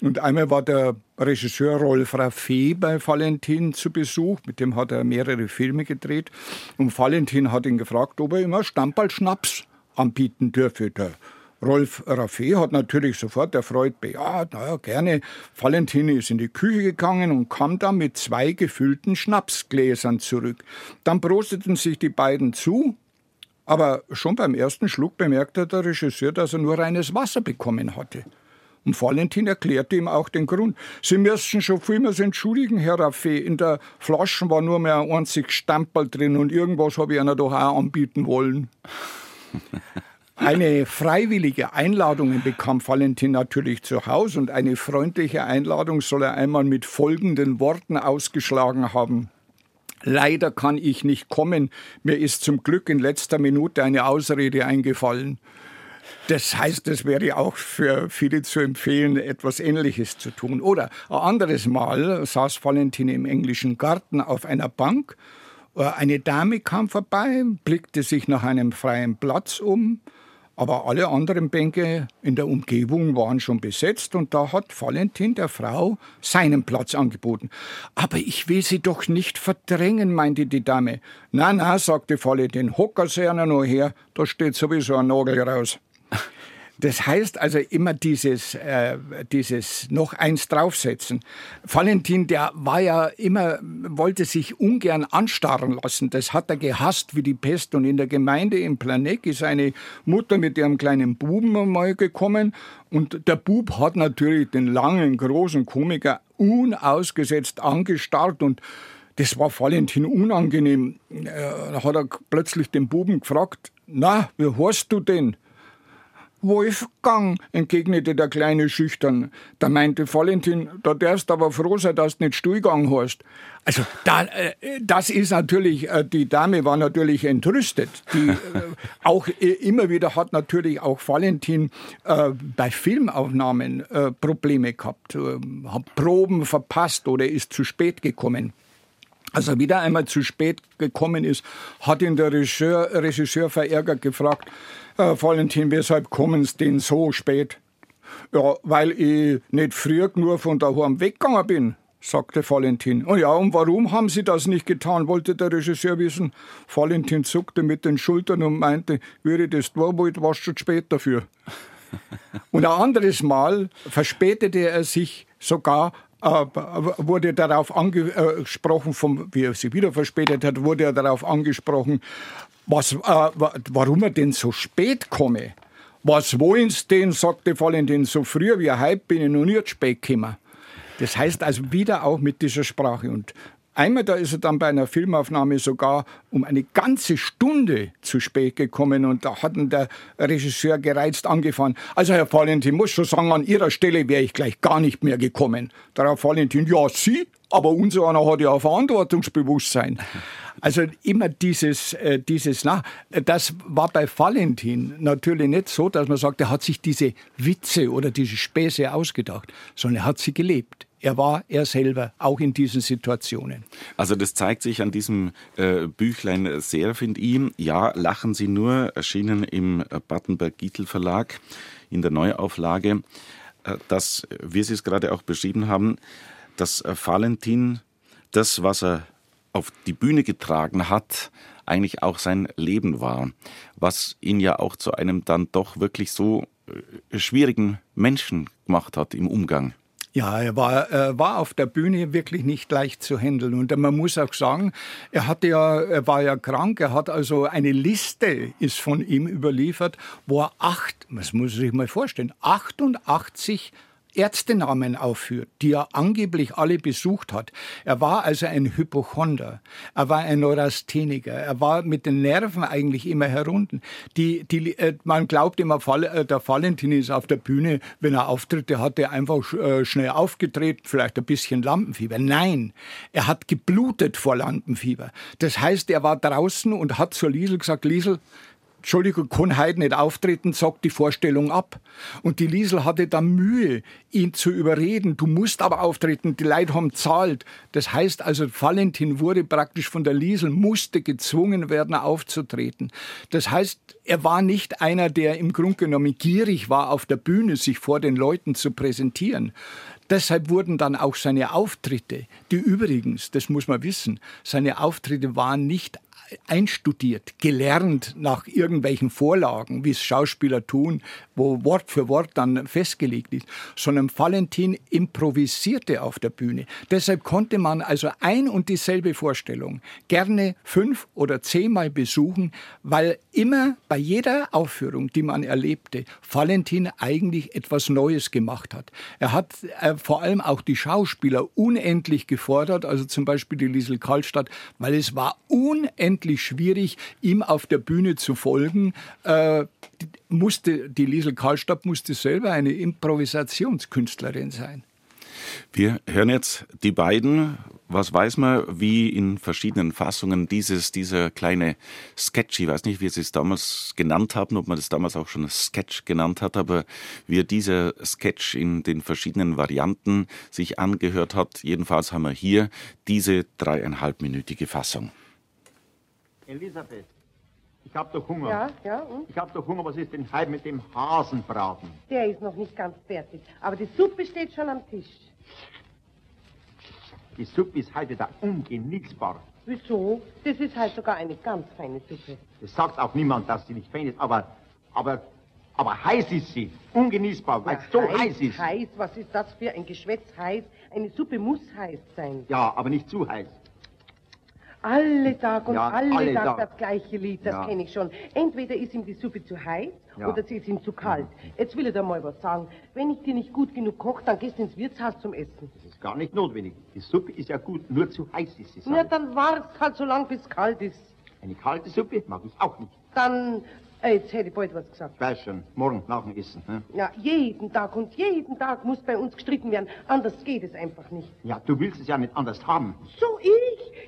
[0.02, 4.40] Und einmal war der Regisseur Rolf Raffé bei Valentin zu Besuch.
[4.46, 6.30] Mit dem hat er mehrere Filme gedreht.
[6.78, 9.64] Und Valentin hat ihn gefragt, ob er immer Stammball-Schnaps
[9.96, 10.92] anbieten dürfe.
[10.92, 11.12] Der
[11.62, 15.22] Rolf Raffé hat natürlich sofort erfreut bejaht, naja, gerne.
[15.60, 20.64] Valentin ist in die Küche gegangen und kam dann mit zwei gefüllten Schnapsgläsern zurück.
[21.04, 22.98] Dann prosteten sich die beiden zu,
[23.66, 28.26] aber schon beim ersten Schluck bemerkte der Regisseur, dass er nur reines Wasser bekommen hatte.
[28.86, 30.78] Und Valentin erklärte ihm auch den Grund.
[31.02, 33.38] Sie müssen schon vielmals entschuldigen, Herr Raffé.
[33.38, 37.36] In der Flasche war nur mehr ein einzig Stamperl drin und irgendwas habe ich einer
[37.36, 38.70] doch auch anbieten wollen.
[40.36, 46.66] Eine freiwillige Einladung bekam Valentin natürlich zu Hause und eine freundliche Einladung soll er einmal
[46.66, 49.30] mit folgenden Worten ausgeschlagen haben.
[50.04, 51.72] Leider kann ich nicht kommen.
[52.04, 55.40] Mir ist zum Glück in letzter Minute eine Ausrede eingefallen.
[56.28, 60.60] Das heißt, es wäre auch für viele zu empfehlen, etwas Ähnliches zu tun.
[60.60, 65.16] Oder ein anderes Mal saß Valentin im englischen Garten auf einer Bank.
[65.76, 70.02] Eine Dame kam vorbei, blickte sich nach einem freien Platz um,
[70.56, 75.50] aber alle anderen Bänke in der Umgebung waren schon besetzt und da hat Valentin der
[75.50, 77.50] Frau seinen Platz angeboten.
[77.96, 81.02] Aber ich will sie doch nicht verdrängen, meinte die Dame.
[81.32, 85.80] Na, na, sagte Valentin, hocker sie einer noch her, da steht sowieso ein Nagel raus.
[86.80, 88.98] Das heißt also immer dieses, äh,
[89.32, 91.22] dieses noch eins draufsetzen.
[91.64, 96.10] Valentin, der war ja immer, wollte sich ungern anstarren lassen.
[96.10, 97.76] Das hat er gehasst wie die Pest.
[97.76, 99.74] Und in der Gemeinde in Planegg ist eine
[100.06, 102.54] Mutter mit ihrem kleinen Buben einmal gekommen.
[102.90, 108.62] Und der Bub hat natürlich den langen, großen Komiker unausgesetzt angestarrt und
[109.16, 111.00] das war Valentin unangenehm.
[111.10, 111.24] Äh,
[111.72, 115.38] da hat er plötzlich den Buben gefragt, na, wie heißt du denn?
[116.48, 119.32] Wolfgang, entgegnete der Kleine schüchtern.
[119.60, 123.24] Da meinte Valentin, da darfst aber froh sein, dass du nicht Stuhlgang hast.
[123.66, 127.90] Also da, äh, das ist natürlich, äh, die Dame war natürlich entrüstet.
[128.14, 128.36] Die, äh,
[129.04, 131.72] auch äh, immer wieder hat natürlich auch Valentin
[132.04, 138.54] äh, bei Filmaufnahmen äh, Probleme gehabt, hat Proben verpasst oder ist zu spät gekommen.
[139.34, 141.44] Als er wieder einmal zu spät gekommen ist,
[141.82, 144.50] hat ihn der Regisseur, Regisseur verärgert gefragt,
[144.98, 147.60] äh, Valentin, weshalb kommen Sie denn so spät?
[148.34, 153.06] Ja, weil ich nicht früh genug von daheim weggegangen bin, sagte Valentin.
[153.06, 156.34] Oh ja, und warum haben Sie das nicht getan, wollte der Regisseur wissen.
[156.74, 161.24] Valentin zuckte mit den Schultern und meinte, würde das tun wollte, war schon spät dafür.
[162.52, 165.94] Und ein anderes Mal verspätete er sich sogar
[166.26, 172.02] wurde darauf angesprochen, vom, wie er sich wieder verspätet hat, wurde er darauf angesprochen,
[172.66, 172.98] was, äh,
[173.70, 175.54] warum er denn so spät komme.
[176.04, 180.02] Was wollen Sie denn, sagte Valentin, so früh wie heute bin ich noch nicht spät
[180.02, 180.38] gekommen.
[181.00, 183.10] Das heißt also wieder auch mit dieser Sprache.
[183.10, 183.34] Und
[183.78, 188.56] Einmal da ist er dann bei einer Filmaufnahme sogar um eine ganze Stunde zu spät
[188.56, 191.76] gekommen und da hat ihn der Regisseur gereizt angefangen.
[191.94, 195.18] Also Herr Valentin, muss schon sagen, an Ihrer Stelle wäre ich gleich gar nicht mehr
[195.18, 195.74] gekommen.
[195.94, 200.00] Darauf Valentin, ja Sie, aber unser einer hat ja Verantwortungsbewusstsein.
[200.62, 206.16] Also immer dieses, äh, dieses, na, das war bei Valentin natürlich nicht so, dass man
[206.16, 210.88] sagt, er hat sich diese Witze oder diese Späße ausgedacht, sondern er hat sie gelebt.
[211.06, 213.64] Er war er selber, auch in diesen Situationen.
[213.96, 217.40] Also das zeigt sich an diesem äh, Büchlein sehr, finde ich.
[217.58, 221.40] Ja, Lachen Sie nur, erschienen im Battenberg-Gietel Verlag
[221.92, 223.04] in der Neuauflage,
[223.66, 225.98] äh, dass, wie Sie es gerade auch beschrieben haben,
[226.58, 227.82] dass äh, Valentin
[228.32, 229.06] das, was er
[229.54, 231.30] auf die Bühne getragen hat,
[231.68, 233.30] eigentlich auch sein Leben war,
[233.76, 239.14] was ihn ja auch zu einem dann doch wirklich so äh, schwierigen Menschen gemacht hat
[239.14, 239.76] im Umgang.
[240.16, 243.54] Ja, er war, äh, war auf der Bühne wirklich nicht leicht zu handeln.
[243.54, 244.72] Und man muss auch sagen,
[245.12, 249.28] er hatte ja, er war ja krank, er hat also eine Liste ist von ihm
[249.28, 253.74] überliefert, wo er acht, das muss man sich mal vorstellen, 88
[254.16, 257.52] Ärztenamen aufführt, die er angeblich alle besucht hat.
[257.84, 259.62] Er war also ein Hypochonder,
[259.94, 263.82] er war ein Neurastheniker, er war mit den Nerven eigentlich immer herunten.
[264.18, 268.28] Die, die, äh, man glaubt immer, äh, der Valentin ist auf der Bühne, wenn er
[268.28, 272.20] Auftritte hatte, einfach äh, schnell aufgetreten, vielleicht ein bisschen Lampenfieber.
[272.20, 272.74] Nein,
[273.12, 275.12] er hat geblutet vor Lampenfieber.
[275.40, 278.20] Das heißt, er war draußen und hat zur Liesel gesagt, Liesel,
[278.86, 281.80] Entschuldigung, kann heute nicht auftreten, sagt die Vorstellung ab.
[282.22, 283.82] Und die Liesel hatte dann Mühe,
[284.12, 285.18] ihn zu überreden.
[285.18, 287.46] Du musst aber auftreten, die Leute haben zahlt.
[287.72, 292.92] Das heißt also, Valentin wurde praktisch von der Liesel, musste gezwungen werden, aufzutreten.
[293.32, 297.56] Das heißt, er war nicht einer, der im Grunde genommen gierig war, auf der Bühne
[297.56, 299.52] sich vor den Leuten zu präsentieren.
[300.12, 305.66] Deshalb wurden dann auch seine Auftritte, die übrigens, das muss man wissen, seine Auftritte waren
[305.66, 305.98] nicht
[306.48, 311.02] einstudiert, gelernt nach irgendwelchen Vorlagen, wie es Schauspieler tun,
[311.36, 316.66] wo Wort für Wort dann festgelegt ist, sondern Valentin improvisierte auf der Bühne.
[316.92, 322.52] Deshalb konnte man also ein und dieselbe Vorstellung gerne fünf oder zehnmal besuchen,
[322.84, 328.92] weil immer bei jeder Aufführung, die man erlebte, Valentin eigentlich etwas Neues gemacht hat.
[329.20, 333.98] Er hat äh, vor allem auch die Schauspieler unendlich gefordert, also zum Beispiel die Liesel
[333.98, 338.94] Karlstadt, weil es war unendlich schwierig, ihm auf der Bühne zu folgen.
[339.24, 339.66] Äh,
[340.30, 344.84] musste, die Liesel Karlstadt musste selber eine Improvisationskünstlerin sein.
[345.72, 347.58] Wir hören jetzt die beiden.
[347.88, 351.76] Was weiß man, wie in verschiedenen Fassungen dieses, dieser kleine
[352.18, 355.28] Sketch, ich weiß nicht, wie Sie es damals genannt haben, ob man das damals auch
[355.28, 356.86] schon Sketch genannt hat, aber
[357.28, 361.62] wie dieser Sketch in den verschiedenen Varianten sich angehört hat.
[361.62, 362.70] Jedenfalls haben wir hier
[363.08, 365.12] diese dreieinhalbminütige Fassung.
[366.48, 367.06] Elisabeth,
[367.86, 368.50] ich hab doch Hunger.
[368.50, 369.30] Ja, ja, und?
[369.30, 369.86] Ich hab doch Hunger.
[369.86, 371.90] Was ist denn heute mit dem Hasenbraten?
[372.10, 373.40] Der ist noch nicht ganz fertig.
[373.62, 375.08] Aber die Suppe steht schon am Tisch.
[377.38, 379.40] Die Suppe ist heute da ungenießbar.
[379.66, 380.22] Wieso?
[380.44, 382.38] Das ist halt sogar eine ganz feine Suppe.
[382.60, 384.48] Das sagt auch niemand, dass sie nicht fein ist, aber,
[384.94, 385.22] aber,
[385.76, 386.72] aber heiß ist sie.
[386.94, 388.58] Ungenießbar, weil es so heiß ist.
[388.58, 390.64] Heiß, was ist das für ein Geschwätz heiß?
[390.94, 392.46] Eine Suppe muss heiß sein.
[392.48, 393.48] Ja, aber nicht zu heiß.
[394.86, 396.58] Alle Tag und Ja, alle, alle Tag, Tag.
[396.70, 397.66] das gleiche Lied, das Ja.
[397.66, 398.12] kenne ich schon.
[398.36, 400.28] Entweder ist ihm die Suppe zu heiß Ja.
[400.30, 401.26] oder sie ist ihm zu kalt.
[401.58, 402.68] Jetzt will ich dir mal was sagen.
[402.94, 405.72] Wenn ich dir nicht gut genug koche, dann gehst du ins Wirtshaus zum Essen.
[405.74, 406.74] Das ist gar nicht notwendig.
[406.94, 408.82] Die Suppe ist ja gut, nur zu heiß ist sie.
[408.86, 411.02] Na, dann wart's halt so lang, bis es kalt ist.
[411.42, 412.92] Eine kalte Suppe mag ich auch nicht.
[413.16, 413.64] Dann,
[414.04, 415.16] äh, jetzt hätte ich bald was gesagt.
[415.16, 416.62] Ich weiß schon, morgen nach dem Essen.
[416.68, 416.84] Ne?
[416.94, 419.88] Ja, jeden Tag und jeden Tag muss bei uns gestritten werden.
[420.08, 421.32] Anders geht es einfach nicht.
[421.44, 422.94] Ja, du willst es ja nicht anders haben.
[423.20, 423.50] So ich?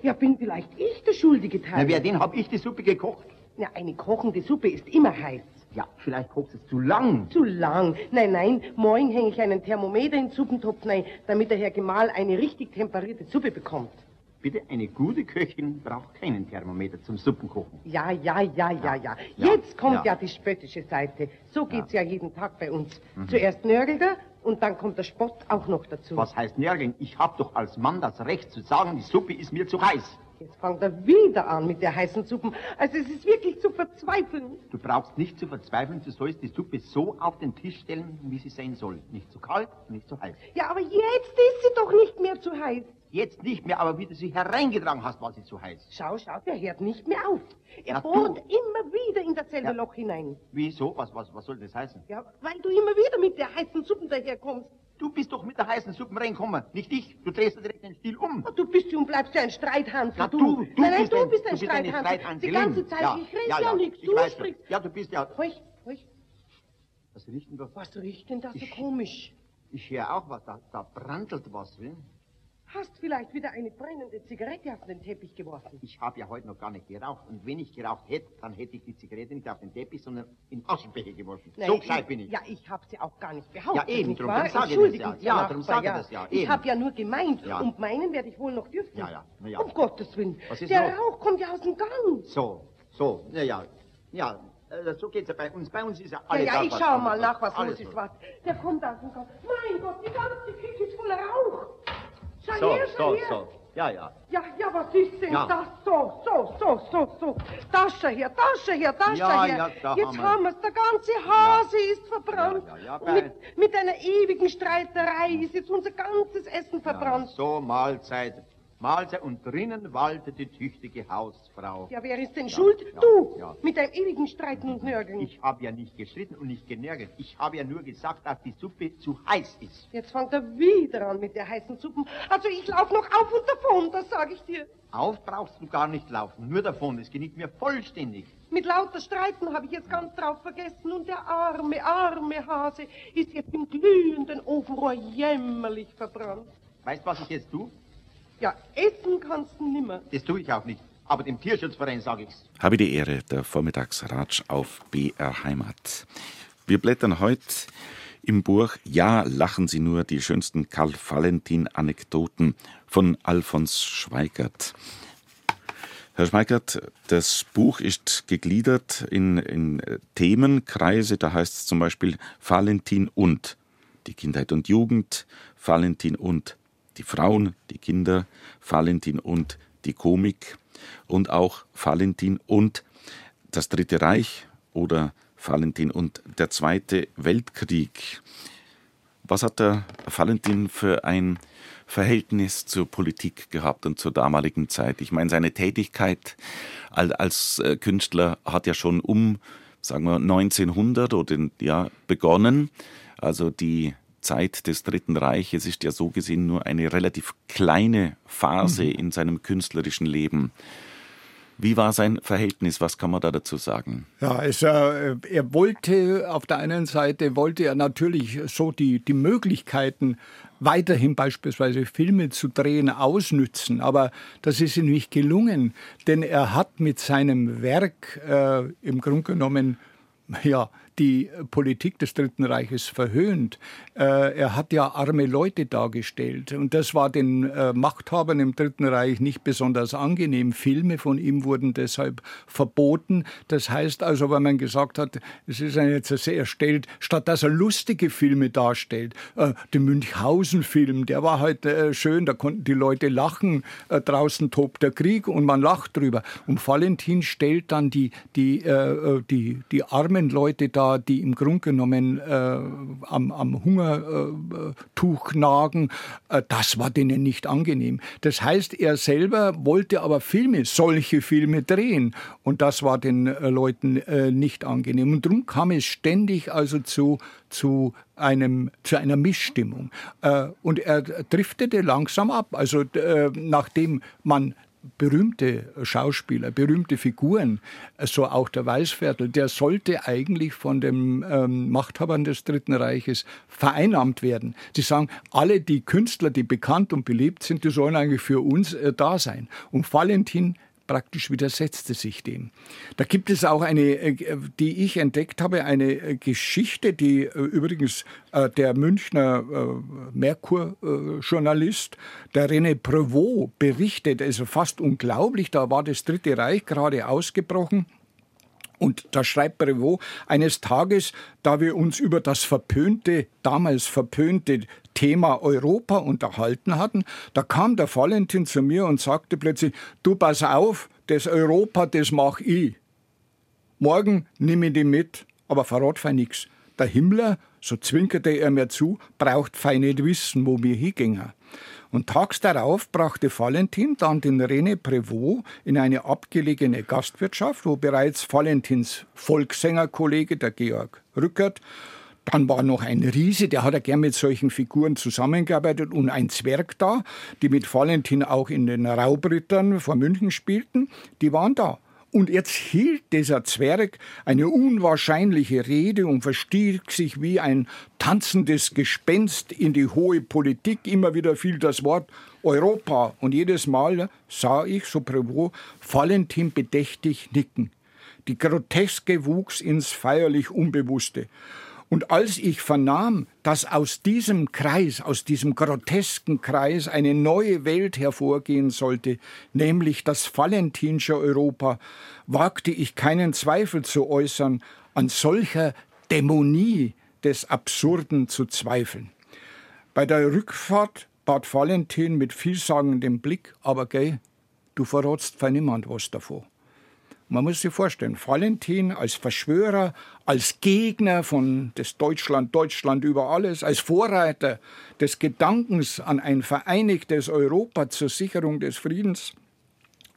[0.01, 1.83] Ja, bin vielleicht ich der schuldige Teil.
[1.83, 3.25] Na, wer den hab ich die Suppe gekocht?
[3.57, 5.41] Ja, eine kochende Suppe ist immer heiß.
[5.75, 7.29] Ja, vielleicht kochst es zu lang.
[7.29, 7.95] Zu lang.
[8.11, 12.09] Nein, nein, morgen hänge ich einen Thermometer in den Suppentopf rein, damit der Herr Gemahl
[12.09, 13.91] eine richtig temperierte Suppe bekommt.
[14.41, 17.79] Bitte, eine gute Köchin braucht keinen Thermometer zum Suppenkochen.
[17.85, 19.17] Ja, ja, ja, ja, ja.
[19.35, 20.13] Jetzt kommt ja.
[20.13, 20.15] ja.
[20.15, 21.27] die spöttische Seite.
[21.51, 22.03] So geht's ja.
[22.03, 23.01] jeden Tag bei uns.
[23.27, 24.17] Zuerst nörgelt er
[24.47, 26.15] und dann kommt der Spott auch noch dazu.
[26.15, 26.95] Was heißt nörgeln?
[26.99, 30.17] Ich hab doch als Mann das Recht zu sagen, die Suppe ist mir zu heiß.
[30.39, 32.53] Jetzt fängt er wieder an mit der heißen Suppe.
[32.77, 34.51] Also es ist wirklich zu verzweifeln.
[34.69, 38.37] Du brauchst nicht zu verzweifeln, du sollst die Suppe so auf den Tisch stellen, wie
[38.37, 39.01] sie sein soll.
[39.11, 40.35] Nicht zu kalt, nicht zu heiß.
[40.53, 42.83] Ja, aber jetzt ist sie doch nicht mehr zu heiß.
[43.17, 45.87] Jetzt nicht mehr, aber wie du sie hereingetragen hast, war sie zu heiß.
[45.89, 47.41] Schau, schau, der hört nicht mehr auf.
[47.83, 48.11] Er du.
[48.13, 49.73] bohrt immer wieder in dasselbe Ja.
[49.73, 50.37] Loch hinein.
[50.51, 50.95] Wieso?
[50.95, 52.03] Was, was, was soll das heißen?
[52.09, 54.69] Ja, weil du immer wieder mit der heißen Suppe daherkommst.
[54.99, 57.15] Du bist doch mit der heißen Suppe reingekommen, nicht ich.
[57.23, 58.45] Du drehst dir direkt den Stiel um.
[58.47, 60.37] Oh, du bist und bleibst ja ein Streithansel, Ja, du.
[60.37, 62.49] du, du nein, nein, bist du ein, bist ein du bist eine Streithansel.
[62.49, 64.69] Die ganze Zeit, ja, ich rede ja, ja, ja, nichts, ich du sprichst.
[64.69, 65.23] Ja, du bist ja...
[65.23, 66.05] Ruhig, ruhig.
[67.15, 67.67] Was riecht denn da?
[67.73, 69.33] Was riecht denn da so komisch?
[69.71, 71.75] Ich höre auch was, da, da brandelt was.
[71.79, 71.97] Hm?
[72.73, 75.79] Hast vielleicht wieder eine brennende Zigarette auf den Teppich geworfen?
[75.81, 77.25] Ich habe ja heute noch gar nicht geraucht.
[77.29, 80.25] Und wenn ich geraucht hätte, dann hätte ich die Zigarette nicht auf den Teppich, sondern
[80.49, 81.53] in den Aschenbecher geworfen.
[81.55, 82.29] Nein, so gescheit bin ich.
[82.29, 83.87] Ja, ich habe sie auch gar nicht behauptet.
[83.87, 84.43] Ja, eben, drum- wahr?
[84.49, 85.15] drum sag ich das ja.
[85.21, 86.51] Ja, Herr drum Nachbar, sag ich das ja, Ich eben.
[86.51, 87.45] habe ja nur gemeint.
[87.45, 87.59] Ja.
[87.61, 88.97] Und meinen werde ich wohl noch dürfen.
[88.97, 89.59] Ja, ja, na ja.
[89.59, 90.37] Um Gottes Willen.
[90.49, 90.99] Was ist Der los?
[90.99, 91.89] Rauch kommt ja aus dem Gang.
[92.23, 93.65] So, so, ja, ja.
[94.11, 94.39] Ja,
[94.69, 95.69] äh, so geht's ja bei uns.
[95.69, 97.95] Bei uns ist ja Ja, alles ja, da, ich schau mal nach, was los ist.
[97.95, 98.11] Was.
[98.43, 99.25] Der kommt aus dem Gang.
[99.43, 101.76] Mein Gott, die ganze Küche ist voller Rauch.
[102.59, 103.25] So, her, so, her.
[103.29, 103.47] so.
[103.75, 104.11] Ja, ja.
[104.31, 105.45] Ja, ja, was ist denn Ja.
[105.45, 105.67] das?
[105.85, 107.37] So, so, so, so, so.
[107.71, 109.57] Tasche her, Tasche her, Tasche Ja, her.
[109.57, 110.61] ja, da Jetzt haben wir- wir's.
[110.61, 112.63] Der ganze Hase ist verbrannt.
[112.67, 117.29] Ja, ja, ja, Und mit, mit einer ewigen Streiterei ist jetzt unser ganzes Essen verbrannt.
[117.29, 118.43] So, Mahlzeit.
[118.79, 119.21] Mahlzeit.
[119.21, 121.87] Und drinnen waltet die tüchtige Hausfrau.
[121.89, 122.81] Ja, wer ist denn schuld?
[122.81, 123.35] ja, du.
[123.37, 123.55] ja.
[123.61, 125.19] Mit deinem ewigen Streiten und Nörgeln.
[125.19, 127.11] Ich habe ja nicht gestritten und nicht genergelt.
[127.17, 129.89] Ich habe ja nur gesagt, dass die Suppe zu heiß ist.
[129.91, 132.03] Jetzt fängt er wieder an mit der heißen Suppe.
[132.29, 134.67] Also ich lauf noch auf und davon, das sage ich dir.
[134.91, 136.97] Auf brauchst du gar nicht laufen, nur davon.
[136.99, 138.25] Es genügt mir vollständig.
[138.49, 143.33] Mit lauter Streiten habe ich jetzt ganz drauf vergessen und der arme, arme Hase ist
[143.33, 146.47] jetzt im glühenden Ofenrohr jämmerlich verbrannt.
[146.85, 147.69] Weißt du, was ich jetzt tue?
[148.39, 150.01] Ja, essen kannst du nimmer.
[150.11, 150.79] Das tue ich auch nicht.
[151.07, 152.43] aber dem Tierschutzverein sage ich's.
[152.59, 156.05] Habe die Ehre, der Vormittagsratsch auf BR Heimat.
[156.65, 157.41] Wir blättern heute
[158.23, 164.73] im Buch Ja, lachen Sie nur, die schönsten Karl-Valentin-Anekdoten von Alfons Schweigert.
[166.15, 169.81] Herr Schweigert, das Buch ist gegliedert in, in
[170.15, 171.17] Themenkreise.
[171.17, 173.55] Da heißt es zum Beispiel Valentin und
[174.07, 175.25] die Kindheit und Jugend,
[175.63, 176.57] Valentin und
[176.97, 178.25] die Frauen, die Kinder,
[178.67, 180.57] Valentin und die Komik
[181.07, 182.83] und auch Valentin und
[183.51, 188.21] das Dritte Reich oder Valentin und der Zweite Weltkrieg.
[189.23, 191.39] Was hat der Valentin für ein
[191.85, 195.01] Verhältnis zur Politik gehabt und zur damaligen Zeit?
[195.01, 196.37] Ich meine, seine Tätigkeit
[196.91, 199.39] als äh, Künstler hat ja schon um,
[199.81, 202.69] sagen wir, 1900 oder ja, begonnen.
[203.17, 208.83] Also die Zeit des Dritten Reiches ist ja so gesehen nur eine relativ kleine Phase
[208.83, 208.91] mhm.
[208.91, 210.51] in seinem künstlerischen Leben.
[211.59, 212.81] Wie war sein Verhältnis?
[212.81, 214.05] Was kann man da dazu sagen?
[214.21, 220.17] Ja, also, er wollte auf der einen Seite wollte er natürlich so die, die Möglichkeiten
[220.59, 224.11] weiterhin beispielsweise Filme zu drehen ausnützen, aber
[224.41, 225.73] das ist ihm nicht gelungen,
[226.05, 229.77] denn er hat mit seinem Werk äh, im Grunde genommen
[230.43, 230.69] ja
[230.99, 233.59] die Politik des Dritten Reiches verhöhnt.
[233.95, 238.85] Äh, er hat ja arme Leute dargestellt und das war den äh, Machthabern im Dritten
[238.85, 240.53] Reich nicht besonders angenehm.
[240.53, 243.25] Filme von ihm wurden deshalb verboten.
[243.47, 247.49] Das heißt also, wenn man gesagt hat, es ist jetzt sehr erstellt, statt dass er
[247.49, 253.63] lustige Filme darstellt, äh, den Münchhausen-Film, der war halt schön, da konnten die Leute lachen,
[253.89, 256.23] draußen tobt der Krieg und man lacht drüber.
[256.45, 258.63] Und Valentin stellt dann die, die,
[259.29, 265.89] die, die armen Leute dar, die im Grunde genommen äh, am, am Hungertuch nagen,
[266.29, 267.99] äh, das war denen nicht angenehm.
[268.21, 273.49] Das heißt, er selber wollte aber Filme, solche Filme drehen und das war den äh,
[273.49, 275.13] Leuten äh, nicht angenehm.
[275.13, 277.17] Und darum kam es ständig also zu,
[277.49, 279.91] zu einem, zu einer Missstimmung.
[280.21, 282.47] Äh, und er driftete langsam ab.
[282.51, 284.55] Also äh, nachdem man
[284.97, 287.59] berühmte Schauspieler, berühmte Figuren,
[287.99, 294.21] so auch der Weißviertel, der sollte eigentlich von den ähm, Machthabern des Dritten Reiches vereinnahmt
[294.21, 294.55] werden.
[294.75, 298.73] Sie sagen, alle die Künstler, die bekannt und beliebt sind, die sollen eigentlich für uns
[298.73, 299.49] äh, da sein.
[299.71, 300.57] Und Valentin
[300.87, 302.51] praktisch widersetzte sich dem.
[302.95, 307.31] Da gibt es auch eine, äh, die ich entdeckt habe, eine äh, Geschichte, die äh,
[307.39, 308.05] übrigens
[308.55, 309.43] der Münchner
[310.13, 311.97] Merkur-Journalist,
[312.35, 314.21] der René Prevot, berichtet.
[314.21, 317.87] Also fast unglaublich, da war das Dritte Reich gerade ausgebrochen.
[318.79, 324.61] Und da schreibt Prevot, eines Tages, da wir uns über das verpönte, damals verpönte
[324.97, 327.03] Thema Europa unterhalten hatten,
[327.35, 329.71] da kam der Valentin zu mir und sagte plötzlich,
[330.01, 332.73] du pass auf, das Europa, das mach ich.
[333.77, 336.47] Morgen nehme ich die mit, aber verrat fein nix.
[336.79, 341.31] Der Himmler, so zwinkerte er mir zu, braucht fein nicht wissen, wo wir hingingen.
[341.91, 348.25] Und tags darauf brachte Valentin dann den René Prévost in eine abgelegene Gastwirtschaft, wo bereits
[348.33, 351.61] Valentins Volkssängerkollege, der Georg Rückert,
[352.31, 356.29] dann war noch ein Riese, der hat ja gern mit solchen Figuren zusammengearbeitet und ein
[356.29, 357.03] Zwerg da,
[357.41, 360.89] die mit Valentin auch in den Raubrittern vor München spielten,
[361.21, 361.79] die waren da.
[362.11, 367.67] Und jetzt hielt dieser Zwerg eine unwahrscheinliche Rede und verstieg sich wie ein
[367.99, 370.79] tanzendes Gespenst in die hohe Politik.
[370.83, 372.09] Immer wieder fiel das Wort
[372.43, 375.51] Europa und jedes Mal sah ich, so Prévost,
[375.91, 377.71] Valentin bedächtig nicken.
[378.27, 381.27] Die Groteske wuchs ins feierlich Unbewusste.
[381.89, 387.97] Und als ich vernahm, dass aus diesem Kreis, aus diesem grotesken Kreis eine neue Welt
[387.97, 389.19] hervorgehen sollte,
[389.53, 391.79] nämlich das valentinsche Europa,
[392.25, 394.61] wagte ich keinen Zweifel zu äußern,
[394.95, 395.73] an solcher
[396.11, 399.11] Dämonie des Absurden zu zweifeln.
[399.93, 404.17] Bei der Rückfahrt bat Valentin mit vielsagendem Blick, aber geh,
[404.75, 406.43] du verrotzt für niemand was davon.
[407.29, 409.93] Man muss sich vorstellen, Valentin als Verschwörer,
[410.25, 414.59] als Gegner von des Deutschland, Deutschland über alles, als Vorreiter
[415.01, 419.33] des Gedankens an ein vereinigtes Europa zur Sicherung des Friedens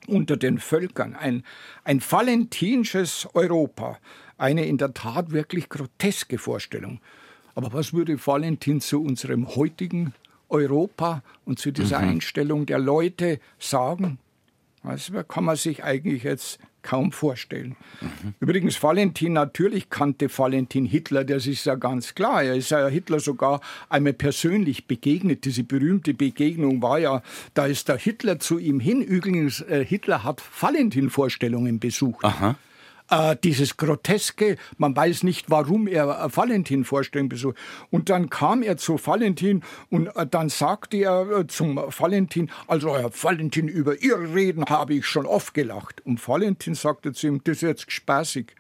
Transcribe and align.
unter 0.07 0.37
den 0.37 0.59
Völkern, 0.59 1.17
ein, 1.17 1.45
ein 1.85 2.01
valentinsches 2.01 3.29
Europa, 3.35 3.99
eine 4.39 4.67
in 4.67 4.79
der 4.79 4.95
Tat 4.95 5.33
wirklich 5.33 5.69
groteske 5.69 6.39
Vorstellung. 6.39 7.01
Aber 7.57 7.73
was 7.73 7.93
würde 7.93 8.25
Valentin 8.25 8.81
zu 8.81 9.03
unserem 9.03 9.57
heutigen 9.57 10.15
Europa 10.49 11.23
und 11.45 11.59
zu 11.59 11.73
dieser 11.73 12.01
mhm. 12.01 12.09
Einstellung 12.09 12.67
der 12.67 12.79
Leute 12.79 13.41
sagen? 13.59 14.19
Also 14.83 15.23
kann 15.25 15.45
man 15.45 15.57
sich 15.57 15.85
eigentlich 15.85 16.23
jetzt 16.23 16.59
kaum 16.83 17.13
vorstellen. 17.13 17.77
Mhm. 18.01 18.35
Übrigens, 18.41 18.83
Valentin, 18.83 19.33
natürlich 19.35 19.91
kannte 19.91 20.29
Valentin 20.37 20.85
Hitler, 20.85 21.25
das 21.25 21.47
ist 21.47 21.65
ja 21.65 21.75
ganz 21.75 22.15
klar. 22.15 22.43
Er 22.43 22.55
ist 22.55 22.71
ja 22.71 22.87
Hitler 22.89 23.21
sogar 23.21 23.61
einmal 23.89 24.13
persönlich 24.13 24.87
begegnet. 24.87 25.45
Diese 25.45 25.65
berühmte 25.65 26.15
Begegnung 26.15 26.83
war 26.83 26.99
ja, 26.99 27.23
da 27.55 27.67
ist 27.67 27.89
der 27.89 27.99
Hitler 27.99 28.39
zu 28.39 28.59
ihm 28.59 28.81
hin. 28.81 29.03
Übrigens, 29.03 29.61
äh, 29.63 29.85
Hitler 29.85 30.25
hat 30.25 30.43
Valentin-Vorstellungen 30.61 31.81
besucht. 31.81 32.25
Aha 32.25 32.57
äh, 33.11 33.37
dieses 33.43 33.77
Groteske, 33.77 34.57
man 34.79 34.97
weiß 34.97 35.23
nicht, 35.23 35.51
warum 35.51 35.87
er 35.87 36.25
äh, 36.25 36.37
Valentin 36.37 36.85
vorstellen 36.85 37.29
besucht. 37.29 37.57
Und 37.91 38.09
dann 38.09 38.31
kam 38.31 38.63
er 38.63 38.77
zu 38.77 38.99
Valentin 39.05 39.63
und 39.91 40.07
äh, 40.09 40.27
dann 40.27 40.49
sagte 40.49 40.97
er 40.99 41.31
äh, 41.31 41.47
zum 41.47 41.77
Valentin, 41.77 42.51
also 42.67 42.97
Herr 42.97 43.11
Valentin, 43.13 43.69
über 43.69 44.01
Ihr 44.01 44.19
Reden 44.35 44.65
habe 44.67 44.95
ich 44.95 45.07
schon 45.07 45.27
oft 45.27 45.55
gelacht. 45.55 46.05
Und 46.07 46.27
Valentin 46.27 46.75
sagte 46.75 47.13
zu 47.13 47.27
ihm, 47.27 47.41
das 47.45 47.57
ist 47.57 47.63
jetzt 47.63 47.93
spaßig. 47.93 48.55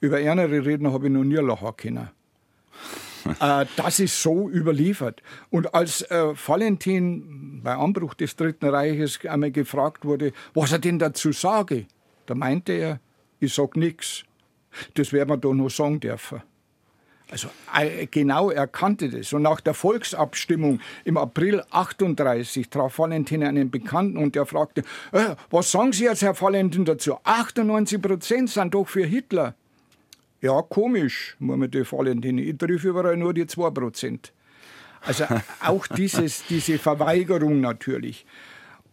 Über 0.00 0.20
ärmere 0.20 0.66
Reden 0.66 0.92
habe 0.92 1.06
ich 1.06 1.12
noch 1.12 1.24
nie 1.24 1.36
lachen 1.36 1.76
können. 1.76 2.10
äh, 3.40 3.66
das 3.76 4.00
ist 4.00 4.20
so 4.20 4.50
überliefert. 4.50 5.22
Und 5.50 5.74
als 5.74 6.02
äh, 6.02 6.34
Valentin 6.34 7.60
bei 7.62 7.74
Anbruch 7.74 8.14
des 8.14 8.34
Dritten 8.34 8.66
Reiches 8.66 9.24
einmal 9.24 9.52
gefragt 9.52 10.04
wurde, 10.04 10.32
was 10.54 10.72
er 10.72 10.80
denn 10.80 10.98
dazu 10.98 11.32
sage, 11.32 11.86
da 12.26 12.34
meinte 12.34 12.72
er, 12.72 13.00
ich 13.42 13.54
sag 13.54 13.76
nichts. 13.76 14.24
Das 14.94 15.12
werden 15.12 15.30
wir 15.30 15.36
da 15.36 15.52
noch 15.52 15.68
sagen 15.68 16.00
dürfen. 16.00 16.42
Also 17.30 17.48
äh, 17.74 18.06
genau 18.06 18.50
er 18.50 18.66
kannte 18.66 19.08
das. 19.08 19.32
Und 19.32 19.42
nach 19.42 19.60
der 19.60 19.74
Volksabstimmung 19.74 20.80
im 21.04 21.16
April 21.16 21.62
38 21.70 22.68
traf 22.68 22.98
Valentin 22.98 23.42
einen 23.42 23.70
Bekannten 23.70 24.18
und 24.18 24.34
der 24.34 24.44
fragte, 24.44 24.82
äh, 25.12 25.34
was 25.50 25.70
sagen 25.72 25.92
Sie 25.92 26.04
jetzt, 26.04 26.22
Herr 26.22 26.38
Valentin, 26.38 26.84
dazu? 26.84 27.16
98 27.24 28.02
Prozent 28.02 28.50
sind 28.50 28.74
doch 28.74 28.86
für 28.86 29.06
Hitler. 29.06 29.54
Ja, 30.42 30.60
komisch, 30.60 31.36
murmelte 31.38 31.90
Valentin. 31.90 32.36
Ich 32.38 32.58
triff 32.58 32.84
überall 32.84 33.16
nur 33.16 33.32
die 33.32 33.46
2 33.46 33.70
Prozent. 33.70 34.32
Also 35.00 35.24
auch 35.60 35.86
dieses, 35.86 36.44
diese 36.46 36.78
Verweigerung 36.78 37.60
natürlich. 37.60 38.26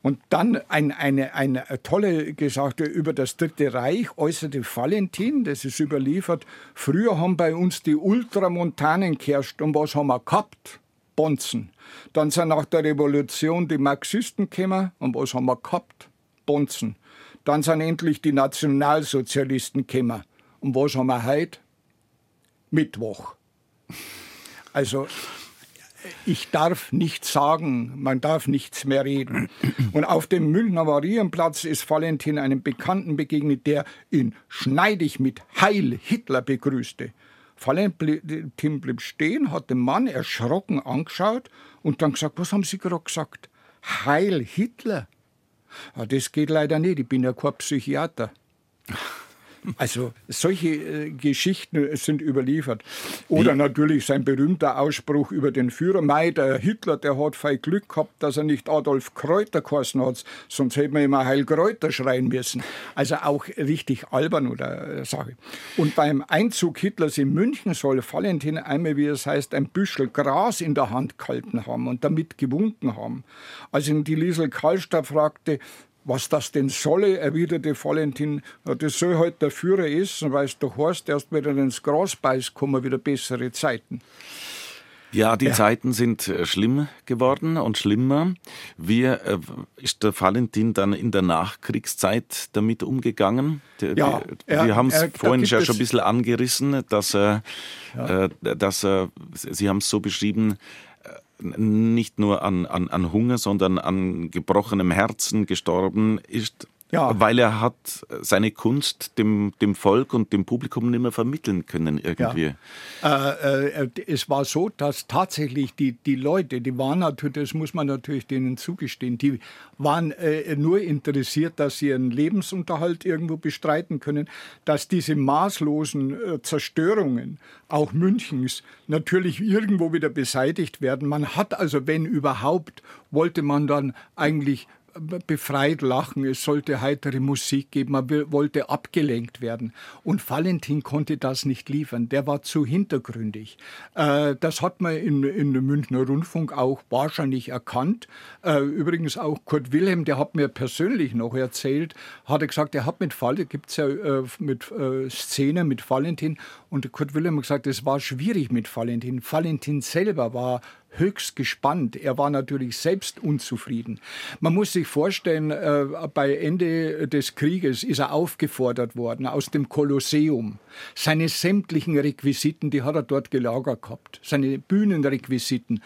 Und 0.01 0.19
dann 0.29 0.61
ein, 0.69 0.91
eine, 0.91 1.33
eine 1.33 1.65
tolle 1.83 2.33
Geschichte 2.33 2.85
über 2.85 3.11
das 3.11 3.35
Dritte 3.35 3.73
Reich 3.73 4.17
äußerte 4.17 4.63
Valentin, 4.63 5.43
das 5.43 5.65
ist 5.65 5.79
überliefert. 5.79 6.45
Früher 6.73 7.19
haben 7.19 7.35
bei 7.35 7.53
uns 7.53 7.83
die 7.83 7.95
Ultramontanen 7.95 9.17
geherrscht. 9.17 9.61
Und 9.61 9.75
was 9.75 9.95
haben 9.95 10.07
wir 10.07 10.19
gehabt? 10.19 10.79
Bonzen. 11.17 11.71
Dann 12.13 12.31
sind 12.31 12.47
nach 12.47 12.63
der 12.63 12.85
Revolution 12.85 13.67
die 13.67 13.77
Marxisten 13.77 14.49
gekommen. 14.49 14.91
Und 14.99 15.15
was 15.15 15.33
haben 15.33 15.45
wir 15.45 15.57
gehabt? 15.57 16.09
Bonzen. 16.45 16.95
Dann 17.43 17.61
sind 17.61 17.81
endlich 17.81 18.21
die 18.21 18.31
Nationalsozialisten 18.31 19.85
gekommen. 19.85 20.23
Und 20.61 20.75
was 20.75 20.95
haben 20.95 21.07
wir 21.07 21.25
heute? 21.25 21.59
Mittwoch. 22.71 23.35
Also 24.71 25.07
ich 26.25 26.49
darf 26.51 26.91
nichts 26.91 27.31
sagen, 27.31 28.01
man 28.01 28.21
darf 28.21 28.47
nichts 28.47 28.85
mehr 28.85 29.05
reden. 29.05 29.49
Und 29.91 30.05
auf 30.05 30.27
dem 30.27 30.51
Münchner 30.51 30.85
Marienplatz 30.85 31.63
ist 31.63 31.89
Valentin 31.89 32.37
einem 32.37 32.61
Bekannten 32.61 33.15
begegnet, 33.15 33.67
der 33.67 33.85
ihn 34.09 34.35
schneidig 34.47 35.19
mit 35.19 35.41
Heil 35.59 35.97
Hitler 36.01 36.41
begrüßte. 36.41 37.11
Valentin 37.57 38.81
blieb 38.81 39.01
stehen, 39.01 39.51
hat 39.51 39.69
den 39.69 39.79
Mann 39.79 40.07
erschrocken 40.07 40.79
angeschaut 40.79 41.49
und 41.81 42.01
dann 42.01 42.13
gesagt, 42.13 42.39
was 42.39 42.53
haben 42.53 42.63
Sie 42.63 42.77
gerade 42.77 43.03
gesagt? 43.03 43.49
Heil 43.83 44.43
Hitler? 44.43 45.07
Ja, 45.95 46.05
das 46.05 46.31
geht 46.31 46.49
leider 46.49 46.79
nicht, 46.79 46.99
ich 46.99 47.07
bin 47.07 47.23
ja 47.23 47.33
kein 47.33 47.53
Psychiater. 47.57 48.31
Also 49.77 50.13
solche 50.27 50.69
äh, 50.69 51.09
Geschichten 51.11 51.95
sind 51.95 52.21
überliefert. 52.21 52.83
Oder 53.27 53.53
Wie? 53.53 53.57
natürlich 53.57 54.05
sein 54.05 54.23
berühmter 54.23 54.79
Ausspruch 54.79 55.31
über 55.31 55.51
den 55.51 55.71
Führer. 55.71 56.01
Mei, 56.01 56.31
der 56.31 56.57
Hitler, 56.57 56.97
der 56.97 57.17
hat 57.17 57.35
viel 57.35 57.57
Glück 57.57 57.89
gehabt, 57.89 58.11
dass 58.19 58.37
er 58.37 58.43
nicht 58.43 58.69
Adolf 58.69 59.13
Kräuter 59.13 59.61
geheißen 59.61 60.03
hat, 60.05 60.23
sonst 60.47 60.75
hätte 60.75 60.93
man 60.93 61.03
immer 61.03 61.25
Heil 61.25 61.45
Kräuter 61.45 61.91
schreien 61.91 62.27
müssen. 62.27 62.63
Also 62.95 63.15
auch 63.15 63.47
richtig 63.57 64.07
albern 64.11 64.47
oder 64.47 64.99
äh, 64.99 65.05
Sache. 65.05 65.35
Und 65.77 65.95
beim 65.95 66.23
Einzug 66.27 66.77
Hitlers 66.77 67.17
in 67.17 67.33
München 67.33 67.73
soll 67.73 68.01
Valentin 68.01 68.57
einmal, 68.57 68.97
wie 68.97 69.05
es 69.05 69.25
heißt, 69.25 69.53
ein 69.53 69.67
Büschel 69.67 70.07
Gras 70.07 70.61
in 70.61 70.75
der 70.75 70.89
Hand 70.89 71.17
gehalten 71.17 71.65
haben 71.65 71.87
und 71.87 72.03
damit 72.03 72.37
gewunken 72.37 72.95
haben. 72.95 73.23
Als 73.71 73.87
ihn 73.87 74.03
die 74.03 74.15
Liesel 74.15 74.49
Karlstadt 74.49 75.07
fragte, 75.07 75.59
was 76.03 76.29
das 76.29 76.51
denn 76.51 76.69
solle, 76.69 77.17
erwiderte 77.17 77.75
Valentin, 77.83 78.41
das 78.63 78.97
soll 78.97 79.17
halt 79.17 79.41
der 79.41 79.51
Führer 79.51 79.87
essen, 79.87 80.31
weil 80.31 80.45
es 80.45 80.57
doch 80.57 80.77
heißt, 80.77 81.09
erst 81.09 81.27
wenn 81.31 81.45
er 81.45 81.57
ins 81.57 81.81
Gras 81.83 82.15
beißt, 82.15 82.53
kommen 82.53 82.83
wieder 82.83 82.97
bessere 82.97 83.51
Zeiten. 83.51 84.01
Ja, 85.11 85.35
die 85.37 85.45
ja. 85.45 85.53
Zeiten 85.53 85.91
sind 85.91 86.27
äh, 86.27 86.45
schlimm 86.45 86.87
geworden 87.05 87.57
und 87.57 87.77
schlimmer. 87.77 88.33
Wie 88.77 89.03
äh, 89.05 89.39
ist 89.77 90.03
der 90.03 90.19
Valentin 90.19 90.73
dann 90.73 90.93
in 90.93 91.11
der 91.11 91.23
Nachkriegszeit 91.23 92.49
damit 92.53 92.83
umgegangen? 92.83 93.61
Ja, 93.81 94.21
wir 94.21 94.37
er, 94.45 94.75
haben 94.75 94.89
es 94.89 95.09
vorhin 95.15 95.43
ja 95.43 95.61
schon 95.61 95.75
ein 95.75 95.79
bisschen 95.79 95.99
angerissen, 95.99 96.83
dass 96.89 97.15
er, 97.15 97.43
ja. 97.95 98.25
äh, 98.25 98.29
dass 98.41 98.83
er, 98.83 99.09
Sie 99.33 99.67
haben 99.67 99.77
es 99.77 99.89
so 99.89 99.99
beschrieben, 99.99 100.57
nicht 101.41 102.19
nur 102.19 102.43
an, 102.43 102.65
an, 102.65 102.89
an 102.89 103.11
Hunger, 103.11 103.37
sondern 103.37 103.77
an 103.77 104.31
gebrochenem 104.31 104.91
Herzen 104.91 105.45
gestorben 105.45 106.19
ist 106.27 106.67
ja. 106.91 107.19
Weil 107.19 107.37
er 107.37 107.61
hat 107.61 108.05
seine 108.21 108.49
Kunst 108.49 109.17
dem, 109.19 109.53
dem 109.61 109.75
Volk 109.75 110.13
und 110.13 110.33
dem 110.33 110.45
Publikum 110.45 110.89
nicht 110.89 111.01
mehr 111.01 111.11
vermitteln 111.11 111.67
können 111.67 111.99
irgendwie. 111.99 112.55
Ja. 113.03 113.33
Äh, 113.33 113.83
äh, 113.83 113.89
es 114.07 114.27
war 114.27 114.43
so, 114.43 114.69
dass 114.69 115.05
tatsächlich 115.05 115.75
die, 115.75 115.91
die 115.91 116.15
Leute, 116.15 116.61
die 116.61 116.77
waren 116.79 116.99
natürlich, 116.99 117.35
das 117.35 117.53
muss 117.53 117.75
man 117.75 117.85
natürlich 117.85 118.25
denen 118.25 118.57
zugestehen, 118.57 119.19
die 119.19 119.39
waren 119.77 120.11
äh, 120.11 120.55
nur 120.55 120.81
interessiert, 120.81 121.59
dass 121.59 121.77
sie 121.77 121.89
ihren 121.89 122.09
Lebensunterhalt 122.09 123.05
irgendwo 123.05 123.37
bestreiten 123.37 123.99
können, 123.99 124.27
dass 124.65 124.87
diese 124.87 125.15
maßlosen 125.15 126.13
äh, 126.13 126.41
Zerstörungen 126.41 127.37
auch 127.67 127.93
Münchens 127.93 128.63
natürlich 128.87 129.39
irgendwo 129.41 129.93
wieder 129.93 130.09
beseitigt 130.09 130.81
werden. 130.81 131.07
Man 131.07 131.35
hat 131.35 131.53
also, 131.53 131.85
wenn 131.85 132.05
überhaupt, 132.05 132.81
wollte 133.11 133.43
man 133.43 133.67
dann 133.67 133.93
eigentlich 134.15 134.67
befreit 135.27 135.81
lachen, 135.81 136.25
es 136.25 136.43
sollte 136.43 136.81
heitere 136.81 137.19
Musik 137.19 137.71
geben, 137.71 137.93
man 137.93 138.09
wollte 138.31 138.69
abgelenkt 138.69 139.41
werden. 139.41 139.73
Und 140.03 140.27
Valentin 140.29 140.83
konnte 140.83 141.17
das 141.17 141.45
nicht 141.45 141.69
liefern, 141.69 142.09
der 142.09 142.27
war 142.27 142.41
zu 142.41 142.65
hintergründig. 142.65 143.57
Äh, 143.95 144.35
das 144.39 144.61
hat 144.61 144.81
man 144.81 144.95
in, 144.95 145.23
in 145.23 145.53
dem 145.53 145.65
Münchner 145.65 146.05
Rundfunk 146.05 146.53
auch 146.53 146.81
wahrscheinlich 146.89 147.49
erkannt. 147.49 148.07
Äh, 148.43 148.59
übrigens 148.59 149.17
auch 149.17 149.39
Kurt 149.45 149.71
Wilhelm, 149.71 150.05
der 150.05 150.17
hat 150.17 150.35
mir 150.35 150.47
persönlich 150.47 151.13
noch 151.13 151.33
erzählt, 151.33 151.93
hat 152.25 152.41
er 152.41 152.47
gesagt, 152.47 152.75
er 152.75 152.85
hat 152.85 152.99
mit 152.99 153.19
Valentin, 153.19 153.49
gibt 153.49 153.69
es 153.69 153.77
ja 153.77 153.87
äh, 153.87 154.23
mit 154.39 154.71
Szenen 155.09 155.67
mit 155.67 155.89
Valentin, 155.89 156.37
und 156.69 156.91
Kurt 156.91 157.13
Wilhelm 157.13 157.37
hat 157.37 157.43
gesagt, 157.43 157.67
es 157.67 157.85
war 157.85 157.99
schwierig 157.99 158.51
mit 158.51 158.75
Valentin. 158.75 159.21
Valentin 159.27 159.81
selber 159.81 160.33
war 160.33 160.61
höchst 160.91 161.35
gespannt. 161.35 161.95
Er 161.95 162.17
war 162.17 162.29
natürlich 162.29 162.77
selbst 162.77 163.19
unzufrieden. 163.19 163.99
Man 164.39 164.53
muss 164.53 164.73
sich 164.73 164.87
vorstellen, 164.87 165.51
äh, 165.51 165.85
bei 166.13 166.35
Ende 166.35 167.07
des 167.07 167.35
Krieges 167.35 167.83
ist 167.83 167.99
er 167.99 168.11
aufgefordert 168.11 168.95
worden 168.95 169.27
aus 169.27 169.47
dem 169.47 169.69
Kolosseum. 169.69 170.59
Seine 170.95 171.29
sämtlichen 171.29 171.97
Requisiten, 171.97 172.69
die 172.69 172.81
hat 172.81 172.95
er 172.95 173.03
dort 173.03 173.31
gelagert 173.31 173.81
gehabt. 173.81 174.19
Seine 174.23 174.57
Bühnenrequisiten 174.57 175.81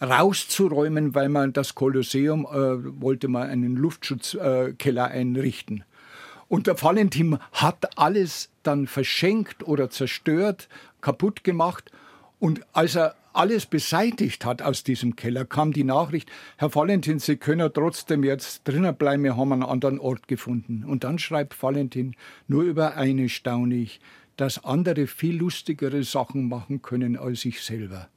rauszuräumen, 0.00 1.14
weil 1.14 1.28
man 1.28 1.52
das 1.52 1.74
Kolosseum 1.74 2.44
äh, 2.44 3.00
wollte 3.00 3.28
man 3.28 3.48
einen 3.48 3.76
Luftschutzkeller 3.76 5.08
äh, 5.10 5.12
einrichten. 5.12 5.84
Und 6.48 6.66
der 6.66 6.80
Valentin 6.80 7.38
hat 7.52 7.98
alles 7.98 8.50
dann 8.62 8.86
verschenkt 8.86 9.66
oder 9.66 9.90
zerstört, 9.90 10.68
kaputt 11.00 11.44
gemacht. 11.44 11.90
Und 12.38 12.60
als 12.72 12.94
er 12.94 13.16
alles 13.36 13.66
beseitigt 13.66 14.44
hat 14.44 14.62
aus 14.62 14.84
diesem 14.84 15.16
Keller, 15.16 15.44
kam 15.44 15.72
die 15.72 15.84
Nachricht, 15.84 16.30
Herr 16.56 16.74
Valentin, 16.74 17.18
Sie 17.18 17.36
können 17.36 17.70
trotzdem 17.72 18.24
jetzt 18.24 18.66
drinnen 18.66 18.94
bleiben, 18.96 19.24
wir 19.24 19.36
haben 19.36 19.52
einen 19.52 19.62
anderen 19.62 19.98
Ort 19.98 20.28
gefunden. 20.28 20.84
Und 20.84 21.04
dann 21.04 21.18
schreibt 21.18 21.62
Valentin, 21.62 22.14
nur 22.48 22.62
über 22.62 22.96
eine 22.96 23.28
staune 23.28 23.76
ich, 23.76 24.00
dass 24.36 24.64
andere 24.64 25.06
viel 25.06 25.36
lustigere 25.36 26.02
Sachen 26.02 26.48
machen 26.48 26.82
können 26.82 27.16
als 27.16 27.44
ich 27.44 27.62
selber. 27.62 28.08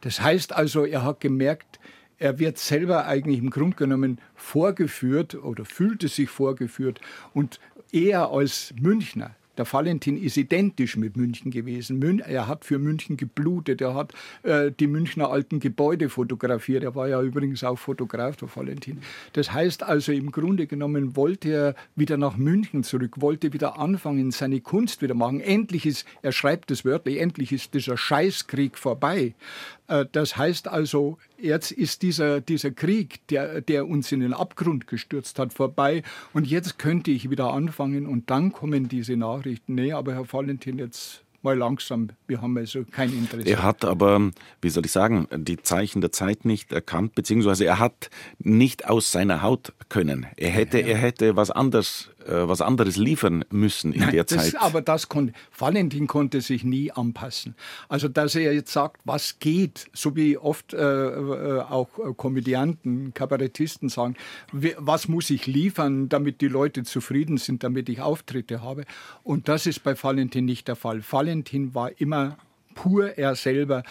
Das 0.00 0.20
heißt 0.20 0.52
also, 0.52 0.84
er 0.84 1.02
hat 1.02 1.20
gemerkt, 1.20 1.80
er 2.18 2.38
wird 2.38 2.58
selber 2.58 3.06
eigentlich 3.06 3.38
im 3.38 3.50
Grunde 3.50 3.76
genommen 3.76 4.20
vorgeführt 4.34 5.34
oder 5.34 5.64
fühlte 5.64 6.08
sich 6.08 6.28
vorgeführt 6.28 7.00
und 7.32 7.60
er 7.92 8.30
als 8.30 8.74
Münchner, 8.80 9.34
Der 9.58 9.70
Valentin 9.70 10.16
ist 10.16 10.36
identisch 10.36 10.96
mit 10.96 11.16
München 11.16 11.50
gewesen. 11.50 12.20
Er 12.20 12.46
hat 12.46 12.64
für 12.64 12.78
München 12.78 13.16
geblutet, 13.16 13.80
er 13.80 13.94
hat 13.94 14.14
äh, 14.44 14.70
die 14.70 14.86
Münchner 14.86 15.30
alten 15.30 15.58
Gebäude 15.58 16.08
fotografiert. 16.08 16.84
Er 16.84 16.94
war 16.94 17.08
ja 17.08 17.20
übrigens 17.20 17.64
auch 17.64 17.76
Fotograf, 17.76 18.36
der 18.36 18.48
Valentin. 18.54 18.98
Das 19.32 19.52
heißt 19.52 19.82
also, 19.82 20.12
im 20.12 20.30
Grunde 20.30 20.66
genommen 20.66 21.16
wollte 21.16 21.48
er 21.50 21.74
wieder 21.96 22.16
nach 22.16 22.36
München 22.36 22.84
zurück, 22.84 23.20
wollte 23.20 23.52
wieder 23.52 23.78
anfangen, 23.78 24.30
seine 24.30 24.60
Kunst 24.60 25.02
wieder 25.02 25.14
machen. 25.14 25.40
Endlich 25.40 25.86
ist, 25.86 26.06
er 26.22 26.32
schreibt 26.32 26.70
es 26.70 26.84
wörtlich, 26.84 27.20
endlich 27.20 27.52
ist 27.52 27.74
dieser 27.74 27.96
Scheißkrieg 27.96 28.78
vorbei. 28.78 29.34
Äh, 29.88 30.06
das 30.12 30.36
heißt 30.36 30.68
also, 30.68 31.18
jetzt 31.38 31.72
ist 31.72 32.02
dieser, 32.02 32.40
dieser 32.40 32.70
Krieg, 32.70 33.26
der, 33.28 33.60
der 33.60 33.88
uns 33.88 34.12
in 34.12 34.20
den 34.20 34.34
Abgrund 34.34 34.86
gestürzt 34.86 35.38
hat, 35.38 35.52
vorbei. 35.52 36.02
Und 36.32 36.46
jetzt 36.46 36.78
könnte 36.78 37.10
ich 37.10 37.30
wieder 37.30 37.52
anfangen. 37.52 38.06
Und 38.06 38.30
dann 38.30 38.52
kommen 38.52 38.88
diese 38.88 39.16
Nachrichten. 39.16 39.74
Nee, 39.74 39.92
aber 39.92 40.14
Herr 40.14 40.32
Valentin, 40.32 40.78
jetzt 40.78 41.24
mal 41.42 41.56
langsam. 41.56 42.10
Wir 42.26 42.42
haben 42.42 42.56
also 42.56 42.84
kein 42.90 43.12
Interesse. 43.12 43.48
Er 43.48 43.62
hat 43.62 43.84
aber, 43.84 44.30
wie 44.60 44.70
soll 44.70 44.84
ich 44.84 44.92
sagen, 44.92 45.28
die 45.32 45.56
Zeichen 45.56 46.00
der 46.00 46.12
Zeit 46.12 46.44
nicht 46.44 46.72
erkannt, 46.72 47.14
beziehungsweise 47.14 47.64
er 47.64 47.78
hat 47.78 48.10
nicht 48.38 48.86
aus 48.86 49.12
seiner 49.12 49.42
Haut 49.42 49.72
können. 49.88 50.26
Er 50.36 50.50
hätte, 50.50 50.80
ja, 50.80 50.86
ja. 50.86 50.92
er 50.94 50.98
hätte 50.98 51.36
was 51.36 51.50
anderes 51.50 52.10
äh, 52.28 52.48
was 52.48 52.60
anderes 52.60 52.96
liefern 52.96 53.44
müssen 53.50 53.92
in 53.92 54.00
Nein, 54.00 54.12
der 54.12 54.24
das, 54.24 54.50
Zeit. 54.50 54.60
Aber 54.60 54.82
das 54.82 55.08
konnte, 55.08 55.32
Valentin 55.56 56.06
konnte 56.06 56.40
sich 56.40 56.64
nie 56.64 56.92
anpassen. 56.92 57.54
Also, 57.88 58.08
dass 58.08 58.34
er 58.34 58.52
jetzt 58.52 58.72
sagt, 58.72 59.00
was 59.04 59.38
geht, 59.38 59.88
so 59.92 60.14
wie 60.16 60.36
oft 60.36 60.74
äh, 60.74 60.78
äh 60.78 61.60
auch 61.68 61.88
Komödianten, 62.16 63.12
Kabarettisten 63.14 63.88
sagen, 63.88 64.16
was 64.52 65.08
muss 65.08 65.30
ich 65.30 65.46
liefern, 65.46 66.08
damit 66.08 66.40
die 66.40 66.48
Leute 66.48 66.84
zufrieden 66.84 67.36
sind, 67.36 67.64
damit 67.64 67.88
ich 67.88 68.00
Auftritte 68.00 68.62
habe. 68.62 68.84
Und 69.22 69.48
das 69.48 69.66
ist 69.66 69.82
bei 69.82 70.00
Valentin 70.00 70.44
nicht 70.44 70.68
der 70.68 70.76
Fall. 70.76 71.02
Valentin 71.10 71.74
war 71.74 72.00
immer 72.00 72.36
pur 72.74 73.18
er 73.18 73.34
selber, 73.34 73.82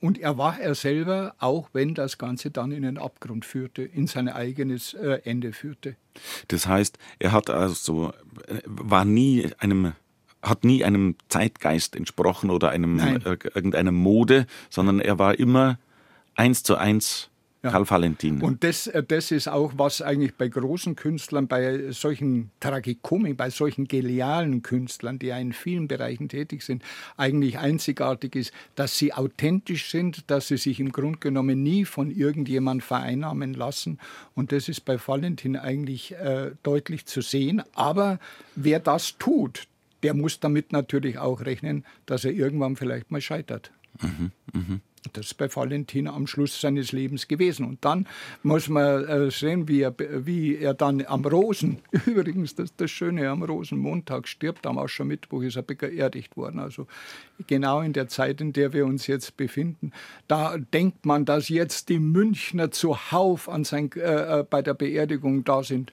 und 0.00 0.18
er 0.18 0.38
war 0.38 0.60
er 0.60 0.74
selber, 0.74 1.34
auch 1.38 1.68
wenn 1.72 1.94
das 1.94 2.18
Ganze 2.18 2.50
dann 2.50 2.72
in 2.72 2.82
den 2.82 2.98
Abgrund 2.98 3.44
führte, 3.44 3.82
in 3.82 4.06
sein 4.06 4.28
eigenes 4.28 4.94
äh, 4.94 5.20
Ende 5.24 5.52
führte. 5.52 5.96
Das 6.48 6.66
heißt, 6.66 6.98
er 7.18 7.32
hat 7.32 7.50
also 7.50 8.12
äh, 8.46 8.60
war 8.66 9.04
nie 9.04 9.50
einem 9.58 9.92
hat 10.42 10.64
nie 10.64 10.84
einem 10.84 11.14
Zeitgeist 11.28 11.94
entsprochen 11.94 12.50
oder 12.50 12.70
einem 12.70 12.98
irgendeiner 13.54 13.92
Mode, 13.92 14.46
sondern 14.70 14.98
er 14.98 15.20
war 15.20 15.38
immer 15.38 15.78
eins 16.34 16.64
zu 16.64 16.76
eins 16.76 17.30
ja. 17.62 17.70
Karl 17.70 17.88
Valentin. 17.88 18.40
Und 18.40 18.64
das, 18.64 18.88
äh, 18.88 19.02
das 19.02 19.30
ist 19.30 19.48
auch, 19.48 19.74
was 19.76 20.02
eigentlich 20.02 20.34
bei 20.34 20.48
großen 20.48 20.96
Künstlern, 20.96 21.46
bei 21.46 21.92
solchen 21.92 22.50
Tragikomik, 22.58 23.36
bei 23.36 23.50
solchen 23.50 23.86
genialen 23.86 24.62
Künstlern, 24.62 25.18
die 25.18 25.26
ja 25.26 25.38
in 25.38 25.52
vielen 25.52 25.86
Bereichen 25.86 26.28
tätig 26.28 26.62
sind, 26.62 26.82
eigentlich 27.16 27.58
einzigartig 27.58 28.34
ist, 28.34 28.52
dass 28.74 28.98
sie 28.98 29.12
authentisch 29.12 29.90
sind, 29.90 30.30
dass 30.30 30.48
sie 30.48 30.56
sich 30.56 30.80
im 30.80 30.90
Grunde 30.90 31.20
genommen 31.20 31.62
nie 31.62 31.84
von 31.84 32.10
irgendjemand 32.10 32.82
vereinnahmen 32.82 33.54
lassen. 33.54 33.98
Und 34.34 34.50
das 34.50 34.68
ist 34.68 34.80
bei 34.84 34.98
Valentin 34.98 35.56
eigentlich 35.56 36.12
äh, 36.14 36.52
deutlich 36.64 37.06
zu 37.06 37.20
sehen. 37.20 37.62
Aber 37.74 38.18
wer 38.56 38.80
das 38.80 39.18
tut, 39.18 39.68
der 40.02 40.14
muss 40.14 40.40
damit 40.40 40.72
natürlich 40.72 41.18
auch 41.18 41.42
rechnen, 41.42 41.84
dass 42.06 42.24
er 42.24 42.32
irgendwann 42.32 42.74
vielleicht 42.74 43.12
mal 43.12 43.20
scheitert. 43.20 43.70
Mhm, 44.00 44.32
mh. 44.52 44.80
Das 45.12 45.26
ist 45.26 45.34
bei 45.34 45.54
Valentin 45.54 46.06
am 46.06 46.26
Schluss 46.26 46.60
seines 46.60 46.92
Lebens 46.92 47.26
gewesen. 47.26 47.66
Und 47.66 47.84
dann 47.84 48.06
muss 48.42 48.68
man 48.68 49.04
äh, 49.04 49.30
sehen, 49.30 49.66
wie 49.66 49.82
er, 49.82 49.94
wie 49.98 50.56
er 50.56 50.74
dann 50.74 51.04
am 51.06 51.24
Rosen, 51.24 51.78
übrigens 52.06 52.54
das, 52.54 52.74
das 52.76 52.90
Schöne, 52.90 53.28
am 53.28 53.42
Rosenmontag 53.42 54.28
stirbt, 54.28 54.66
am 54.66 54.78
Aschermittwoch 54.78 55.42
ist 55.42 55.56
er 55.56 55.62
beerdigt 55.62 56.36
worden. 56.36 56.60
Also 56.60 56.86
genau 57.46 57.80
in 57.80 57.92
der 57.92 58.08
Zeit, 58.08 58.40
in 58.40 58.52
der 58.52 58.72
wir 58.72 58.86
uns 58.86 59.06
jetzt 59.08 59.36
befinden. 59.36 59.92
Da 60.28 60.56
denkt 60.56 61.04
man, 61.04 61.24
dass 61.24 61.48
jetzt 61.48 61.88
die 61.88 61.98
Münchner 61.98 62.70
zuhauf 62.70 63.48
an 63.48 63.64
sein, 63.64 63.90
äh, 63.96 64.40
äh 64.40 64.44
bei 64.48 64.62
der 64.62 64.74
Beerdigung 64.74 65.44
da 65.44 65.62
sind. 65.64 65.92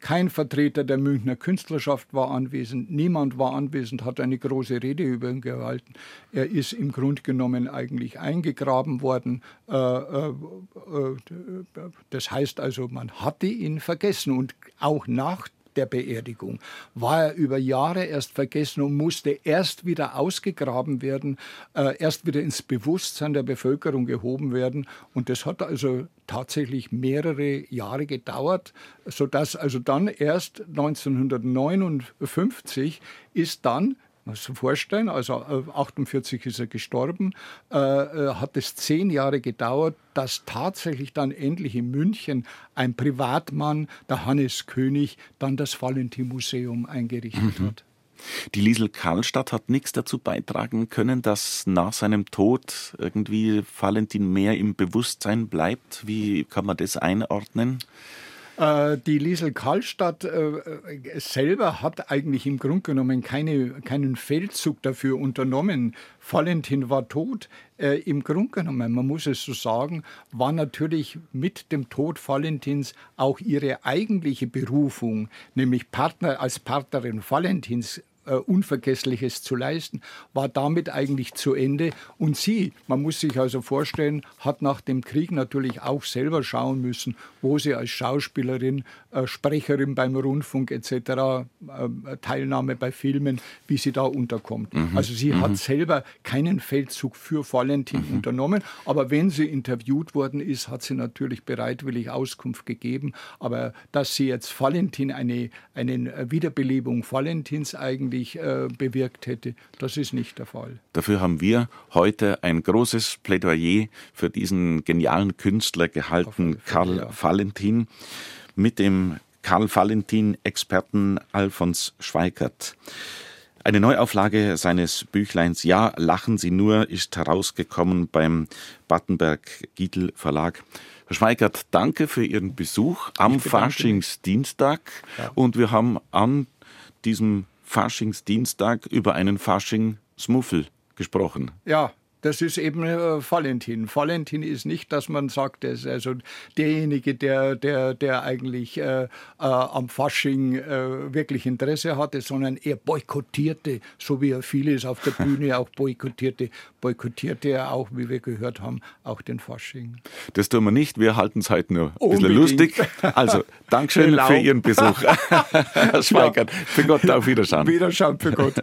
Kein 0.00 0.28
Vertreter 0.30 0.84
der 0.84 0.98
Münchner 0.98 1.36
Künstlerschaft 1.36 2.12
war 2.12 2.30
anwesend, 2.30 2.90
niemand 2.90 3.38
war 3.38 3.54
anwesend, 3.54 4.04
hat 4.04 4.20
eine 4.20 4.38
große 4.38 4.82
Rede 4.82 5.02
über 5.02 5.30
ihn 5.30 5.40
gehalten. 5.40 5.94
Er 6.32 6.50
ist 6.50 6.72
im 6.72 6.92
Grunde 6.92 7.22
genommen 7.22 7.68
eigentlich 7.68 8.20
eingegraben 8.20 9.00
worden. 9.00 9.42
Äh, 9.68 9.74
äh, 9.74 10.28
äh, 10.28 11.16
das 12.10 12.30
heißt 12.30 12.60
also, 12.60 12.88
man 12.88 13.10
hatte 13.12 13.46
ihn 13.46 13.80
vergessen 13.80 14.36
und 14.36 14.54
auch 14.78 15.06
nach 15.06 15.48
der 15.76 15.86
Beerdigung 15.86 16.58
war 16.94 17.26
er 17.26 17.34
über 17.34 17.58
Jahre 17.58 18.04
erst 18.04 18.32
vergessen 18.32 18.82
und 18.82 18.96
musste 18.96 19.38
erst 19.44 19.86
wieder 19.86 20.16
ausgegraben 20.16 21.02
werden, 21.02 21.38
äh, 21.74 21.96
erst 21.98 22.26
wieder 22.26 22.40
ins 22.40 22.62
Bewusstsein 22.62 23.32
der 23.32 23.42
Bevölkerung 23.42 24.06
gehoben 24.06 24.52
werden. 24.52 24.86
Und 25.14 25.28
das 25.28 25.46
hat 25.46 25.62
also 25.62 26.06
tatsächlich 26.26 26.92
mehrere 26.92 27.72
Jahre 27.72 28.06
gedauert, 28.06 28.72
sodass 29.06 29.56
also 29.56 29.78
dann 29.78 30.08
erst 30.08 30.62
1959 30.68 33.00
ist 33.34 33.64
dann 33.64 33.96
muss 34.26 34.50
vorstellen, 34.54 35.08
also 35.08 35.36
48 35.72 36.44
äh, 36.44 36.48
ist 36.48 36.58
er 36.58 36.66
gestorben, 36.66 37.32
äh, 37.72 37.76
äh, 37.78 38.34
hat 38.34 38.56
es 38.56 38.74
zehn 38.74 39.08
Jahre 39.08 39.40
gedauert, 39.40 39.94
dass 40.14 40.42
tatsächlich 40.44 41.12
dann 41.12 41.30
endlich 41.30 41.76
in 41.76 41.90
München 41.90 42.46
ein 42.74 42.94
Privatmann, 42.94 43.88
der 44.08 44.26
Hannes 44.26 44.66
König, 44.66 45.16
dann 45.38 45.56
das 45.56 45.80
Valentin-Museum 45.80 46.86
eingerichtet 46.86 47.60
mhm. 47.60 47.66
hat. 47.66 47.84
Die 48.54 48.60
Liesel 48.60 48.88
Karlstadt 48.88 49.52
hat 49.52 49.68
nichts 49.68 49.92
dazu 49.92 50.18
beitragen 50.18 50.88
können, 50.88 51.22
dass 51.22 51.66
nach 51.66 51.92
seinem 51.92 52.26
Tod 52.26 52.94
irgendwie 52.98 53.62
Valentin 53.78 54.32
mehr 54.32 54.56
im 54.56 54.74
Bewusstsein 54.74 55.48
bleibt. 55.48 56.06
Wie 56.06 56.44
kann 56.44 56.66
man 56.66 56.76
das 56.76 56.96
einordnen? 56.96 57.78
Äh, 58.56 58.96
die 58.98 59.18
Liesel 59.18 59.52
Karlstadt 59.52 60.24
äh, 60.24 60.80
selber 61.16 61.82
hat 61.82 62.10
eigentlich 62.10 62.46
im 62.46 62.58
Grunde 62.58 62.80
genommen 62.80 63.22
keine, 63.22 63.70
keinen 63.82 64.16
Feldzug 64.16 64.80
dafür 64.82 65.18
unternommen. 65.18 65.94
Valentin 66.30 66.88
war 66.88 67.08
tot. 67.08 67.48
Äh, 67.78 68.00
Im 68.00 68.24
Grunde 68.24 68.52
genommen, 68.52 68.92
man 68.92 69.06
muss 69.06 69.26
es 69.26 69.42
so 69.42 69.52
sagen, 69.52 70.02
war 70.32 70.52
natürlich 70.52 71.18
mit 71.32 71.70
dem 71.70 71.90
Tod 71.90 72.18
Valentins 72.26 72.94
auch 73.16 73.40
ihre 73.40 73.84
eigentliche 73.84 74.46
Berufung, 74.46 75.28
nämlich 75.54 75.90
Partner 75.90 76.40
als 76.40 76.58
Partnerin 76.58 77.22
Valentins 77.28 77.98
äh, 77.98 78.02
Unvergessliches 78.34 79.42
zu 79.42 79.56
leisten, 79.56 80.00
war 80.32 80.48
damit 80.48 80.90
eigentlich 80.90 81.34
zu 81.34 81.54
Ende. 81.54 81.90
Und 82.18 82.36
sie, 82.36 82.72
man 82.86 83.02
muss 83.02 83.20
sich 83.20 83.38
also 83.38 83.62
vorstellen, 83.62 84.22
hat 84.38 84.62
nach 84.62 84.80
dem 84.80 85.02
Krieg 85.02 85.30
natürlich 85.32 85.82
auch 85.82 86.04
selber 86.04 86.42
schauen 86.42 86.80
müssen, 86.80 87.16
wo 87.42 87.58
sie 87.58 87.74
als 87.74 87.90
Schauspielerin, 87.90 88.84
äh, 89.12 89.26
Sprecherin 89.26 89.94
beim 89.94 90.16
Rundfunk 90.16 90.70
etc., 90.70 90.92
äh, 90.92 91.46
Teilnahme 92.20 92.76
bei 92.76 92.92
Filmen, 92.92 93.40
wie 93.66 93.76
sie 93.76 93.92
da 93.92 94.02
unterkommt. 94.02 94.74
Mhm. 94.74 94.96
Also 94.96 95.14
sie 95.14 95.32
mhm. 95.32 95.40
hat 95.42 95.56
selber 95.56 96.04
keinen 96.22 96.60
Feldzug 96.60 97.16
für 97.16 97.44
Valentin 97.52 98.04
mhm. 98.08 98.16
unternommen, 98.16 98.62
aber 98.84 99.10
wenn 99.10 99.30
sie 99.30 99.46
interviewt 99.46 100.14
worden 100.14 100.40
ist, 100.40 100.68
hat 100.68 100.82
sie 100.82 100.94
natürlich 100.94 101.44
bereitwillig 101.44 102.10
Auskunft 102.10 102.66
gegeben. 102.66 103.12
Aber 103.38 103.72
dass 103.92 104.14
sie 104.14 104.28
jetzt 104.28 104.60
Valentin 104.60 105.12
eine, 105.12 105.50
eine 105.74 106.30
Wiederbelebung 106.30 107.04
Valentins 107.08 107.74
eigentlich 107.74 108.15
eigentlich 108.16 108.38
äh, 108.38 108.68
bewirkt 108.76 109.26
hätte. 109.26 109.54
Das 109.78 109.96
ist 109.96 110.12
nicht 110.12 110.38
der 110.38 110.46
Fall. 110.46 110.78
Dafür 110.92 111.20
haben 111.20 111.40
wir 111.40 111.68
heute 111.92 112.42
ein 112.42 112.62
großes 112.62 113.18
Plädoyer 113.22 113.86
für 114.12 114.30
diesen 114.30 114.84
genialen 114.84 115.36
Künstler 115.36 115.88
gehalten, 115.88 116.58
Karl 116.64 116.96
ja. 116.96 117.10
Valentin, 117.20 117.88
mit 118.54 118.78
dem 118.78 119.18
Karl 119.42 119.68
Valentin-Experten 119.72 121.20
Alfons 121.32 121.94
Schweikert. 122.00 122.76
Eine 123.62 123.80
Neuauflage 123.80 124.56
seines 124.56 125.04
Büchleins 125.04 125.64
Ja, 125.64 125.92
lachen 125.96 126.38
Sie 126.38 126.52
nur 126.52 126.88
ist 126.88 127.16
herausgekommen 127.16 128.08
beim 128.08 128.46
Battenberg-Giedel 128.86 130.12
Verlag. 130.14 130.62
Herr 131.08 131.16
Schweikert, 131.16 131.66
danke 131.72 132.08
für 132.08 132.24
Ihren 132.24 132.54
Besuch 132.54 133.10
am 133.18 133.40
Faschingsdienstag. 133.40 134.80
Ja. 135.18 135.32
Und 135.34 135.58
wir 135.58 135.70
haben 135.70 135.98
an 136.12 136.46
diesem 137.04 137.46
Faschingsdienstag 137.66 138.86
über 138.86 139.14
einen 139.14 139.38
Faschingsmuffel 139.38 140.68
gesprochen. 140.94 141.50
Ja, 141.64 141.92
Das 142.22 142.42
ist 142.42 142.58
eben 142.58 142.82
äh, 142.84 142.96
Valentin. 143.30 143.88
Valentin 143.92 144.42
ist 144.42 144.66
nicht, 144.66 144.92
dass 144.92 145.08
man 145.08 145.28
sagt, 145.28 145.64
er 145.64 145.72
ist 145.72 145.86
also 145.86 146.14
derjenige, 146.56 147.14
der, 147.14 147.56
der, 147.56 147.94
der 147.94 148.22
eigentlich 148.22 148.78
äh, 148.78 149.04
äh, 149.04 149.08
am 149.38 149.88
Fasching 149.88 150.56
äh, 150.56 151.14
wirklich 151.14 151.46
Interesse 151.46 151.96
hatte, 151.96 152.20
sondern 152.20 152.56
er 152.56 152.76
boykottierte, 152.76 153.80
so 153.98 154.20
wie 154.20 154.30
er 154.30 154.42
vieles 154.42 154.84
auf 154.84 155.00
der 155.02 155.10
Bühne 155.24 155.58
auch 155.58 155.68
boykottierte, 155.70 156.50
boykottierte 156.80 157.50
er 157.50 157.72
auch, 157.72 157.88
wie 157.92 158.08
wir 158.08 158.20
gehört 158.20 158.60
haben, 158.60 158.80
auch 159.04 159.22
den 159.22 159.38
Fasching. 159.38 159.96
Das 160.32 160.48
tun 160.48 160.64
wir 160.64 160.72
nicht, 160.72 160.98
wir 160.98 161.16
halten 161.16 161.40
es 161.40 161.50
heute 161.50 161.74
nur 161.74 161.92
ein 162.00 162.10
bisschen 162.10 162.32
lustig. 162.32 162.74
Also, 163.02 163.44
Dankeschön 163.70 164.18
für 164.18 164.36
Ihren 164.36 164.62
Besuch, 164.62 165.02
Herr 165.72 166.02
Schweigert. 166.02 166.50
Für 166.50 166.84
Gott, 166.84 167.08
auf 167.10 167.26
Wiederschauen. 167.26 167.66
Wiederschauen, 167.66 168.18
für 168.18 168.32
Gott. 168.32 168.54